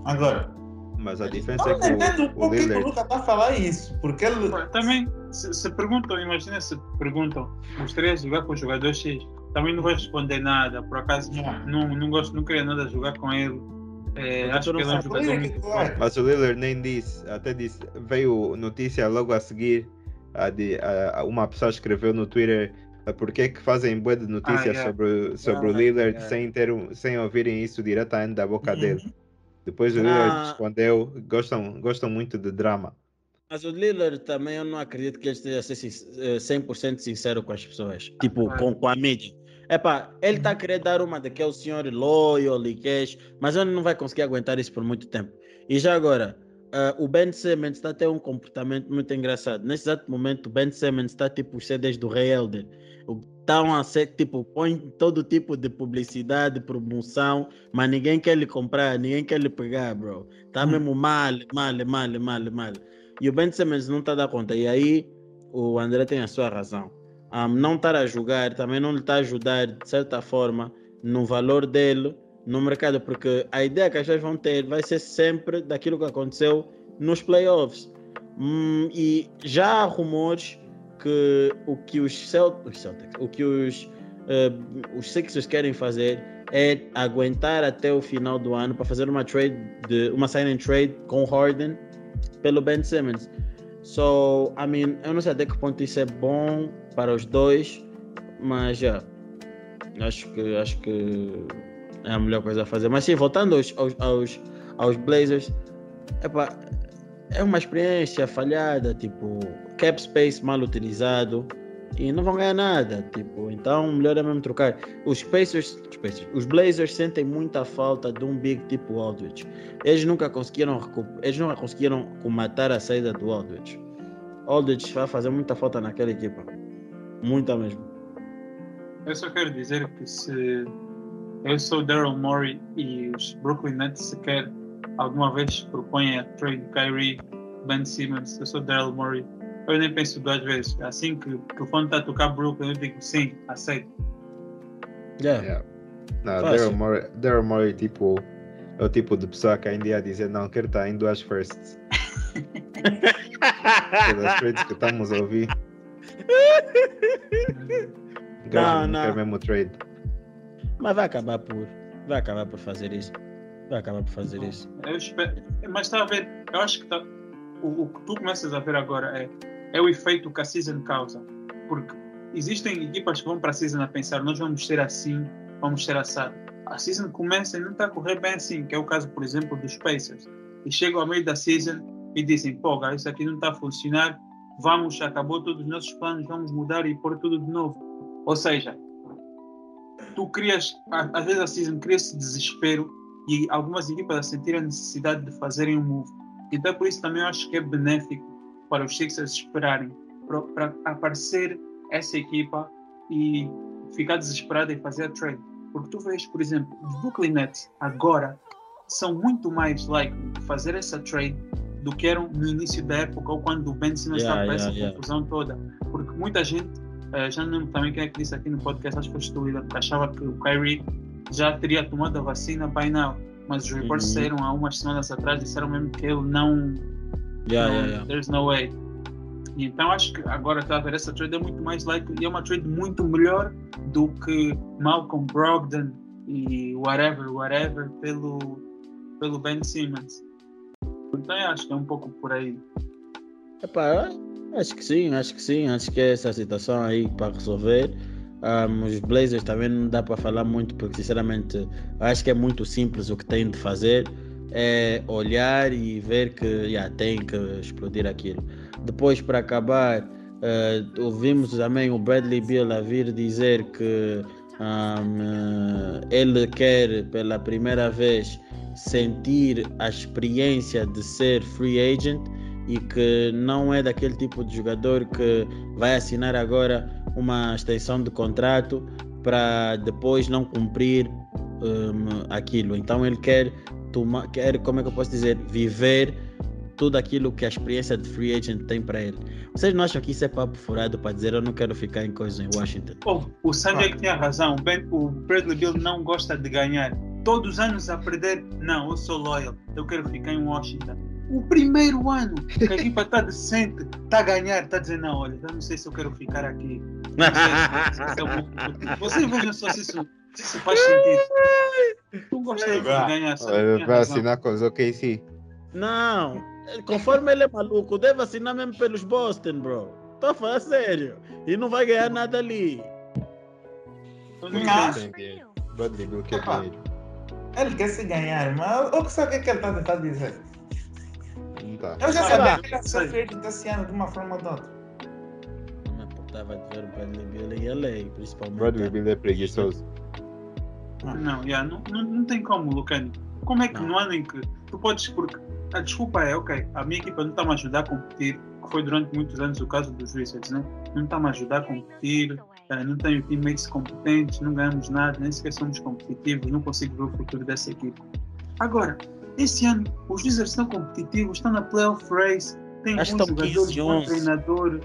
Agora, 0.05 0.49
mas 0.97 1.21
a 1.21 1.29
diferença 1.29 1.69
é 1.69 1.79
que 1.79 1.87
entendo 1.87 2.25
o, 2.25 2.29
por 2.33 2.51
que 2.51 2.61
o 2.61 2.79
Lucas 2.79 3.03
está 3.03 3.17
a 3.17 3.23
falar 3.23 3.57
isso, 3.57 3.97
porque 4.01 4.25
ele... 4.25 4.49
Também, 4.71 5.07
se, 5.31 5.53
se 5.53 5.69
perguntam, 5.71 6.19
imagina 6.19 6.59
se 6.59 6.77
perguntam, 6.97 7.49
gostaria 7.79 8.15
de 8.15 8.23
jogar 8.23 8.43
com 8.43 8.53
o 8.53 8.57
jogador 8.57 8.93
X, 8.93 9.25
também 9.53 9.75
não 9.75 9.83
vai 9.83 9.93
responder 9.93 10.39
nada, 10.39 10.83
por 10.83 10.97
acaso 10.97 11.31
não, 11.65 11.87
não, 11.95 12.09
gosto, 12.09 12.35
não 12.35 12.43
queria 12.43 12.63
nada 12.63 12.87
jogar 12.87 13.17
com 13.17 13.31
ele, 13.31 13.59
é, 14.15 14.51
acho 14.51 14.71
que 14.71 14.77
ele 14.77 14.91
é 14.91 14.97
um 14.97 15.01
jogador 15.01 15.39
muito 15.39 15.61
forte. 15.61 15.95
Mas 15.97 16.17
o 16.17 16.27
Lillard 16.27 16.59
nem 16.59 16.81
disse, 16.81 17.27
até 17.29 17.53
disse, 17.53 17.79
veio 18.07 18.55
notícia 18.55 19.07
logo 19.07 19.33
a 19.33 19.39
seguir, 19.39 19.87
a 20.33 20.49
de, 20.49 20.79
a, 20.81 21.23
uma 21.23 21.47
pessoa 21.47 21.69
escreveu 21.69 22.13
no 22.13 22.25
Twitter 22.25 22.73
por 23.17 23.31
que 23.31 23.49
que 23.49 23.61
fazem 23.61 23.99
boa 23.99 24.15
de 24.15 24.27
notícias 24.27 24.61
ah, 24.61 24.71
yeah. 24.71 24.83
sobre, 24.83 25.37
sobre 25.37 25.67
ah, 25.67 25.71
o 25.71 25.73
Lillard 25.73 26.11
yeah. 26.11 26.29
sem, 26.29 26.51
ter, 26.51 26.69
sem 26.93 27.17
ouvirem 27.17 27.63
isso 27.63 27.81
diretamente 27.81 28.35
da 28.35 28.45
boca 28.45 28.73
uhum. 28.73 28.79
dele. 28.79 29.13
Depois 29.65 29.95
o 29.95 29.99
Lillard 29.99 30.31
ah. 30.31 30.43
respondeu, 30.49 31.11
gostam, 31.27 31.79
gostam 31.81 32.09
muito 32.09 32.37
de 32.37 32.51
drama. 32.51 32.95
Mas 33.49 33.63
o 33.63 33.71
Lillard 33.71 34.19
também 34.19 34.57
eu 34.57 34.63
não 34.63 34.77
acredito 34.77 35.19
que 35.19 35.27
ele 35.27 35.35
esteja 35.35 35.59
100% 35.59 36.93
eh, 36.93 36.97
sincero 36.99 37.41
com 37.41 37.51
as 37.51 37.65
pessoas, 37.65 38.11
tipo 38.21 38.47
com, 38.57 38.75
com 38.75 38.87
a 38.87 38.95
mídia. 38.95 39.33
Epá, 39.69 40.11
ele 40.23 40.37
está 40.37 40.49
a 40.49 40.55
querer 40.55 40.79
dar 40.79 40.99
uma 40.99 41.19
daquele 41.19 41.53
senhor 41.53 41.85
loyal 41.93 42.65
e 42.65 42.73
cash, 42.73 43.15
mas 43.39 43.55
ele 43.55 43.69
não 43.69 43.83
vai 43.83 43.93
conseguir 43.93 44.23
aguentar 44.23 44.57
isso 44.57 44.73
por 44.73 44.83
muito 44.83 45.05
tempo. 45.05 45.31
E 45.69 45.77
já 45.77 45.93
agora, 45.93 46.35
uh, 46.73 47.03
o 47.03 47.07
Ben 47.07 47.31
Simmons 47.31 47.77
está 47.77 47.91
a 47.91 47.93
ter 47.93 48.07
um 48.07 48.17
comportamento 48.17 48.91
muito 48.91 49.13
engraçado. 49.13 49.63
Nesse 49.63 49.83
exato 49.83 50.09
momento, 50.09 50.47
o 50.47 50.49
Ben 50.49 50.71
Simmons 50.71 51.11
está 51.11 51.29
tipo 51.29 51.57
os 51.57 51.67
CDs 51.67 51.97
do 51.97 52.07
Rei 52.07 52.31
Elder. 52.31 52.65
Estão 53.41 53.75
a 53.75 53.83
ser 53.83 54.07
tipo, 54.07 54.43
põe 54.43 54.75
todo 54.97 55.23
tipo 55.23 55.55
de 55.55 55.69
publicidade, 55.69 56.59
promoção, 56.61 57.47
mas 57.71 57.91
ninguém 57.91 58.19
quer 58.19 58.35
lhe 58.35 58.47
comprar, 58.47 58.97
ninguém 58.97 59.23
quer 59.23 59.39
lhe 59.39 59.49
pegar, 59.49 59.93
bro. 59.93 60.27
Está 60.47 60.65
hum. 60.65 60.71
mesmo 60.71 60.95
mal, 60.95 61.33
mal, 61.53 61.73
mal, 61.85 62.09
mal, 62.19 62.51
mal. 62.51 62.73
E 63.21 63.29
o 63.29 63.33
Ben 63.33 63.51
Simmons 63.51 63.87
não 63.87 63.99
está 63.99 64.13
a 64.13 64.15
dar 64.15 64.29
conta. 64.29 64.55
E 64.55 64.67
aí, 64.67 65.07
o 65.53 65.77
André 65.77 66.05
tem 66.05 66.21
a 66.21 66.27
sua 66.27 66.49
razão 66.49 66.98
um, 67.33 67.47
não 67.47 67.75
estar 67.75 67.95
a 67.95 68.05
jogar 68.05 68.53
também 68.53 68.79
não 68.79 68.91
lhe 68.91 68.99
está 68.99 69.15
a 69.15 69.17
ajudar, 69.17 69.67
de 69.67 69.89
certa 69.89 70.21
forma, 70.21 70.71
no 71.03 71.25
valor 71.25 71.65
dele 71.65 72.15
no 72.45 72.61
mercado, 72.61 72.99
porque 72.99 73.45
a 73.51 73.63
ideia 73.63 73.89
que 73.89 73.97
as 73.97 74.07
pessoas 74.07 74.21
vão 74.21 74.35
ter 74.35 74.65
vai 74.65 74.81
ser 74.81 74.99
sempre 74.99 75.61
daquilo 75.61 75.99
que 75.99 76.05
aconteceu 76.05 76.67
nos 76.99 77.21
playoffs. 77.21 77.91
Hum, 78.39 78.89
e 78.93 79.29
já 79.43 79.67
há 79.67 79.83
rumores 79.83 80.59
que 81.01 81.53
o 81.67 81.77
que 81.77 81.99
os 81.99 82.17
Celtics, 82.29 82.87
o 83.19 83.27
que 83.27 83.43
os, 83.43 83.83
uh, 83.83 84.97
os 84.97 85.11
Sixers 85.11 85.45
querem 85.45 85.73
fazer 85.73 86.19
é 86.51 86.79
aguentar 86.95 87.63
até 87.63 87.93
o 87.93 88.01
final 88.01 88.39
do 88.39 88.53
ano 88.53 88.73
para 88.73 88.85
fazer 88.85 89.09
uma 89.09 89.23
trade, 89.23 89.55
de, 89.87 90.09
uma 90.09 90.27
sign 90.27 90.51
and 90.51 90.57
trade 90.57 90.95
com 91.07 91.23
Harden 91.25 91.77
pelo 92.41 92.61
Ben 92.61 92.83
Simmons. 92.83 93.29
So, 93.83 94.53
I 94.57 94.67
mean, 94.67 94.97
eu 95.03 95.13
não 95.13 95.21
sei 95.21 95.31
até 95.31 95.45
que 95.45 95.57
ponto 95.57 95.81
isso 95.83 95.99
é 95.99 96.05
bom 96.05 96.69
para 96.99 97.15
os 97.15 97.25
dois, 97.25 97.81
mas 98.41 98.79
já 98.79 99.01
yeah, 99.95 100.05
acho 100.05 100.29
que 100.33 100.57
acho 100.57 100.77
que 100.81 101.31
é 102.03 102.11
a 102.11 102.19
melhor 102.19 102.43
coisa 102.43 102.63
a 102.63 102.65
fazer. 102.65 102.89
Mas 102.89 103.05
sim, 103.05 103.15
voltando 103.15 103.55
aos, 103.55 103.73
aos, 103.77 103.95
aos, 103.99 104.41
aos 104.77 104.97
Blazers, 104.97 105.49
epa, 106.21 106.49
é 107.31 107.41
uma 107.41 107.57
experiência 107.57 108.27
falhada, 108.27 108.93
tipo, 108.93 109.39
cap 109.77 110.01
space 110.01 110.43
mal 110.43 110.59
utilizado 110.59 111.47
e 111.97 112.11
não 112.11 112.21
vão 112.21 112.35
ganhar 112.35 112.53
nada, 112.53 113.09
tipo, 113.15 113.49
então 113.49 113.93
melhor 113.93 114.17
é 114.17 114.21
mesmo 114.23 114.41
trocar. 114.41 114.77
Os 115.05 115.23
Pacers, 115.23 115.81
os, 115.89 115.95
Pacers, 115.95 116.27
os 116.33 116.45
Blazers 116.45 116.93
sentem 116.93 117.23
muita 117.23 117.63
falta 117.63 118.11
de 118.11 118.25
um 118.25 118.37
big 118.37 118.61
tipo 118.67 118.99
Aldridge. 118.99 119.47
Eles 119.85 120.03
nunca 120.03 120.29
conseguiram 120.29 120.81
eles 121.23 121.37
nunca 121.37 121.55
conseguiram 121.55 122.09
matar 122.25 122.73
a 122.73 122.79
saída 122.81 123.13
do 123.13 123.31
Aldridge. 123.31 123.79
Aldridge 124.47 124.91
vai 124.91 125.07
fazer 125.07 125.29
muita 125.29 125.55
falta 125.55 125.79
naquela 125.79 126.11
equipa. 126.11 126.58
Muita 127.23 127.57
mesmo. 127.57 127.83
Eu 129.05 129.15
só 129.15 129.29
quero 129.29 129.51
dizer 129.53 129.87
que 129.95 130.07
se 130.07 130.65
eu 131.45 131.59
sou 131.59 131.83
Daryl 131.83 132.17
Morey 132.17 132.59
e 132.75 133.11
os 133.15 133.33
Brooklyn 133.35 133.75
Nets 133.75 134.05
sequer 134.05 134.51
alguma 134.97 135.33
vez 135.33 135.61
propõem 135.71 136.19
a 136.19 136.23
trade 136.35 136.63
Kyrie, 136.73 137.19
Ben 137.65 137.85
Simmons, 137.85 138.39
eu 138.39 138.45
sou 138.45 138.61
Daryl 138.61 138.93
Morey 138.93 139.25
eu 139.69 139.77
nem 139.77 139.93
penso 139.93 140.19
duas 140.19 140.43
vezes. 140.43 140.75
Assim 140.81 141.15
que, 141.15 141.37
que 141.37 141.61
o 141.61 141.67
fone 141.67 141.85
está 141.85 141.97
a 141.97 142.01
tocar 142.01 142.29
Brooklyn, 142.29 142.69
eu 142.69 142.73
digo 142.73 142.95
sim, 142.99 143.35
aceito. 143.47 143.87
Yeah. 145.21 145.43
yeah. 145.43 145.65
Não, 146.23 146.41
Daryl 146.41 146.71
Morey, 146.71 147.07
Daryl 147.15 147.43
Morey 147.43 147.73
tipo, 147.73 148.15
é 148.79 148.83
o 148.83 148.89
tipo 148.89 149.15
de 149.15 149.27
pessoa 149.27 149.57
que 149.57 149.69
ainda 149.69 149.87
ia 149.87 150.01
dizer 150.01 150.27
não, 150.29 150.49
quero 150.49 150.65
estar 150.65 150.89
em 150.89 150.97
duas 150.97 151.21
firsts. 151.21 151.79
Pelas 154.09 154.39
trades 154.39 154.63
que 154.63 154.73
estamos 154.73 155.11
a 155.11 155.17
ouvir. 155.17 155.47
não, 158.51 158.87
não. 158.87 159.05
Quer 159.05 159.15
mesmo 159.15 159.39
trade. 159.39 159.71
Mas 160.79 160.95
vai 160.95 161.05
acabar 161.05 161.39
por. 161.39 161.67
Vai 162.07 162.19
acabar 162.19 162.45
por 162.45 162.59
fazer 162.59 162.93
isso. 162.93 163.11
Vai 163.69 163.79
acabar 163.79 164.03
por 164.03 164.11
fazer 164.11 164.43
isso. 164.43 164.69
Eu 164.85 164.97
espero. 164.97 165.41
Mas 165.69 165.87
está 165.87 166.01
a 166.01 166.05
ver, 166.05 166.27
eu 166.53 166.61
acho 166.61 166.81
que 166.81 166.87
tá, 166.87 167.01
o, 167.61 167.83
o 167.83 167.89
que 167.89 168.01
tu 168.05 168.15
começas 168.15 168.53
a 168.53 168.59
ver 168.59 168.75
agora 168.75 169.17
é 169.17 169.29
é 169.73 169.81
o 169.81 169.89
efeito 169.89 170.31
que 170.31 170.41
a 170.41 170.45
season 170.45 170.81
causa. 170.83 171.23
Porque 171.67 171.95
existem 172.33 172.85
equipas 172.85 173.21
que 173.21 173.27
vão 173.27 173.39
para 173.39 173.51
a 173.51 173.53
season 173.53 173.81
a 173.81 173.87
pensar, 173.87 174.23
nós 174.23 174.39
vamos 174.39 174.65
ser 174.65 174.79
assim, 174.79 175.25
vamos 175.61 175.85
ser 175.85 175.97
assado. 175.97 176.35
A 176.67 176.77
season 176.77 177.09
começa 177.11 177.57
e 177.57 177.61
não 177.61 177.71
está 177.71 177.85
a 177.85 177.89
correr 177.89 178.19
bem 178.19 178.33
assim, 178.33 178.65
que 178.65 178.75
é 178.75 178.77
o 178.77 178.85
caso, 178.85 179.09
por 179.09 179.23
exemplo, 179.23 179.57
dos 179.57 179.77
Pacers. 179.77 180.27
E 180.65 180.71
chegam 180.71 181.01
ao 181.01 181.07
meio 181.07 181.23
da 181.23 181.35
season 181.35 182.11
e 182.15 182.23
dizem, 182.23 182.55
pô, 182.57 182.79
isso 182.91 183.07
aqui 183.07 183.25
não 183.25 183.35
está 183.35 183.49
a 183.49 183.55
funcionar, 183.55 184.19
vamos, 184.59 185.01
acabou 185.01 185.43
todos 185.43 185.61
os 185.61 185.67
nossos 185.67 185.93
planos, 185.93 186.27
vamos 186.27 186.51
mudar 186.51 186.85
e 186.85 186.95
pôr 186.95 187.17
tudo 187.19 187.39
de 187.39 187.51
novo. 187.51 187.75
Ou 188.25 188.35
seja, 188.35 188.77
tu 190.15 190.27
crias, 190.29 190.75
às 190.91 191.25
vezes 191.25 191.41
a 191.41 191.47
season 191.47 191.79
cria 191.79 191.95
esse 191.95 192.17
desespero 192.17 192.89
e 193.27 193.47
algumas 193.49 193.89
equipas 193.89 194.17
a 194.17 194.23
sentir 194.23 194.55
a 194.55 194.61
necessidade 194.61 195.25
de 195.25 195.31
fazerem 195.39 195.77
um 195.77 195.83
move. 195.83 196.11
Então, 196.51 196.73
por 196.73 196.87
isso 196.87 197.01
também 197.01 197.21
acho 197.21 197.49
que 197.49 197.57
é 197.57 197.61
benéfico 197.61 198.25
para 198.69 198.85
os 198.85 198.95
Sixers 198.95 199.31
esperarem 199.31 199.91
para 200.53 200.73
aparecer 200.85 201.59
essa 201.91 202.17
equipa 202.17 202.69
e 203.09 203.49
ficar 203.95 204.17
desesperada 204.17 204.71
e 204.73 204.79
fazer 204.79 205.05
a 205.05 205.09
trade. 205.09 205.39
Porque 205.71 205.89
tu 205.89 205.99
vês, 205.99 206.25
por 206.27 206.41
exemplo, 206.41 206.75
os 206.83 207.01
Brooklyn 207.01 207.31
Nets 207.31 207.71
agora 207.79 208.39
são 208.87 209.13
muito 209.13 209.51
mais 209.51 209.87
likely 209.87 210.31
de 210.31 210.41
fazer 210.41 210.75
essa 210.75 210.99
trade 210.99 211.35
do 211.83 211.91
que 211.95 212.07
eram 212.07 212.29
no 212.29 212.47
início 212.47 212.83
da 212.83 212.99
época 212.99 213.31
ou 213.31 213.41
quando 213.41 213.69
o 213.69 213.73
Ben 213.73 213.95
Simmons 213.95 214.21
yeah, 214.21 214.41
estava 214.41 214.53
yeah, 214.53 214.55
essa 214.55 214.69
yeah. 214.71 214.95
confusão 214.95 215.23
toda. 215.23 215.57
Porque 215.91 216.11
muita 216.11 216.43
gente, 216.43 216.67
uh, 216.67 217.31
já 217.31 217.45
não 217.45 217.59
lembro 217.59 217.67
também 217.71 217.93
quem 217.93 218.03
é 218.03 218.07
que 218.07 218.19
disse 218.19 218.35
aqui 218.35 218.49
no 218.49 218.57
podcast, 218.57 218.99
acho 218.99 219.11
que 219.11 219.31
foi 219.31 219.51
porque 219.51 219.77
achava 219.77 220.07
que 220.09 220.23
o 220.23 220.33
Kyrie 220.39 220.83
já 221.31 221.57
teria 221.57 221.83
tomado 221.83 222.17
a 222.17 222.21
vacina 222.21 222.67
by 222.67 222.89
now. 222.89 223.15
Mas 223.47 223.65
os 223.65 223.71
reports 223.71 224.07
uhum. 224.07 224.13
saíram 224.13 224.37
há 224.43 224.53
umas 224.53 224.77
semanas 224.77 225.11
atrás 225.11 225.39
disseram 225.39 225.69
mesmo 225.69 225.89
que 225.89 226.05
ele 226.05 226.21
não 226.21 226.75
yeah. 227.49 228.05
There's 228.05 228.27
no 228.27 228.45
way. 228.45 228.69
E 229.57 229.65
então 229.65 229.91
acho 229.91 230.13
que 230.13 230.21
agora 230.29 230.59
está 230.59 230.77
a 230.77 230.79
ver 230.79 230.93
essa 230.93 231.11
trade 231.11 231.35
é 231.35 231.39
muito 231.39 231.61
mais 231.61 231.83
likely 231.83 232.15
e 232.21 232.25
é 232.25 232.29
uma 232.29 232.41
trade 232.41 232.65
muito 232.67 233.03
melhor 233.03 233.53
do 233.91 234.07
que 234.25 234.57
Malcolm 234.79 235.25
Brogdon 235.25 235.91
e 236.27 236.75
whatever, 236.75 237.29
whatever 237.31 237.89
pelo, 238.01 238.39
pelo 239.19 239.39
Ben 239.39 239.61
Simmons. 239.63 240.23
Então 241.13 241.35
acho 241.35 241.67
que 241.67 241.73
é 241.73 241.75
um 241.75 241.85
pouco 241.85 242.09
por 242.09 242.31
aí. 242.31 242.57
Epá, 243.63 244.09
acho 244.55 244.75
que 244.75 244.83
sim, 244.83 245.13
acho 245.13 245.35
que 245.35 245.41
sim, 245.41 245.67
acho 245.67 245.91
que 245.91 245.99
é 245.99 246.13
essa 246.13 246.31
situação 246.31 246.83
aí 246.83 247.07
para 247.17 247.33
resolver. 247.33 247.91
Um, 248.41 248.85
os 248.85 248.99
Blazers 248.99 249.43
também 249.43 249.67
não 249.67 249.89
dá 249.89 250.01
para 250.01 250.15
falar 250.15 250.45
muito 250.45 250.73
porque 250.75 250.95
sinceramente 250.97 251.67
acho 251.99 252.23
que 252.23 252.29
é 252.29 252.33
muito 252.33 252.63
simples 252.63 253.09
o 253.09 253.17
que 253.17 253.25
têm 253.25 253.49
de 253.49 253.57
fazer 253.57 254.05
é 254.51 255.03
olhar 255.07 255.71
e 255.73 255.99
ver 255.99 256.33
que 256.33 256.45
yeah, 256.45 256.89
tem 256.95 257.17
que 257.19 257.35
explodir 257.59 258.07
aquilo. 258.07 258.43
Depois, 258.85 259.21
para 259.21 259.39
acabar, 259.39 260.01
uh, 260.01 261.01
ouvimos 261.03 261.51
também 261.51 261.91
o 261.91 261.99
Bradley 261.99 262.41
Beal 262.41 262.71
a 262.71 262.81
vir 262.81 263.11
dizer 263.11 263.63
que 263.71 264.21
um, 264.59 266.01
ele 266.11 266.47
quer 266.47 267.05
pela 267.05 267.39
primeira 267.39 267.89
vez 267.89 268.39
sentir 268.79 269.65
a 269.79 269.89
experiência 269.89 270.85
de 270.85 271.03
ser 271.03 271.43
free 271.43 271.79
agent 271.79 272.21
e 272.67 272.79
que 272.79 273.31
não 273.33 273.73
é 273.73 273.81
daquele 273.81 274.15
tipo 274.15 274.43
de 274.43 274.55
jogador 274.55 275.05
que 275.05 275.47
vai 275.75 275.95
assinar 275.95 276.35
agora 276.35 276.87
uma 277.15 277.55
extensão 277.55 278.01
de 278.01 278.11
contrato 278.11 278.87
para 279.23 279.75
depois 279.77 280.27
não 280.27 280.45
cumprir 280.45 281.09
um, 281.61 282.25
aquilo. 282.29 282.75
Então 282.75 283.05
ele 283.05 283.17
quer 283.17 283.51
tomar, 283.91 284.27
quer, 284.29 284.57
como 284.59 284.79
é 284.79 284.83
que 284.83 284.89
eu 284.89 284.93
posso 284.93 285.11
dizer, 285.11 285.37
viver 285.49 286.15
tudo 286.77 286.97
aquilo 286.97 287.31
que 287.31 287.43
a 287.43 287.49
experiência 287.49 287.97
de 287.97 288.07
free 288.07 288.33
agent 288.33 288.65
tem 288.67 288.81
para 288.81 289.01
ele. 289.01 289.17
Vocês 289.53 289.73
não 289.73 289.83
acham 289.83 290.01
que 290.01 290.11
isso 290.11 290.23
é 290.23 290.29
papo 290.29 290.57
furado 290.57 290.97
para 290.97 291.11
dizer 291.11 291.33
eu 291.33 291.41
não 291.41 291.51
quero 291.51 291.75
ficar 291.75 292.05
em 292.05 292.11
coisa 292.11 292.41
em 292.41 292.49
Washington? 292.55 292.93
Oh, 293.05 293.23
o 293.43 293.51
Sandy 293.51 293.83
ah. 293.83 293.89
que 293.89 293.97
tinha 293.97 294.15
razão. 294.15 294.55
Ben, 294.63 294.87
o 294.89 295.09
Bradley 295.09 295.57
Bill 295.57 295.73
não 295.73 296.03
gosta 296.03 296.37
de 296.37 296.49
ganhar. 296.49 296.97
Todos 297.23 297.53
os 297.53 297.59
anos 297.59 297.89
a 297.89 297.97
perder, 297.97 298.43
não, 298.59 298.89
eu 298.89 298.97
sou 298.97 299.17
loyal, 299.17 299.53
eu 299.75 299.85
quero 299.85 300.07
ficar 300.09 300.33
em 300.33 300.43
Washington. 300.43 300.97
O 301.29 301.43
primeiro 301.43 302.09
ano 302.09 302.35
que 302.35 302.71
a 302.71 302.75
equipa 302.75 303.01
está 303.03 303.21
decente, 303.21 303.85
está 304.03 304.19
a 304.19 304.23
ganhar, 304.23 304.63
está 304.63 304.77
a 304.77 304.79
dizer, 304.79 304.97
não, 304.97 305.17
olha, 305.17 305.37
eu 305.41 305.53
não 305.53 305.61
sei 305.61 305.77
se 305.77 305.87
eu 305.87 305.91
quero 305.91 306.11
ficar 306.11 306.43
aqui. 306.43 306.81
Vocês 308.99 309.29
vejam 309.29 309.53
só 309.53 309.69
se 309.69 309.81
isso, 309.81 310.07
se 310.33 310.41
isso 310.41 310.59
faz 310.61 310.79
sentido. 310.79 311.21
Tu 312.29 312.41
gosta 312.41 312.71
de 312.71 312.79
ganhar, 312.81 313.37
sabe? 313.37 313.85
Vai 313.85 313.99
assinar 313.99 314.37
com 314.37 314.53
os 314.53 314.61
OKC. 314.61 315.21
Não, 315.73 316.43
conforme 316.85 317.31
ele 317.31 317.43
é 317.43 317.47
maluco, 317.47 317.99
deve 317.99 318.23
assinar 318.23 318.55
mesmo 318.55 318.75
pelos 318.77 319.03
Boston, 319.03 319.59
bro. 319.59 319.93
Tô 320.19 320.27
a 320.27 320.33
falar 320.33 320.59
sério. 320.59 321.17
E 321.45 321.55
não 321.55 321.69
vai 321.69 321.85
ganhar 321.85 322.09
nada 322.09 322.39
ali. 322.39 322.83
Não. 324.41 324.49
Bradley 325.75 326.07
Bill 326.07 326.23
quer 326.23 326.41
dinheiro. 326.41 326.88
Ele 327.57 327.75
quer 327.75 327.89
se 327.89 328.03
ganhar, 328.03 328.55
mas 328.55 328.89
o 328.93 329.03
que 329.03 329.11
sabe 329.11 329.37
o 329.37 329.41
que 329.41 329.49
ele 329.49 329.57
está 329.57 329.73
tentando 329.73 330.01
dizer? 330.01 330.33
Não 331.63 331.77
tá. 331.77 331.97
Eu 331.99 332.13
já 332.13 332.23
sabia 332.23 332.59
que 332.59 332.67
ele 332.67 332.75
ia 332.75 332.83
ser 332.83 333.09
feito 333.09 333.37
desse 333.37 333.67
ano 333.69 333.85
de 333.85 333.91
uma 333.91 334.07
forma 334.07 334.35
ou 334.35 334.41
de 334.41 334.47
outra. 334.47 334.71
Não 335.85 335.97
me 335.97 336.03
importava 336.03 336.55
de 336.55 336.75
ver 336.75 336.85
o 336.85 336.87
Bradley 336.87 337.25
Bill 337.27 337.53
em 337.53 337.69
LA, 337.69 338.11
principalmente. 338.15 338.59
Bradley 338.59 338.89
Bill 338.89 339.09
é 339.09 339.15
preguiçoso. 339.15 339.85
Não, 341.03 341.41
yeah, 341.43 341.67
não, 341.67 341.81
não, 341.89 342.03
não 342.03 342.25
tem 342.25 342.43
como, 342.43 342.71
Lucani. 342.71 343.11
Como 343.45 343.63
é 343.63 343.67
que 343.67 343.75
não. 343.75 343.87
no 343.87 343.97
ano 343.97 344.13
em 344.13 344.23
que 344.23 344.41
tu 344.67 344.77
podes, 344.77 345.07
porque 345.07 345.37
a 345.73 345.81
desculpa 345.81 346.23
é, 346.23 346.35
ok, 346.35 346.67
a 346.73 346.83
minha 346.83 346.99
equipa 346.99 347.23
não 347.23 347.31
está 347.31 347.43
a 347.43 347.53
ajudar 347.53 347.79
a 347.79 347.83
competir, 347.83 348.39
que 348.63 348.69
foi 348.69 348.83
durante 348.83 349.15
muitos 349.15 349.39
anos 349.39 349.61
o 349.61 349.67
caso 349.67 349.91
dos 349.93 350.13
Wizards, 350.13 350.51
né? 350.51 350.63
não 350.95 351.03
está 351.03 351.17
a 351.17 351.29
ajudar 351.29 351.57
a 351.57 351.61
competir, 351.61 352.39
não 352.85 352.95
tenho 352.97 353.23
teammates 353.23 353.67
competentes, 353.67 354.39
não 354.41 354.53
ganhamos 354.53 354.89
nada, 354.89 355.19
nem 355.19 355.31
sequer 355.31 355.53
somos 355.53 355.79
competitivos, 355.79 356.51
não 356.51 356.61
consigo 356.61 356.95
ver 356.95 357.03
o 357.03 357.17
futuro 357.17 357.43
dessa 357.43 357.71
equipa. 357.71 358.03
Agora, 358.59 358.97
esse 359.37 359.65
ano, 359.65 359.83
os 360.07 360.23
Wizards 360.23 360.51
estão 360.51 360.65
competitivos, 360.67 361.37
estão 361.37 361.51
na 361.51 361.61
playoff 361.61 362.05
race, 362.11 362.57
têm 362.83 362.95
bons 362.95 363.07
jogadores, 363.07 363.75
bom 363.75 364.03
treinador. 364.03 364.81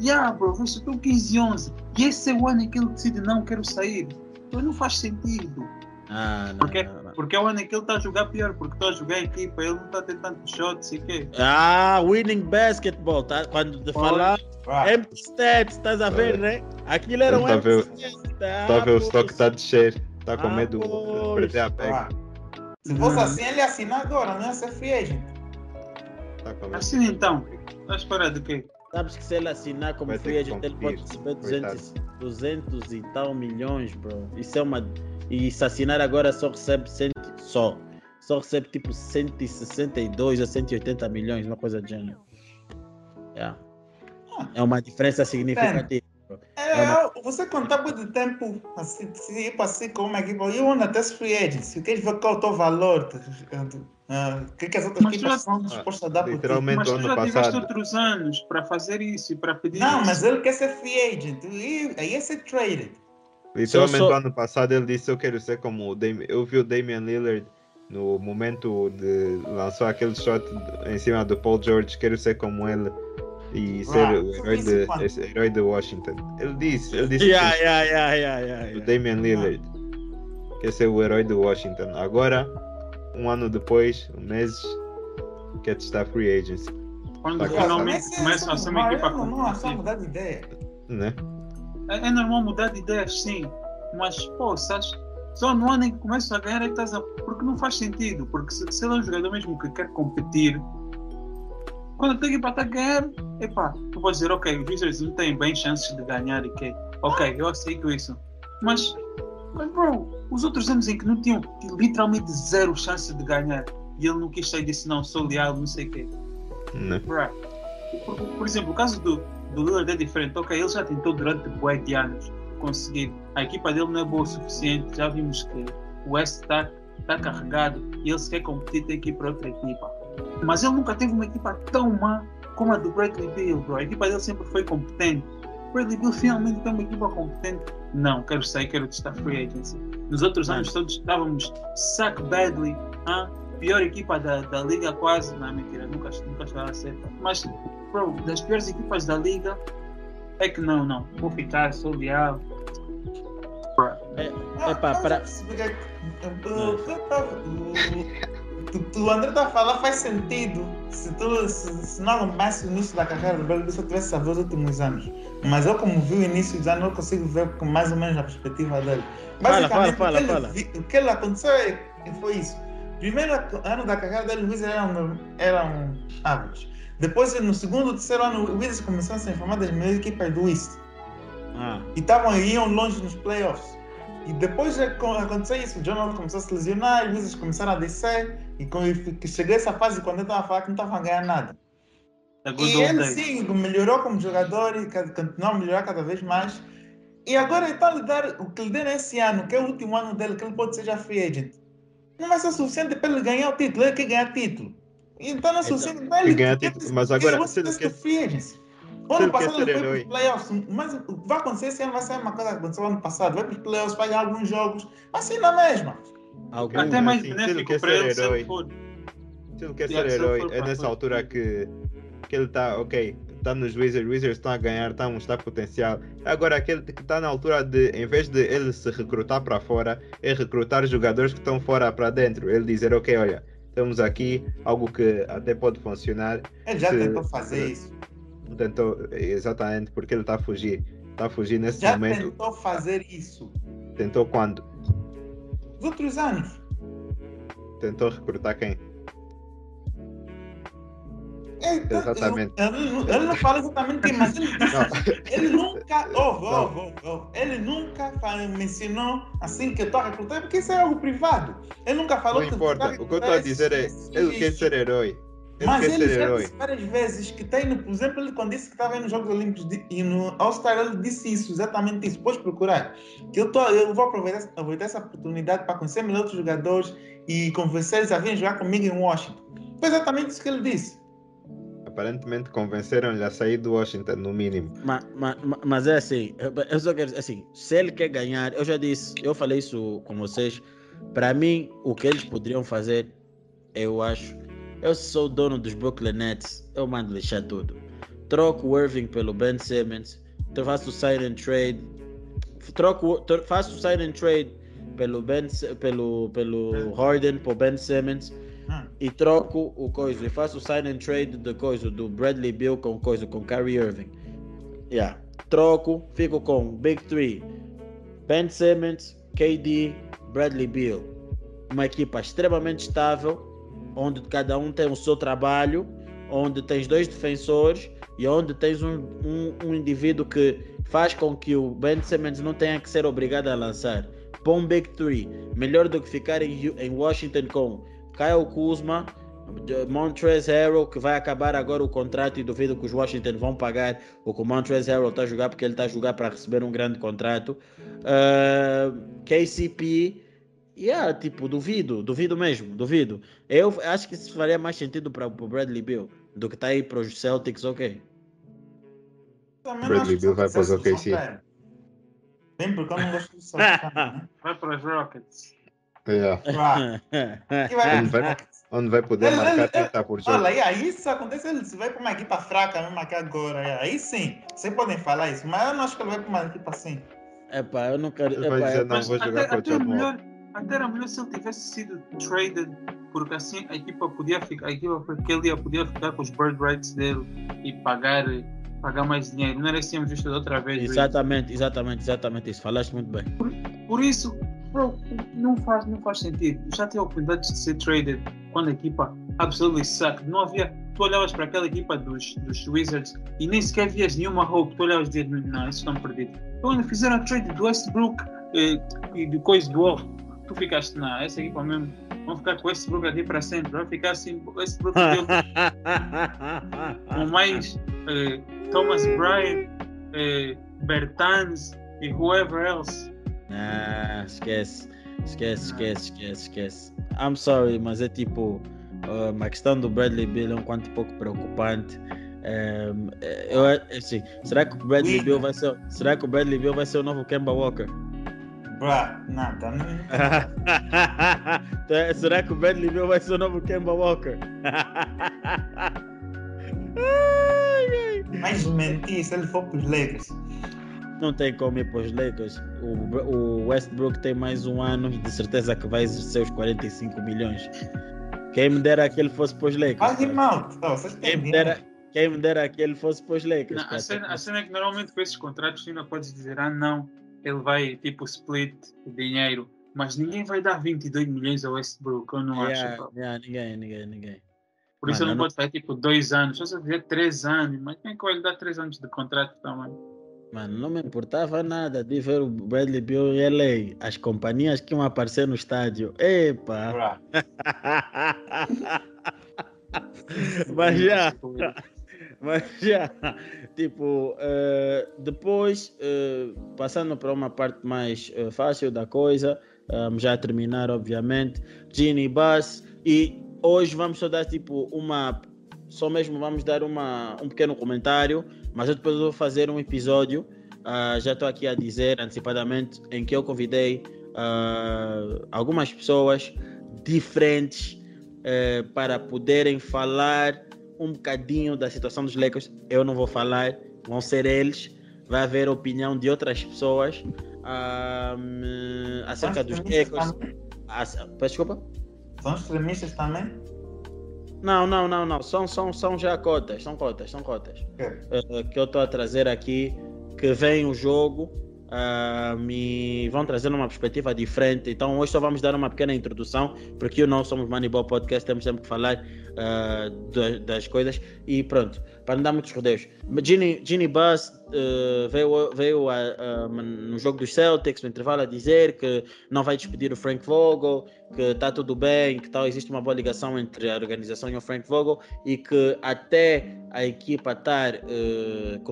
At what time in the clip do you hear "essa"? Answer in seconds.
189.54-189.72, 274.84-274.98, 411.20-411.40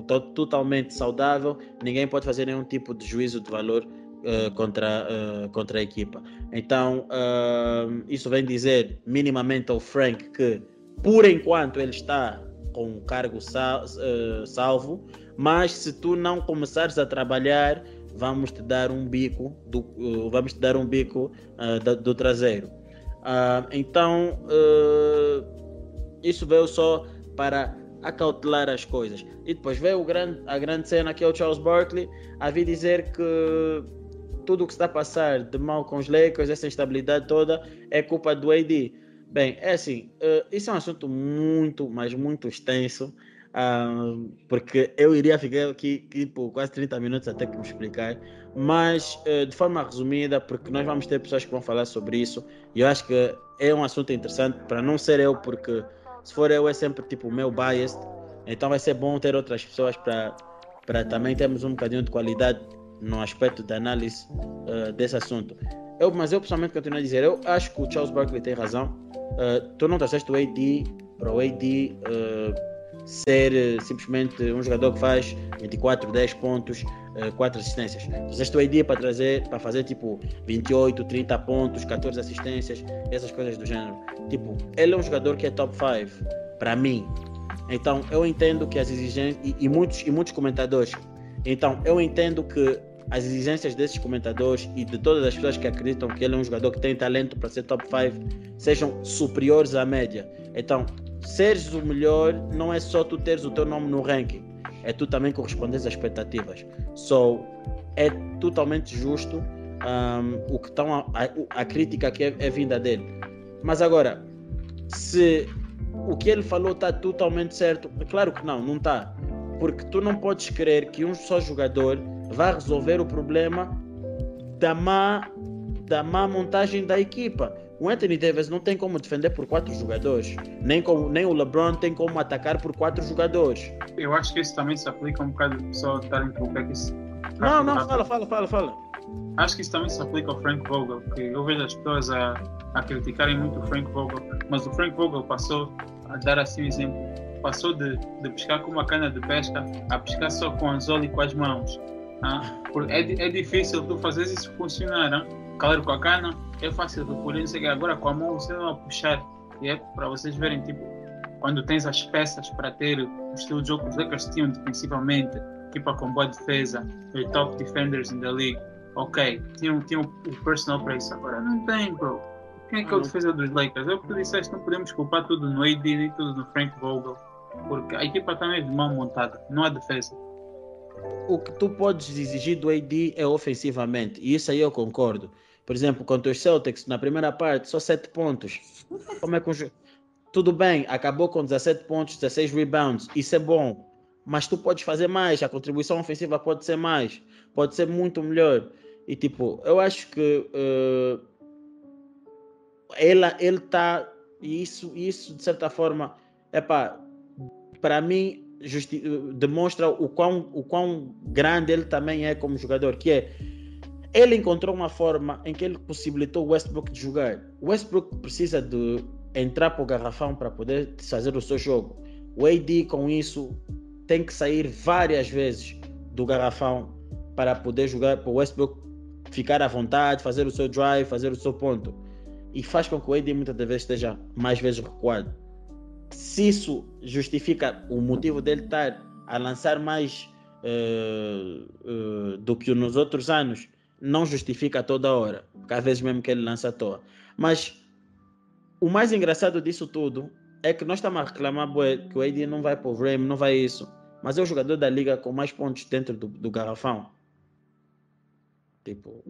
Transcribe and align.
to- 0.07 0.19
totalmente 0.33 0.95
saudável, 0.95 1.59
ninguém 1.83 2.07
pode 2.07 2.25
fazer 2.25 2.47
nenhum 2.47 2.63
tipo 2.63 2.91
de 2.95 3.05
juízo 3.05 3.39
de 3.39 3.51
valor 3.51 3.85
eh, 4.23 4.49
contra, 4.55 5.05
eh, 5.07 5.47
contra 5.53 5.77
a 5.77 5.81
equipa. 5.83 6.23
Então, 6.51 7.05
ah, 7.11 7.85
isso 8.09 8.31
vem 8.31 8.43
dizer 8.43 8.97
minimamente 9.05 9.71
ao 9.71 9.79
Frank 9.79 10.31
que, 10.31 10.59
por 11.03 11.23
enquanto, 11.23 11.79
ele 11.79 11.91
está 11.91 12.41
com 12.77 12.85
um 12.85 12.99
cargo 12.99 13.39
eh, 13.39 14.45
salvo, 14.45 15.03
mas 15.35 15.71
se 15.71 15.91
tu 15.93 16.15
não 16.15 16.39
começares 16.39 16.99
a 16.99 17.07
trabalhar, 17.07 17.83
vamos 18.15 18.51
te 18.51 18.61
dar 18.61 18.91
um 18.91 19.07
bico 19.07 19.57
do, 19.65 19.79
eh, 19.97 20.29
vamos 20.29 20.53
te 20.53 20.59
dar 20.59 20.77
um 20.77 20.85
bico 20.85 21.31
ah, 21.57 21.79
da- 21.79 21.95
do 21.95 22.13
traseiro. 22.13 22.69
Ah, 23.23 23.65
então, 23.71 24.37
eh, 24.47 25.43
isso 26.21 26.45
veio 26.45 26.67
só 26.67 27.03
para 27.35 27.75
acautelar 28.03 28.69
as 28.69 28.85
coisas. 28.85 29.25
E 29.43 29.55
depois 29.55 29.79
veio 29.79 30.03
grande, 30.03 30.39
a 30.45 30.59
grande 30.59 30.87
cena 30.87 31.15
que 31.15 31.23
é 31.23 31.27
o 31.27 31.33
Charles 31.33 31.57
Barkley 31.57 32.07
a 32.39 32.51
vir 32.51 32.65
dizer 32.65 33.11
que 33.11 33.83
tudo 34.45 34.65
o 34.65 34.67
que 34.67 34.73
está 34.73 34.85
a 34.85 34.89
passar 34.89 35.43
de 35.43 35.57
mal 35.57 35.83
com 35.83 35.97
os 35.97 36.07
Lakers, 36.07 36.51
essa 36.51 36.67
instabilidade 36.67 37.27
toda, 37.27 37.59
é 37.89 38.03
culpa 38.03 38.35
do 38.35 38.51
AD. 38.51 38.93
Bem, 39.29 39.57
é 39.59 39.73
assim, 39.73 40.09
uh, 40.21 40.45
isso 40.51 40.69
é 40.69 40.73
um 40.73 40.77
assunto 40.77 41.07
muito, 41.07 41.89
mas 41.89 42.13
muito 42.13 42.47
extenso, 42.47 43.13
uh, 43.49 44.29
porque 44.47 44.93
eu 44.97 45.15
iria 45.15 45.37
ficar 45.37 45.69
aqui 45.69 46.07
tipo, 46.09 46.49
quase 46.51 46.71
30 46.71 46.99
minutos 46.99 47.27
até 47.27 47.45
que 47.45 47.55
me 47.55 47.63
explicar, 47.63 48.17
mas 48.55 49.19
uh, 49.27 49.45
de 49.45 49.55
forma 49.55 49.83
resumida, 49.83 50.39
porque 50.39 50.71
nós 50.71 50.85
vamos 50.85 51.05
ter 51.05 51.19
pessoas 51.19 51.43
que 51.43 51.51
vão 51.51 51.61
falar 51.61 51.85
sobre 51.85 52.17
isso, 52.17 52.45
e 52.73 52.79
eu 52.79 52.87
acho 52.87 53.05
que 53.05 53.35
é 53.59 53.73
um 53.73 53.83
assunto 53.83 54.13
interessante 54.13 54.57
para 54.67 54.81
não 54.81 54.97
ser 54.97 55.19
eu, 55.19 55.35
porque 55.35 55.83
se 56.23 56.33
for 56.33 56.49
eu 56.49 56.67
é 56.67 56.73
sempre 56.73 57.03
tipo 57.03 57.27
o 57.27 57.31
meu 57.31 57.51
bias, 57.51 57.97
então 58.45 58.69
vai 58.69 58.79
ser 58.79 58.93
bom 58.93 59.19
ter 59.19 59.35
outras 59.35 59.65
pessoas 59.65 59.97
para 59.97 61.03
também 61.05 61.35
termos 61.35 61.65
um 61.65 61.71
bocadinho 61.71 62.01
de 62.01 62.09
qualidade 62.09 62.59
no 63.01 63.21
aspecto 63.21 63.61
da 63.61 63.75
análise 63.75 64.25
uh, 64.31 64.91
desse 64.93 65.17
assunto. 65.17 65.55
Eu, 65.99 66.11
mas 66.11 66.31
eu 66.31 66.39
pessoalmente 66.39 66.73
continuo 66.73 66.99
a 66.99 67.01
dizer, 67.01 67.23
eu 67.23 67.39
acho 67.45 67.73
que 67.73 67.81
o 67.81 67.91
Charles 67.91 68.11
Barkley 68.11 68.39
tem 68.39 68.53
razão. 68.53 68.95
Uh, 69.33 69.67
tu 69.77 69.87
não 69.87 69.97
trouxeste 69.97 70.31
o 70.31 70.35
AD 70.35 70.85
para 71.17 71.31
o 71.31 71.39
AD 71.39 71.95
uh, 72.07 73.07
ser 73.07 73.81
simplesmente 73.81 74.43
um 74.51 74.61
jogador 74.61 74.93
que 74.93 74.99
faz 74.99 75.35
24, 75.61 76.11
10 76.11 76.33
pontos, 76.35 76.83
4 77.35 77.59
assistências. 77.59 78.03
Trouxeste 78.03 78.57
o 78.57 78.59
AD 78.59 78.83
para 78.83 78.99
trazer, 78.99 79.47
para 79.47 79.59
fazer 79.59 79.83
tipo 79.83 80.19
28, 80.45 81.03
30 81.05 81.39
pontos, 81.39 81.85
14 81.85 82.19
assistências, 82.19 82.83
essas 83.11 83.31
coisas 83.31 83.57
do 83.57 83.65
gênero. 83.65 83.95
Tipo, 84.29 84.57
ele 84.75 84.93
é 84.93 84.97
um 84.97 85.03
jogador 85.03 85.37
que 85.37 85.47
é 85.47 85.51
top 85.51 85.73
5 85.75 86.57
para 86.59 86.75
mim. 86.75 87.07
Então, 87.69 88.01
eu 88.11 88.25
entendo 88.25 88.67
que 88.67 88.79
as 88.79 88.89
exigências, 88.89 89.37
e, 89.43 89.55
e, 89.59 89.69
muitos, 89.69 90.01
e 90.05 90.11
muitos 90.11 90.33
comentadores, 90.33 90.91
então, 91.45 91.79
eu 91.85 92.01
entendo 92.01 92.43
que 92.43 92.79
as 93.09 93.23
exigências 93.23 93.73
desses 93.73 93.97
comentadores 93.97 94.69
e 94.75 94.83
de 94.83 94.97
todas 94.97 95.25
as 95.25 95.35
pessoas 95.35 95.57
que 95.57 95.67
acreditam 95.67 96.09
que 96.09 96.23
ele 96.23 96.35
é 96.35 96.37
um 96.37 96.43
jogador 96.43 96.71
que 96.71 96.79
tem 96.79 96.95
talento 96.95 97.37
para 97.37 97.49
ser 97.49 97.63
top 97.63 97.83
5 97.85 98.53
sejam 98.57 99.03
superiores 99.03 99.75
à 99.75 99.85
média. 99.85 100.29
Então, 100.55 100.85
seres 101.21 101.73
o 101.73 101.81
melhor 101.81 102.33
não 102.53 102.73
é 102.73 102.79
só 102.79 103.03
tu 103.03 103.17
teres 103.17 103.45
o 103.45 103.51
teu 103.51 103.65
nome 103.65 103.87
no 103.87 104.01
ranking, 104.01 104.43
é 104.83 104.91
tu 104.91 105.07
também 105.07 105.31
corresponderes 105.31 105.85
às 105.85 105.93
expectativas. 105.93 106.65
So, 106.95 107.39
é 107.95 108.09
totalmente 108.39 108.95
justo 108.95 109.37
um, 109.37 110.53
o 110.53 110.59
que 110.59 110.69
estão 110.69 110.93
a, 110.93 110.99
a, 111.13 111.61
a, 111.61 111.65
crítica 111.65 112.11
que 112.11 112.25
é, 112.25 112.35
é 112.39 112.49
vinda 112.49 112.79
dele. 112.79 113.05
Mas 113.63 113.81
agora, 113.81 114.23
se 114.89 115.47
o 116.07 116.15
que 116.15 116.29
ele 116.29 116.43
falou 116.43 116.71
está 116.73 116.91
totalmente 116.91 117.55
certo? 117.55 117.89
Claro 118.09 118.31
que 118.31 118.45
não, 118.45 118.61
não 118.61 118.77
está. 118.77 119.13
Porque 119.59 119.83
tu 119.85 120.01
não 120.01 120.15
podes 120.15 120.49
crer 120.49 120.91
que 120.91 121.03
um 121.03 121.15
só 121.15 121.39
jogador 121.39 121.99
vai 122.31 122.53
resolver 122.53 122.99
o 122.99 123.05
problema 123.05 123.69
da 124.59 124.73
má, 124.73 125.27
da 125.85 126.03
má 126.03 126.27
montagem 126.27 126.85
da 126.85 126.99
equipa. 126.99 127.55
O 127.79 127.89
Anthony 127.89 128.17
Davis 128.17 128.49
não 128.49 128.59
tem 128.59 128.75
como 128.75 128.99
defender 128.99 129.29
por 129.29 129.45
quatro 129.45 129.73
jogadores, 129.73 130.35
nem, 130.61 130.81
como, 130.81 131.09
nem 131.09 131.25
o 131.25 131.33
LeBron 131.33 131.75
tem 131.75 131.93
como 131.93 132.19
atacar 132.19 132.59
por 132.59 132.75
quatro 132.75 133.03
jogadores. 133.03 133.71
Eu 133.97 134.13
acho 134.13 134.33
que 134.33 134.39
isso 134.39 134.55
também 134.55 134.75
se 134.75 134.89
aplica 134.89 135.23
um 135.23 135.29
bocado 135.29 135.63
só 135.73 135.99
estar 135.99 136.25
em 136.25 136.31
que 136.31 136.71
isso. 136.71 136.95
Não, 137.39 137.63
não, 137.63 137.87
fala, 137.87 138.03
fala, 138.03 138.25
fala, 138.25 138.47
fala. 138.47 138.87
Acho 139.37 139.55
que 139.55 139.61
isso 139.61 139.71
também 139.71 139.89
se 139.89 140.01
aplica 140.01 140.31
ao 140.31 140.41
Frank 140.41 140.67
Vogel, 140.67 141.01
porque 141.01 141.21
eu 141.21 141.45
vejo 141.45 141.63
as 141.63 141.75
pessoas 141.75 142.09
a, 142.09 142.33
a 142.73 142.81
criticarem 142.81 143.37
muito 143.37 143.59
o 143.59 143.67
Frank 143.67 143.89
Vogel, 143.91 144.17
mas 144.49 144.65
o 144.65 144.73
Frank 144.73 144.95
Vogel 144.95 145.23
passou 145.23 145.71
a 146.09 146.17
dar 146.17 146.39
assim 146.39 146.63
um 146.63 146.65
exemplo. 146.65 146.97
Passou 147.43 147.75
de, 147.75 147.95
de 147.97 148.29
pescar 148.31 148.63
com 148.63 148.71
uma 148.71 148.85
cana 148.85 149.11
de 149.11 149.19
pesca 149.21 149.63
a 149.91 149.99
pescar 149.99 150.31
só 150.31 150.49
com 150.51 150.71
anzol 150.71 151.03
e 151.03 151.09
com 151.09 151.21
as 151.21 151.33
mãos. 151.35 151.79
Ah, 152.23 152.41
é, 152.89 153.01
é 153.01 153.29
difícil 153.29 153.83
tu 153.83 153.97
fazer 153.97 154.23
isso 154.23 154.51
funcionar. 154.53 155.13
Ah? 155.13 155.25
Claro, 155.59 155.83
com 155.83 155.91
a 155.91 155.99
cana 155.99 156.31
é 156.61 156.71
fácil 156.71 157.05
tu 157.05 157.31
isso 157.37 157.55
aqui. 157.55 157.67
Agora 157.67 157.95
com 157.95 158.09
a 158.09 158.13
mão 158.13 158.33
você 158.33 158.53
não 158.53 158.73
vai 158.73 158.83
puxar. 158.83 159.23
E 159.61 159.69
é 159.69 159.75
para 159.95 160.07
vocês 160.07 160.35
verem, 160.35 160.61
tipo, 160.61 160.79
quando 161.39 161.63
tens 161.63 161.85
as 161.85 162.03
peças 162.03 162.49
para 162.51 162.71
ter 162.71 162.99
o 162.99 163.33
estilo 163.33 163.61
de 163.61 163.69
jogo 163.69 163.83
que 163.83 163.89
os 163.89 163.97
Lakers 163.97 164.25
tinham 164.29 164.49
defensivamente, 164.49 165.37
equipa 165.69 165.93
com 165.95 166.11
boa 166.11 166.27
defesa, 166.27 166.85
top 167.33 167.57
defenders 167.57 168.11
in 168.11 168.19
the 168.19 168.31
league, 168.31 168.59
ok, 168.95 169.41
tinham, 169.57 169.79
tinham 169.81 170.01
o 170.01 170.43
personal 170.43 170.83
para 170.83 170.97
isso. 170.97 171.13
Agora 171.13 171.41
não 171.41 171.65
tem, 171.65 171.93
bro. 171.93 172.21
Quem 172.69 172.81
é 172.81 172.83
que 172.83 172.93
é 172.93 172.97
o 172.97 172.99
defesa 172.99 173.31
dos 173.31 173.49
Lakers? 173.51 173.87
É 173.87 173.93
o 173.93 173.99
que 173.99 174.07
tu 174.07 174.15
disseste, 174.15 174.51
não 174.51 174.59
podemos 174.59 174.91
culpar 174.91 175.25
tudo 175.25 175.49
no 175.49 175.63
AD 175.63 175.87
e 175.87 176.11
tudo 176.11 176.35
no 176.35 176.45
Frank 176.47 176.77
Vogel, 176.79 177.15
porque 177.67 177.95
a 177.95 178.03
equipa 178.03 178.35
também 178.35 178.59
é 178.59 178.61
de 178.61 178.71
mal 178.71 178.89
montada, 178.93 179.41
não 179.49 179.63
há 179.63 179.69
defesa. 179.69 180.13
O 181.27 181.39
que 181.39 181.51
tu 181.59 181.69
podes 181.69 182.17
exigir 182.17 182.57
do 182.57 182.69
AD 182.69 183.13
é 183.17 183.25
ofensivamente, 183.25 184.19
e 184.21 184.33
isso 184.33 184.49
aí 184.49 184.59
eu 184.59 184.71
concordo. 184.71 185.29
Por 185.65 185.75
exemplo, 185.75 186.05
contra 186.05 186.31
os 186.31 186.39
Celtics, 186.39 186.85
na 186.85 186.97
primeira 186.97 187.31
parte, 187.31 187.67
só 187.67 187.79
7 187.79 188.09
pontos. 188.09 188.61
Como 189.19 189.35
é 189.35 189.41
que. 189.41 189.71
Tudo 190.31 190.53
bem, 190.53 190.85
acabou 190.87 191.27
com 191.27 191.43
17 191.43 191.83
pontos, 191.83 192.15
16 192.15 192.51
rebounds, 192.51 193.07
isso 193.15 193.35
é 193.35 193.39
bom. 193.39 193.85
Mas 194.25 194.47
tu 194.47 194.57
podes 194.57 194.83
fazer 194.83 195.07
mais, 195.07 195.43
a 195.43 195.49
contribuição 195.49 195.99
ofensiva 195.99 196.39
pode 196.39 196.63
ser 196.63 196.77
mais, 196.77 197.21
pode 197.53 197.75
ser 197.75 197.87
muito 197.87 198.23
melhor. 198.23 198.69
E 199.07 199.15
tipo, 199.15 199.61
eu 199.65 199.79
acho 199.79 200.09
que 200.09 200.49
uh, 200.53 201.25
ela, 202.95 203.35
ele 203.39 203.57
está 203.57 204.09
isso, 204.41 204.91
isso 204.95 205.35
de 205.35 205.43
certa 205.43 205.69
forma, 205.69 206.15
é 206.51 206.61
para 206.61 208.01
mim 208.01 208.46
justi 208.61 209.01
demonstra 209.33 209.89
o 209.89 210.09
quão, 210.09 210.49
o 210.53 210.63
quão 210.63 211.15
grande 211.23 211.71
ele 211.71 211.85
também 211.85 212.25
é 212.25 212.35
como 212.35 212.57
jogador, 212.57 212.95
que 212.97 213.11
é 213.11 213.31
ele 214.13 214.35
encontrou 214.35 214.73
uma 214.73 214.89
forma 214.89 215.41
em 215.45 215.53
que 215.53 215.65
ele 215.65 215.77
possibilitou 215.77 216.45
o 216.45 216.51
Westbrook 216.51 216.91
de 216.91 216.99
jogar. 216.99 217.41
O 217.61 217.69
Westbrook 217.69 218.17
precisa 218.17 218.61
de 218.61 219.03
entrar 219.35 219.71
para 219.71 219.83
o 219.83 219.85
garrafão 219.85 220.33
para 220.33 220.49
poder 220.49 220.95
fazer 221.01 221.35
o 221.35 221.41
seu 221.41 221.57
jogo. 221.57 222.01
O 222.35 222.45
AD 222.45 222.85
com 222.85 223.09
isso 223.09 223.55
tem 224.07 224.23
que 224.23 224.33
sair 224.33 224.67
várias 224.67 225.29
vezes 225.29 225.75
do 226.13 226.25
garrafão 226.25 226.95
para 227.35 227.53
poder 227.53 227.87
jogar 227.87 228.17
para 228.17 228.29
o 228.29 228.35
Westbrook 228.35 228.81
ficar 229.29 229.61
à 229.61 229.67
vontade, 229.67 230.23
fazer 230.23 230.47
o 230.47 230.51
seu 230.51 230.67
drive, 230.67 231.05
fazer 231.05 231.31
o 231.31 231.35
seu 231.35 231.53
ponto 231.53 231.93
e 232.53 232.63
faz 232.63 232.87
com 232.87 232.99
que 232.99 233.09
o 233.09 233.13
AD 233.13 233.33
muitas 233.33 233.55
vezes 233.55 233.83
esteja 233.83 234.17
mais 234.35 234.59
vezes 234.59 234.79
recuado. 234.79 235.31
Se 236.11 236.47
isso 236.47 236.85
justifica 237.01 237.85
o 237.89 237.99
motivo 238.01 238.41
dele 238.41 238.63
estar 238.63 239.01
a 239.27 239.37
lançar 239.37 239.79
mais 239.79 240.29
uh, 240.63 241.67
uh, 241.83 242.37
do 242.37 242.55
que 242.55 242.73
nos 242.73 242.95
outros 242.95 243.29
anos, 243.29 243.67
não 243.99 244.25
justifica 244.25 244.83
toda 244.83 245.13
hora, 245.13 245.45
porque 245.53 245.73
às 245.73 245.83
vezes 245.83 246.01
mesmo 246.01 246.21
que 246.21 246.31
ele 246.31 246.41
lança 246.41 246.69
à 246.69 246.71
toa. 246.71 247.01
Mas 247.35 247.83
o 248.79 248.89
mais 248.89 249.11
engraçado 249.11 249.61
disso 249.61 249.87
tudo 249.87 250.31
é 250.63 250.73
que 250.73 250.85
nós 250.85 250.99
estamos 250.99 251.21
a 251.21 251.23
reclamar 251.25 251.67
que 252.09 252.17
o 252.17 252.21
AD 252.21 252.45
não 252.47 252.61
vai 252.61 252.75
para 252.75 252.89
o 252.89 252.95
Ram, 252.95 253.19
não 253.19 253.35
vai 253.35 253.55
isso. 253.55 253.91
Mas 254.23 254.37
é 254.37 254.41
o 254.41 254.45
jogador 254.45 254.77
da 254.77 254.89
liga 254.89 255.17
com 255.17 255.31
mais 255.31 255.51
pontos 255.51 255.85
dentro 255.85 256.15
do, 256.15 256.27
do 256.27 256.49
garrafão. 256.49 257.09
Tipo, 258.83 259.23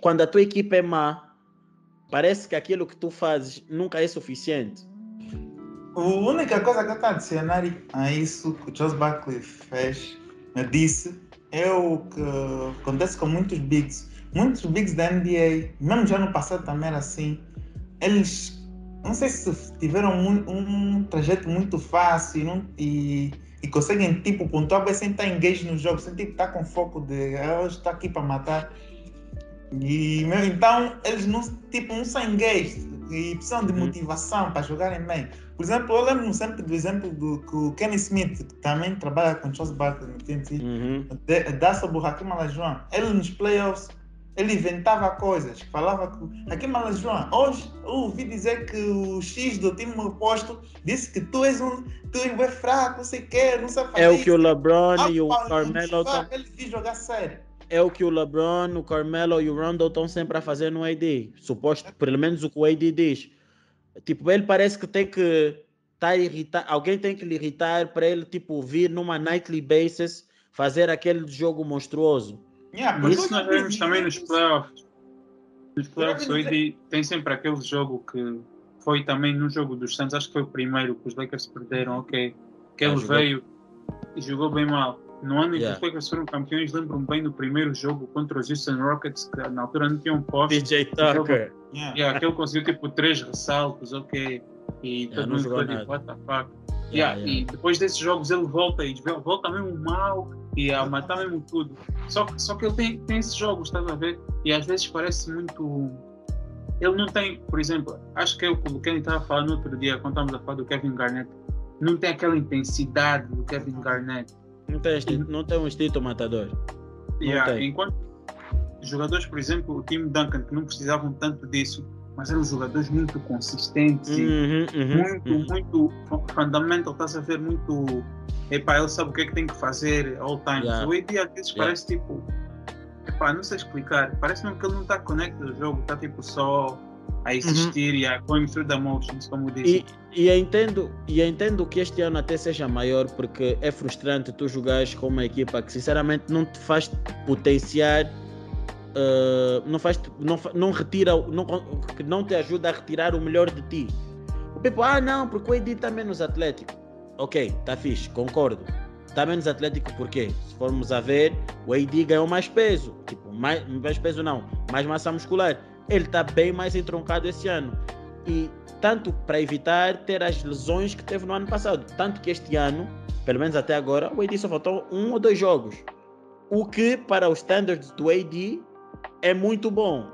quando 0.00 0.22
a 0.22 0.26
tua 0.26 0.42
equipe 0.42 0.76
é 0.76 0.82
má, 0.82 1.28
Parece 2.10 2.48
que 2.48 2.56
aquilo 2.56 2.86
que 2.86 2.96
tu 2.96 3.10
fazes 3.10 3.62
nunca 3.68 4.02
é 4.02 4.08
suficiente. 4.08 4.87
A 5.98 6.00
única 6.00 6.60
coisa 6.60 6.84
que 6.84 6.90
eu 6.90 6.94
estou 6.94 7.08
a 7.08 7.12
adicionar 7.12 7.64
a 7.92 8.12
isso 8.12 8.52
que 8.54 8.70
o 8.70 8.76
Charles 8.76 8.96
Barkley 8.96 9.40
fez, 9.40 10.16
disse, 10.70 11.12
é 11.50 11.68
o 11.72 11.98
que 11.98 12.22
acontece 12.82 13.18
com 13.18 13.26
muitos 13.26 13.58
bigs. 13.58 14.08
Muitos 14.32 14.64
bigs 14.64 14.94
da 14.94 15.10
NBA, 15.10 15.70
mesmo 15.80 16.06
já 16.06 16.16
no 16.20 16.32
passado 16.32 16.64
também 16.64 16.86
era 16.90 16.98
assim, 16.98 17.40
eles, 18.00 18.64
não 19.02 19.12
sei 19.12 19.28
se 19.28 19.52
tiveram 19.80 20.12
um, 20.12 20.98
um 20.98 21.02
trajeto 21.02 21.48
muito 21.48 21.80
fácil 21.80 22.44
não, 22.44 22.64
e, 22.78 23.32
e 23.60 23.66
conseguem, 23.66 24.20
tipo, 24.20 24.48
pontuar 24.48 24.84
bem 24.84 24.94
sem 24.94 25.10
estar 25.10 25.26
engage 25.26 25.68
no 25.68 25.76
jogo, 25.76 25.98
sem 25.98 26.14
tipo, 26.14 26.30
estar 26.30 26.52
com 26.52 26.64
foco 26.64 27.00
de, 27.00 27.34
ah, 27.38 27.62
eu 27.62 27.66
estou 27.66 27.90
aqui 27.90 28.08
para 28.08 28.22
matar 28.22 28.72
e 29.72 30.22
então 30.22 30.96
eles 31.04 31.26
não, 31.26 31.42
tipo, 31.70 31.92
não 31.92 32.04
são 32.04 32.36
gays 32.36 32.86
e 33.10 33.34
precisam 33.34 33.64
de 33.64 33.72
uhum. 33.72 33.86
motivação 33.86 34.50
para 34.52 34.62
jogarem 34.62 35.00
bem. 35.02 35.28
Por 35.56 35.64
exemplo, 35.64 35.96
eu 35.96 36.04
lembro 36.04 36.32
sempre 36.32 36.62
do 36.62 36.74
exemplo 36.74 37.10
do 37.10 37.40
que 37.40 37.56
o 37.56 37.72
Kenny 37.72 37.96
Smith, 37.96 38.38
que 38.38 38.54
também 38.56 38.94
trabalha 38.96 39.34
com 39.36 39.52
Charles 39.52 39.74
Barkley 39.76 40.10
no 40.10 40.18
TNT, 40.18 40.54
uhum. 40.62 41.06
dá 41.58 41.74
sobre 41.74 41.98
o 41.98 42.06
Hakim 42.06 42.30
Olajuwon. 42.30 42.76
Ele 42.92 43.12
nos 43.12 43.30
playoffs, 43.30 43.88
ele 44.36 44.54
inventava 44.54 45.10
coisas, 45.16 45.60
falava 45.72 46.12
que 46.12 46.52
Hakim 46.52 46.68
Olajuwon, 46.68 47.28
hoje 47.32 47.72
eu 47.82 47.90
ouvi 47.90 48.24
dizer 48.24 48.66
que 48.66 48.78
o 48.78 49.20
X 49.20 49.58
do 49.58 49.74
time 49.74 49.94
oposto 49.98 50.60
disse 50.84 51.10
que 51.10 51.20
tu 51.20 51.44
és 51.44 51.60
um, 51.60 51.82
tu 52.12 52.18
és 52.18 52.54
fraco, 52.54 52.98
não 52.98 53.04
sei 53.04 53.20
o 53.20 53.26
que, 53.26 53.56
não 53.56 53.68
sei 53.68 53.84
fazer 53.84 54.02
É 54.02 54.08
o 54.08 54.22
que 54.22 54.30
o 54.30 54.36
LeBron 54.36 54.96
ah, 55.00 55.10
e 55.10 55.20
o 55.20 55.28
Carmelo... 55.28 56.04
Ele 56.30 56.44
quis 56.44 56.70
jogar 56.70 56.94
sério 56.94 57.47
é 57.70 57.80
o 57.82 57.90
que 57.90 58.04
o 58.04 58.10
LeBron, 58.10 58.76
o 58.76 58.82
Carmelo 58.82 59.40
e 59.40 59.50
o 59.50 59.54
Rondo 59.54 59.86
estão 59.86 60.08
sempre 60.08 60.38
a 60.38 60.40
fazer 60.40 60.70
no 60.70 60.84
AD. 60.84 61.32
Suposto, 61.36 61.92
pelo 61.94 62.18
menos 62.18 62.42
o 62.42 62.50
que 62.50 62.58
o 62.58 62.64
AD 62.64 62.92
diz. 62.92 63.30
Tipo, 64.04 64.30
ele 64.30 64.44
parece 64.44 64.78
que 64.78 64.86
tem 64.86 65.06
que 65.06 65.20
estar 65.94 66.08
tá 66.08 66.16
irritar, 66.16 66.64
alguém 66.68 66.98
tem 66.98 67.14
que 67.14 67.24
lhe 67.24 67.34
irritar 67.34 67.92
para 67.92 68.06
ele 68.06 68.24
tipo 68.24 68.62
vir 68.62 68.88
numa 68.88 69.18
nightly 69.18 69.60
basis 69.60 70.28
fazer 70.52 70.88
aquele 70.88 71.26
jogo 71.26 71.64
monstruoso. 71.64 72.40
Yeah, 72.74 73.08
isso 73.08 73.30
nós 73.30 73.46
vemos 73.46 73.76
também 73.76 74.02
nos 74.02 74.18
playoffs. 74.18 74.86
Nos 75.76 75.88
playoffs 75.88 76.28
o 76.28 76.34
AD 76.34 76.76
tem 76.90 77.02
sempre 77.02 77.34
aquele 77.34 77.60
jogo 77.60 78.04
que 78.10 78.40
foi 78.78 79.04
também 79.04 79.34
no 79.34 79.50
jogo 79.50 79.76
dos 79.76 79.96
Santos, 79.96 80.14
acho 80.14 80.28
que 80.28 80.32
foi 80.34 80.42
o 80.42 80.46
primeiro 80.46 80.94
que 80.94 81.08
os 81.08 81.14
Lakers 81.14 81.46
perderam, 81.46 81.98
ok. 81.98 82.34
Que 82.76 82.84
Ah, 82.84 82.88
ele 82.88 83.04
veio 83.04 83.44
e 84.16 84.20
jogou 84.20 84.50
bem 84.50 84.66
mal. 84.66 85.00
No 85.22 85.42
ano 85.42 85.54
em 85.56 85.58
que 85.58 85.64
Yeah. 85.64 85.76
os 85.76 85.82
Lakers 85.82 86.08
foram 86.08 86.24
campeões, 86.26 86.72
lembro-me 86.72 87.06
bem 87.06 87.22
do 87.22 87.32
primeiro 87.32 87.74
jogo 87.74 88.06
contra 88.08 88.38
os 88.38 88.48
Houston 88.48 88.76
Rockets, 88.76 89.24
que 89.34 89.48
na 89.50 89.62
altura 89.62 89.88
não 89.88 89.98
tinham 89.98 90.22
posse. 90.22 90.60
DJ 90.60 90.84
Tucker. 90.86 91.52
Yeah. 91.74 91.96
Yeah, 91.96 92.16
aquele 92.16 92.32
conseguiu 92.32 92.72
tipo 92.72 92.88
três 92.90 93.20
ressaltos, 93.22 93.92
ok. 93.92 94.42
E 94.82 95.04
Yeah, 95.04 95.14
todo 95.16 95.30
mundo 95.30 95.42
ficou 95.42 95.66
tipo, 95.66 95.90
what 95.90 96.04
the 96.06 96.14
fuck. 96.26 96.50
Yeah. 96.92 97.20
E 97.20 97.44
depois 97.44 97.78
desses 97.78 97.98
jogos 97.98 98.30
ele 98.30 98.44
volta 98.44 98.84
e 98.84 98.94
volta 99.24 99.50
mesmo 99.50 99.76
mal 99.80 100.30
e 100.56 100.72
a 100.72 100.86
matar 100.86 101.16
mesmo 101.18 101.40
tudo. 101.50 101.74
Só, 102.08 102.24
que- 102.24 102.40
só 102.40 102.54
que 102.54 102.64
ele 102.66 102.74
tem, 102.74 102.98
tem 103.00 103.18
esses 103.18 103.34
jogos, 103.34 103.68
estás 103.68 103.86
a 103.88 103.94
ver? 103.96 104.18
E 104.44 104.52
às 104.52 104.64
vezes 104.66 104.86
parece 104.86 105.30
muito. 105.32 105.90
Ele 106.80 106.94
não 106.96 107.06
tem, 107.06 107.40
por 107.50 107.58
exemplo, 107.60 107.98
acho 108.14 108.38
que 108.38 108.46
é 108.46 108.50
o 108.50 108.56
que 108.56 108.72
o 108.72 108.80
Kenny 108.80 109.00
estava 109.00 109.20
falando 109.24 109.48
no 109.48 109.56
outro 109.56 109.76
dia, 109.76 109.98
quando 109.98 110.12
estávamos 110.12 110.34
a 110.34 110.38
falar 110.44 110.56
do 110.58 110.64
Kevin 110.64 110.94
Garnett. 110.94 111.28
Não 111.80 111.96
tem 111.96 112.10
aquela 112.10 112.36
intensidade 112.36 113.26
do 113.34 113.44
Kevin 113.44 113.80
Garnett. 113.80 114.32
Não 114.68 114.80
tem, 114.80 115.00
não 115.28 115.44
tem 115.44 115.58
um 115.58 115.66
instinto 115.66 116.00
matador. 116.00 116.48
Yeah, 117.20 117.60
enquanto 117.60 117.94
jogadores, 118.82 119.26
por 119.26 119.38
exemplo, 119.38 119.78
o 119.78 119.82
time 119.82 120.08
Duncan, 120.08 120.42
que 120.42 120.54
não 120.54 120.64
precisavam 120.64 121.12
tanto 121.14 121.46
disso, 121.46 121.84
mas 122.16 122.30
eram 122.30 122.44
jogadores 122.44 122.88
muito 122.90 123.18
consistentes 123.20 124.10
e 124.16 124.22
Uhum, 124.26 124.66
uhum, 124.74 124.96
muito, 124.96 125.28
uhum. 125.30 125.46
muito 125.48 125.92
fu- 126.08 126.24
fundamental, 126.34 126.92
estás 126.92 127.16
a 127.16 127.20
ver 127.20 127.40
muito. 127.40 128.04
Epá, 128.50 128.78
ele 128.78 128.88
sabe 128.88 129.10
o 129.10 129.12
que 129.12 129.22
é 129.22 129.26
que 129.26 129.34
tem 129.34 129.46
que 129.46 129.54
fazer 129.56 130.16
all 130.20 130.38
times. 130.40 130.64
Yeah. 130.64 130.86
O 130.86 130.92
AD 130.92 131.18
às 131.18 131.30
vezes 131.32 131.50
Yeah. 131.50 131.56
parece 131.64 131.86
tipo. 131.86 132.22
Epá, 133.06 133.32
não 133.32 133.42
sei 133.42 133.56
explicar. 133.56 134.16
Parece 134.20 134.44
mesmo 134.44 134.58
que 134.60 134.66
ele 134.66 134.74
não 134.74 134.82
está 134.82 134.98
conectado 134.98 135.48
ao 135.48 135.54
jogo, 135.56 135.80
está 135.80 135.96
tipo 135.96 136.22
só 136.22 136.78
a 137.24 137.34
existir 137.34 137.94
e 137.94 138.06
a 138.06 138.18
going 138.20 138.46
through 138.46 138.66
the 138.66 138.76
motions, 138.76 139.28
como 139.28 139.50
disse. 139.50 139.84
E, 140.14 140.28
e 140.28 140.38
entendo, 140.38 140.90
e 141.06 141.22
entendo 141.22 141.66
que 141.66 141.80
este 141.80 142.02
ano 142.02 142.18
até 142.18 142.36
seja 142.36 142.66
maior 142.66 143.06
porque 143.10 143.58
é 143.60 143.70
frustrante 143.70 144.32
tu 144.32 144.48
jogares 144.48 144.94
com 144.94 145.08
uma 145.08 145.24
equipa 145.24 145.60
que 145.62 145.72
sinceramente 145.72 146.24
não 146.28 146.44
te 146.44 146.58
faz 146.58 146.90
potenciar, 147.26 148.10
eh, 148.94 149.62
não 149.66 149.78
faz, 149.78 150.00
não, 150.18 150.40
não 150.54 150.70
retira, 150.70 151.12
não, 151.28 151.46
não 152.04 152.24
te 152.24 152.34
ajuda 152.34 152.70
a 152.70 152.72
retirar 152.72 153.14
o 153.14 153.20
melhor 153.20 153.50
de 153.50 153.62
ti. 153.62 153.86
O 154.56 154.60
Pepo, 154.60 154.82
ah 154.82 155.00
não, 155.00 155.28
porque 155.28 155.50
o 155.50 155.54
AD 155.54 155.70
está 155.70 155.90
menos 155.90 156.20
atlético. 156.20 156.72
Ok, 157.18 157.54
tá 157.64 157.76
fixe, 157.76 158.08
concordo. 158.10 158.64
Está 159.06 159.24
menos 159.26 159.46
atlético 159.46 159.92
porque, 159.96 160.30
se 160.30 160.54
formos 160.56 160.92
a 160.92 161.00
ver, 161.00 161.32
o 161.66 161.74
AD 161.74 162.04
ganhou 162.04 162.26
mais 162.26 162.48
peso. 162.48 162.94
Tipo, 163.06 163.32
mais, 163.32 163.66
mais 163.68 163.98
peso 163.98 164.22
não, 164.22 164.44
mais 164.72 164.86
massa 164.86 165.12
muscular. 165.12 165.56
Ele 165.88 166.04
está 166.04 166.22
bem 166.22 166.52
mais 166.52 166.74
entroncado 166.74 167.28
esse 167.28 167.48
ano. 167.48 167.72
E 168.26 168.50
tanto 168.80 169.12
para 169.26 169.40
evitar 169.40 169.96
ter 170.04 170.22
as 170.22 170.42
lesões 170.44 170.94
que 170.94 171.02
teve 171.02 171.26
no 171.26 171.32
ano 171.32 171.46
passado. 171.46 171.84
Tanto 171.96 172.20
que 172.20 172.30
este 172.30 172.56
ano, 172.56 172.88
pelo 173.24 173.40
menos 173.40 173.56
até 173.56 173.74
agora, 173.74 174.12
o 174.14 174.22
AD 174.22 174.36
só 174.38 174.48
faltou 174.48 174.86
um 174.90 175.12
ou 175.12 175.18
dois 175.18 175.38
jogos. 175.38 175.76
O 176.50 176.64
que 176.66 176.96
para 176.96 177.28
os 177.28 177.38
standards 177.38 177.90
do 177.92 178.10
AD 178.10 178.62
é 179.22 179.34
muito 179.34 179.70
bom. 179.70 180.06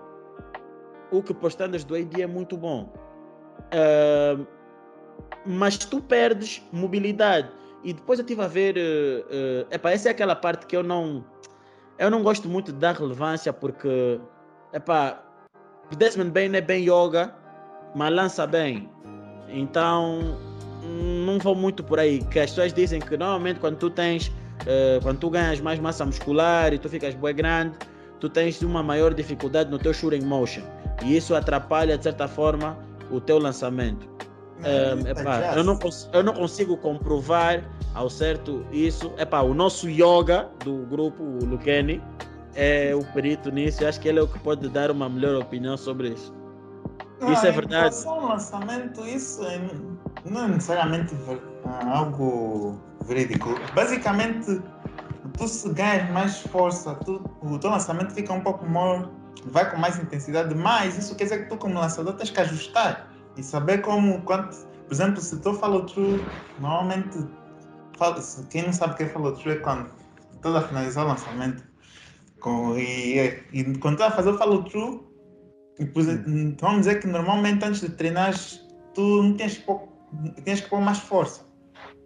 O 1.10 1.22
que 1.22 1.34
para 1.34 1.46
os 1.46 1.52
standards 1.52 1.84
do 1.84 1.94
AD 1.94 2.22
é 2.22 2.26
muito 2.26 2.56
bom. 2.56 2.92
Ah, 3.72 4.44
mas 5.46 5.76
tu 5.78 6.00
perdes 6.00 6.62
mobilidade. 6.72 7.50
E 7.82 7.92
depois 7.92 8.18
eu 8.18 8.22
estive 8.22 8.42
a 8.42 8.48
ver. 8.48 8.76
Uh, 8.76 9.66
uh, 9.66 9.74
epá, 9.74 9.90
essa 9.90 10.08
é 10.08 10.10
aquela 10.10 10.34
parte 10.34 10.66
que 10.66 10.74
eu 10.74 10.82
não. 10.82 11.24
Eu 11.98 12.10
não 12.10 12.22
gosto 12.22 12.48
muito 12.48 12.72
de 12.72 12.78
dar 12.78 12.94
relevância 12.94 13.52
porque. 13.52 14.18
Epá, 14.72 15.22
o 15.94 15.96
Desmond 15.96 16.30
Bain 16.30 16.54
é 16.54 16.60
bem 16.60 16.82
yoga, 16.82 17.32
mas 17.94 18.12
lança 18.12 18.46
bem. 18.46 18.88
Então. 19.48 20.38
Não 21.24 21.38
vou 21.38 21.54
muito 21.54 21.82
por 21.82 21.98
aí. 21.98 22.22
Que 22.30 22.40
as 22.40 22.50
pessoas 22.50 22.72
dizem 22.72 23.00
que 23.00 23.16
normalmente 23.16 23.58
quando 23.60 23.78
tu 23.78 23.88
tens. 23.88 24.28
Uh, 24.28 25.02
quando 25.02 25.18
tu 25.18 25.30
ganhas 25.30 25.60
mais 25.60 25.80
massa 25.80 26.04
muscular 26.04 26.72
e 26.72 26.78
tu 26.78 26.88
ficas 26.88 27.14
bem 27.14 27.34
grande, 27.34 27.76
tu 28.20 28.28
tens 28.28 28.62
uma 28.62 28.82
maior 28.82 29.12
dificuldade 29.12 29.70
no 29.70 29.78
teu 29.78 29.92
shooting 29.92 30.24
motion. 30.24 30.62
E 31.02 31.16
isso 31.16 31.34
atrapalha, 31.34 31.96
de 31.96 32.04
certa 32.04 32.28
forma, 32.28 32.78
o 33.10 33.20
teu 33.20 33.38
lançamento. 33.38 34.08
Um, 34.60 35.06
epá, 35.06 35.54
eu, 35.56 35.64
não 35.64 35.78
eu 36.12 36.22
não 36.22 36.32
consigo 36.32 36.76
comprovar 36.76 37.64
ao 37.94 38.08
certo 38.08 38.64
isso. 38.72 39.12
Epá, 39.18 39.40
o 39.40 39.52
nosso 39.52 39.88
yoga 39.88 40.48
do 40.64 40.86
grupo, 40.86 41.22
o 41.22 41.44
Luqueni, 41.44 42.00
é 42.54 42.94
o 42.94 43.04
perito 43.12 43.50
nisso. 43.50 43.82
Eu 43.82 43.88
acho 43.88 44.00
que 44.00 44.08
ele 44.08 44.18
é 44.18 44.22
o 44.22 44.28
que 44.28 44.38
pode 44.40 44.68
dar 44.68 44.90
uma 44.90 45.08
melhor 45.08 45.40
opinião 45.42 45.76
sobre 45.76 46.10
isso. 46.10 46.34
Isso 47.32 47.46
é 47.46 47.52
verdade. 47.52 47.94
Ao 48.06 48.28
lançamento, 48.28 49.06
isso 49.06 49.42
é- 49.44 49.60
não 50.24 50.44
é 50.44 50.48
necessariamente 50.48 51.14
ah, 51.64 51.98
algo 51.98 52.78
verídico. 53.06 53.48
Basicamente, 53.74 54.60
tu 55.38 55.48
se 55.48 55.68
ganhas 55.72 56.10
mais 56.10 56.40
força, 56.40 56.94
tu, 56.96 57.22
o 57.42 57.58
teu 57.58 57.70
lançamento 57.70 58.12
fica 58.12 58.32
um 58.32 58.40
pouco 58.40 58.66
mais. 58.66 59.08
vai 59.46 59.70
com 59.70 59.76
mais 59.78 59.98
intensidade, 59.98 60.54
mas 60.54 60.96
isso 60.96 61.14
quer 61.16 61.24
dizer 61.24 61.42
que 61.44 61.48
tu, 61.50 61.56
como 61.56 61.74
lançador, 61.74 62.14
tens 62.14 62.30
que 62.30 62.40
ajustar 62.40 63.08
e 63.36 63.42
saber 63.42 63.78
como. 63.82 64.22
Quanto, 64.22 64.56
por 64.56 64.92
exemplo, 64.92 65.20
se 65.20 65.38
tu 65.40 65.54
follow 65.54 65.84
through, 65.86 66.26
normalmente. 66.58 67.18
fala- 67.98 68.20
Quem 68.50 68.62
não 68.64 68.72
sabe 68.72 68.94
o 68.94 68.96
que 68.96 69.02
é 69.04 69.08
follow 69.08 69.32
through 69.32 69.52
é 69.56 69.56
quando 69.60 69.90
estás 70.34 70.54
a 70.56 70.62
finalizar 70.62 71.04
o 71.04 71.08
lançamento 71.08 71.62
com, 72.44 72.78
e, 72.78 73.42
e 73.54 73.64
quando 73.78 73.94
estás 73.94 74.12
a 74.12 74.16
fazer 74.16 74.30
o 74.32 74.38
follow 74.38 74.62
through, 74.64 75.02
por 75.94 76.02
exemplo, 76.02 76.56
vamos 76.60 76.80
dizer 76.80 77.00
que 77.00 77.06
normalmente 77.06 77.64
antes 77.64 77.80
de 77.80 77.88
treinar 77.88 78.34
tu 78.92 79.22
não 79.22 79.34
tens 79.34 79.56
que 79.56 79.64
pôr, 79.64 79.88
tens 80.44 80.60
que 80.60 80.68
pôr 80.68 80.80
mais 80.82 80.98
força 80.98 81.46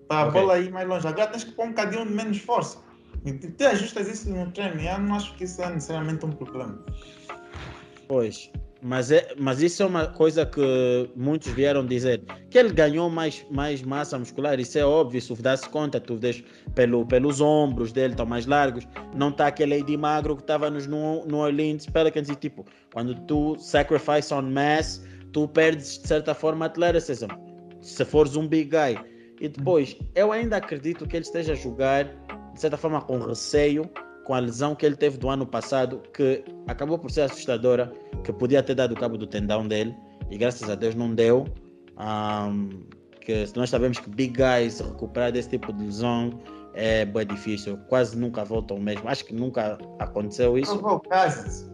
para 0.07 0.29
a 0.29 0.31
bola 0.31 0.61
ir 0.61 0.71
mais 0.71 0.89
longe. 0.89 1.09
Agora 1.09 1.27
tens 1.27 1.43
que 1.43 1.51
pôr 1.51 1.67
um 1.67 1.69
bocadinho 1.71 2.07
de 2.07 2.15
menos 2.15 2.39
força. 2.39 2.79
E 3.25 3.33
tu 3.33 3.51
tu 3.51 3.67
ajustas 3.67 4.07
isso 4.09 4.31
no 4.31 4.51
treino 4.53 4.81
e 4.81 4.87
eu 4.87 4.99
não 5.01 5.17
acho 5.17 5.35
que 5.35 5.43
isso 5.43 5.61
é 5.61 5.71
necessariamente 5.71 6.25
um 6.25 6.31
problema. 6.31 6.85
Pois. 8.07 8.51
Mas, 8.81 9.11
é, 9.11 9.35
mas 9.37 9.61
isso 9.61 9.83
é 9.83 9.87
uma 9.87 10.07
coisa 10.07 10.47
que 10.47 11.11
muitos 11.17 11.53
vieram 11.53 11.85
dizer. 11.85 12.23
Que 12.49 12.59
ele 12.59 12.73
ganhou 12.73 13.11
mais, 13.11 13.45
mais 13.51 13.83
massa 13.83 14.19
muscular, 14.19 14.61
isso 14.61 14.79
é 14.79 14.85
óbvio, 14.85 15.21
se 15.21 15.35
dá-se 15.43 15.69
conta, 15.69 15.99
tu 15.99 16.17
vês 16.17 16.45
pelo, 16.75 17.05
pelos 17.05 17.41
ombros 17.41 17.91
dele, 17.91 18.13
estão 18.13 18.25
mais 18.25 18.47
largos. 18.47 18.87
Não 19.15 19.31
está 19.31 19.49
aquele 19.49 19.81
AD 19.81 19.97
magro 19.97 20.37
que 20.37 20.43
estava 20.43 20.71
nos 20.71 20.87
New 20.87 21.25
New 21.27 21.39
Orleans 21.39 21.87
Pelicans. 21.87 22.29
E 22.29 22.37
tipo, 22.37 22.65
quando 22.93 23.15
tu 23.27 23.57
sacrifice 23.59 24.33
on 24.33 24.43
mass, 24.43 25.05
tu 25.33 25.49
perdes 25.49 25.99
de 25.99 26.07
certa 26.07 26.33
forma 26.33 26.67
athleticism. 26.67 27.29
Se 27.81 28.05
fores 28.05 28.37
um 28.37 28.47
big 28.47 28.71
guy. 28.71 28.99
E 29.41 29.49
depois, 29.49 29.97
eu 30.15 30.33
ainda 30.33 30.57
acredito 30.57 31.07
que 31.07 31.17
ele 31.17 31.25
esteja 31.25 31.53
a 31.53 31.57
jogar 31.57 32.05
de 32.55 32.61
certa 32.61 32.77
forma 32.77 33.01
com 33.01 33.19
receio 33.19 33.89
com 34.29 34.35
a 34.35 34.41
lesão 34.41 34.75
que 34.75 34.85
ele 34.85 34.95
teve 34.95 35.17
do 35.17 35.31
ano 35.31 35.47
passado, 35.47 36.03
que 36.13 36.45
acabou 36.67 36.99
por 36.99 37.11
ser 37.11 37.23
assustadora, 37.23 37.91
que 38.23 38.31
podia 38.31 38.63
ter 38.63 38.75
dado 38.75 38.95
cabo 38.95 39.17
do 39.17 39.27
tendão 39.27 39.67
dele, 39.67 39.97
e 40.31 40.37
graças 40.37 40.69
a 40.69 40.75
Deus 40.75 40.95
não 40.95 41.15
deu. 41.15 41.47
Um, 41.97 42.83
que 43.23 43.47
nós 43.57 43.71
sabemos 43.71 43.99
que 43.99 44.11
big 44.11 44.35
guys 44.35 44.81
recuperar 44.81 45.33
desse 45.33 45.49
tipo 45.49 45.73
de 45.73 45.83
lesão 45.83 46.39
é 46.75 47.07
bem 47.07 47.27
difícil, 47.27 47.79
quase 47.89 48.19
nunca 48.19 48.45
voltam 48.45 48.79
mesmo. 48.79 49.09
Acho 49.09 49.25
que 49.25 49.35
nunca 49.35 49.79
aconteceu 49.99 50.59
isso. 50.59 50.79
Provou 50.79 51.01
Cousins. 51.01 51.71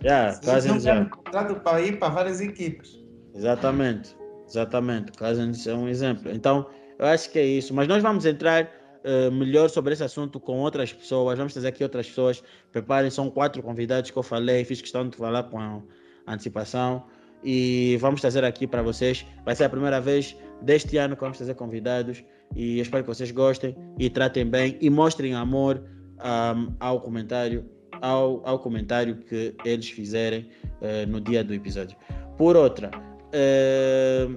Yeah, 0.00 0.38
Cousins 0.44 0.84
não 0.84 0.94
tem 0.94 1.08
contrato 1.08 1.56
para 1.56 1.80
ir 1.82 1.98
para 1.98 2.08
várias 2.10 2.40
equipes. 2.40 3.04
Exatamente, 3.34 4.16
exatamente. 4.46 5.10
Cousins 5.18 5.66
é 5.66 5.74
um 5.74 5.88
exemplo. 5.88 6.30
Então, 6.30 6.68
eu 7.00 7.06
acho 7.06 7.28
que 7.32 7.38
é 7.40 7.44
isso. 7.44 7.74
Mas 7.74 7.88
nós 7.88 8.00
vamos 8.00 8.24
entrar 8.24 8.77
eh, 9.08 9.30
melhor 9.30 9.70
sobre 9.70 9.94
esse 9.94 10.04
assunto 10.04 10.38
com 10.38 10.58
outras 10.58 10.92
pessoas. 10.92 11.38
Vamos 11.38 11.54
trazer 11.54 11.68
aqui 11.68 11.82
outras 11.82 12.06
pessoas. 12.06 12.42
Preparem, 12.70 13.10
são 13.10 13.30
quatro 13.30 13.62
convidados 13.62 14.10
que 14.10 14.18
eu 14.18 14.22
falei. 14.22 14.66
Fiz 14.66 14.82
questão 14.82 15.08
de 15.08 15.16
falar 15.16 15.44
com 15.44 15.82
antecipação. 16.26 17.06
E 17.42 17.96
vamos 18.02 18.20
trazer 18.20 18.44
aqui 18.44 18.66
para 18.66 18.82
vocês. 18.82 19.24
Vai 19.46 19.56
ser 19.56 19.64
a 19.64 19.68
primeira 19.70 19.98
vez 19.98 20.36
deste 20.60 20.98
ano 20.98 21.14
que 21.16 21.22
vamos 21.22 21.38
trazer 21.38 21.54
convidados. 21.54 22.22
E 22.54 22.80
espero 22.80 23.02
que 23.02 23.08
vocês 23.08 23.30
gostem 23.30 23.74
e 23.98 24.10
tratem 24.10 24.44
bem 24.44 24.76
e 24.78 24.90
mostrem 24.90 25.32
amor 25.34 25.82
ahm, 26.18 26.74
ao 26.78 27.00
comentário. 27.00 27.64
Ao, 28.02 28.46
ao 28.46 28.58
comentário 28.58 29.16
que 29.16 29.56
eles 29.64 29.88
fizerem 29.88 30.50
eh, 30.82 31.06
no 31.06 31.18
dia 31.18 31.42
do 31.42 31.52
episódio. 31.54 31.96
Por 32.36 32.56
outra, 32.56 32.90
eh, 33.32 34.28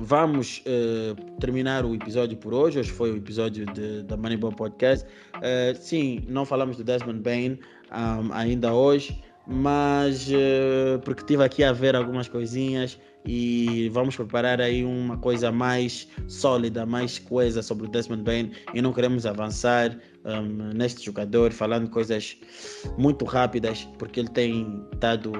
vamos 0.00 0.62
eh, 0.66 1.14
terminar 1.40 1.84
o 1.84 1.94
episódio 1.94 2.36
por 2.36 2.52
hoje. 2.54 2.78
Hoje 2.78 2.90
foi 2.90 3.10
o 3.12 3.16
episódio 3.16 3.66
da 4.04 4.16
Moneyball 4.16 4.52
Podcast. 4.52 5.06
Eh, 5.42 5.74
sim, 5.74 6.24
não 6.28 6.44
falamos 6.44 6.76
do 6.76 6.84
Desmond 6.84 7.20
Bain 7.20 7.58
um, 7.92 8.32
ainda 8.32 8.72
hoje. 8.72 9.20
mas 9.46 10.28
uh, 10.28 10.98
porque 11.04 11.20
estive 11.20 11.44
aqui 11.44 11.62
a 11.62 11.72
ver 11.72 11.94
algumas 11.94 12.28
coisinhas 12.28 12.98
e 13.24 13.88
vamos 13.90 14.16
preparar 14.16 14.60
aí 14.60 14.84
uma 14.84 15.16
coisa 15.18 15.52
mais 15.52 16.08
sólida, 16.26 16.84
mais 16.84 17.18
coesa 17.18 17.62
sobre 17.62 17.86
o 17.86 17.88
Desmond 17.88 18.22
Bain 18.24 18.50
e 18.74 18.82
não 18.82 18.92
queremos 18.92 19.24
avançar 19.24 19.96
um, 20.24 20.72
neste 20.74 21.04
jogador 21.04 21.52
falando 21.52 21.88
coisas 21.88 22.36
muito 22.98 23.24
rápidas 23.24 23.84
porque 23.98 24.18
ele 24.18 24.30
tem 24.30 24.84
dado 24.98 25.32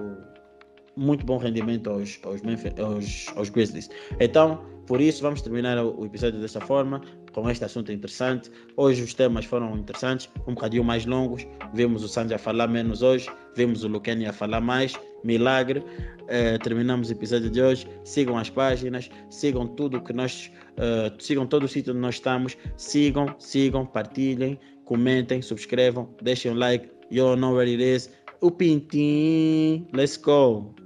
muito 0.96 1.24
bom 1.24 1.36
rendimento 1.36 1.90
aos, 1.90 2.18
aos, 2.22 2.40
aos, 2.78 3.26
aos 3.36 3.48
Grizzlies. 3.50 3.90
Então, 4.18 4.60
por 4.86 5.00
isso, 5.00 5.20
vamos 5.20 5.42
terminar 5.42 5.84
o 5.84 6.04
episódio 6.04 6.40
dessa 6.40 6.60
forma, 6.60 7.02
com 7.32 7.50
este 7.50 7.64
assunto 7.64 7.90
interessante. 7.90 8.50
Hoje 8.76 9.02
os 9.02 9.12
temas 9.12 9.44
foram 9.44 9.76
interessantes, 9.76 10.30
um 10.46 10.54
bocadinho 10.54 10.84
mais 10.84 11.04
longos. 11.04 11.46
Vimos 11.74 12.04
o 12.04 12.08
Sanji 12.08 12.34
a 12.34 12.38
falar 12.38 12.68
menos 12.68 13.02
hoje, 13.02 13.28
vimos 13.56 13.82
o 13.82 13.88
Luqueni 13.88 14.26
a 14.26 14.32
falar 14.32 14.60
mais. 14.60 14.94
Milagre. 15.24 15.80
Uh, 15.80 16.58
terminamos 16.62 17.08
o 17.08 17.12
episódio 17.12 17.50
de 17.50 17.60
hoje. 17.60 17.88
Sigam 18.04 18.38
as 18.38 18.48
páginas, 18.48 19.10
sigam 19.28 19.66
tudo 19.66 20.00
que 20.00 20.12
nós. 20.12 20.52
Uh, 20.78 21.20
sigam 21.20 21.46
todo 21.46 21.64
o 21.64 21.68
sítio 21.68 21.92
onde 21.92 22.00
nós 22.00 22.14
estamos. 22.14 22.56
Sigam, 22.76 23.34
sigam, 23.38 23.84
partilhem, 23.84 24.58
comentem, 24.84 25.42
subscrevam, 25.42 26.08
deixem 26.22 26.52
um 26.52 26.54
like. 26.54 26.88
You 27.10 27.34
know 27.34 27.54
where 27.54 27.68
it 27.68 27.82
is. 27.82 28.08
O 28.40 28.50
Pintim. 28.50 29.88
Let's 29.92 30.16
go. 30.16 30.85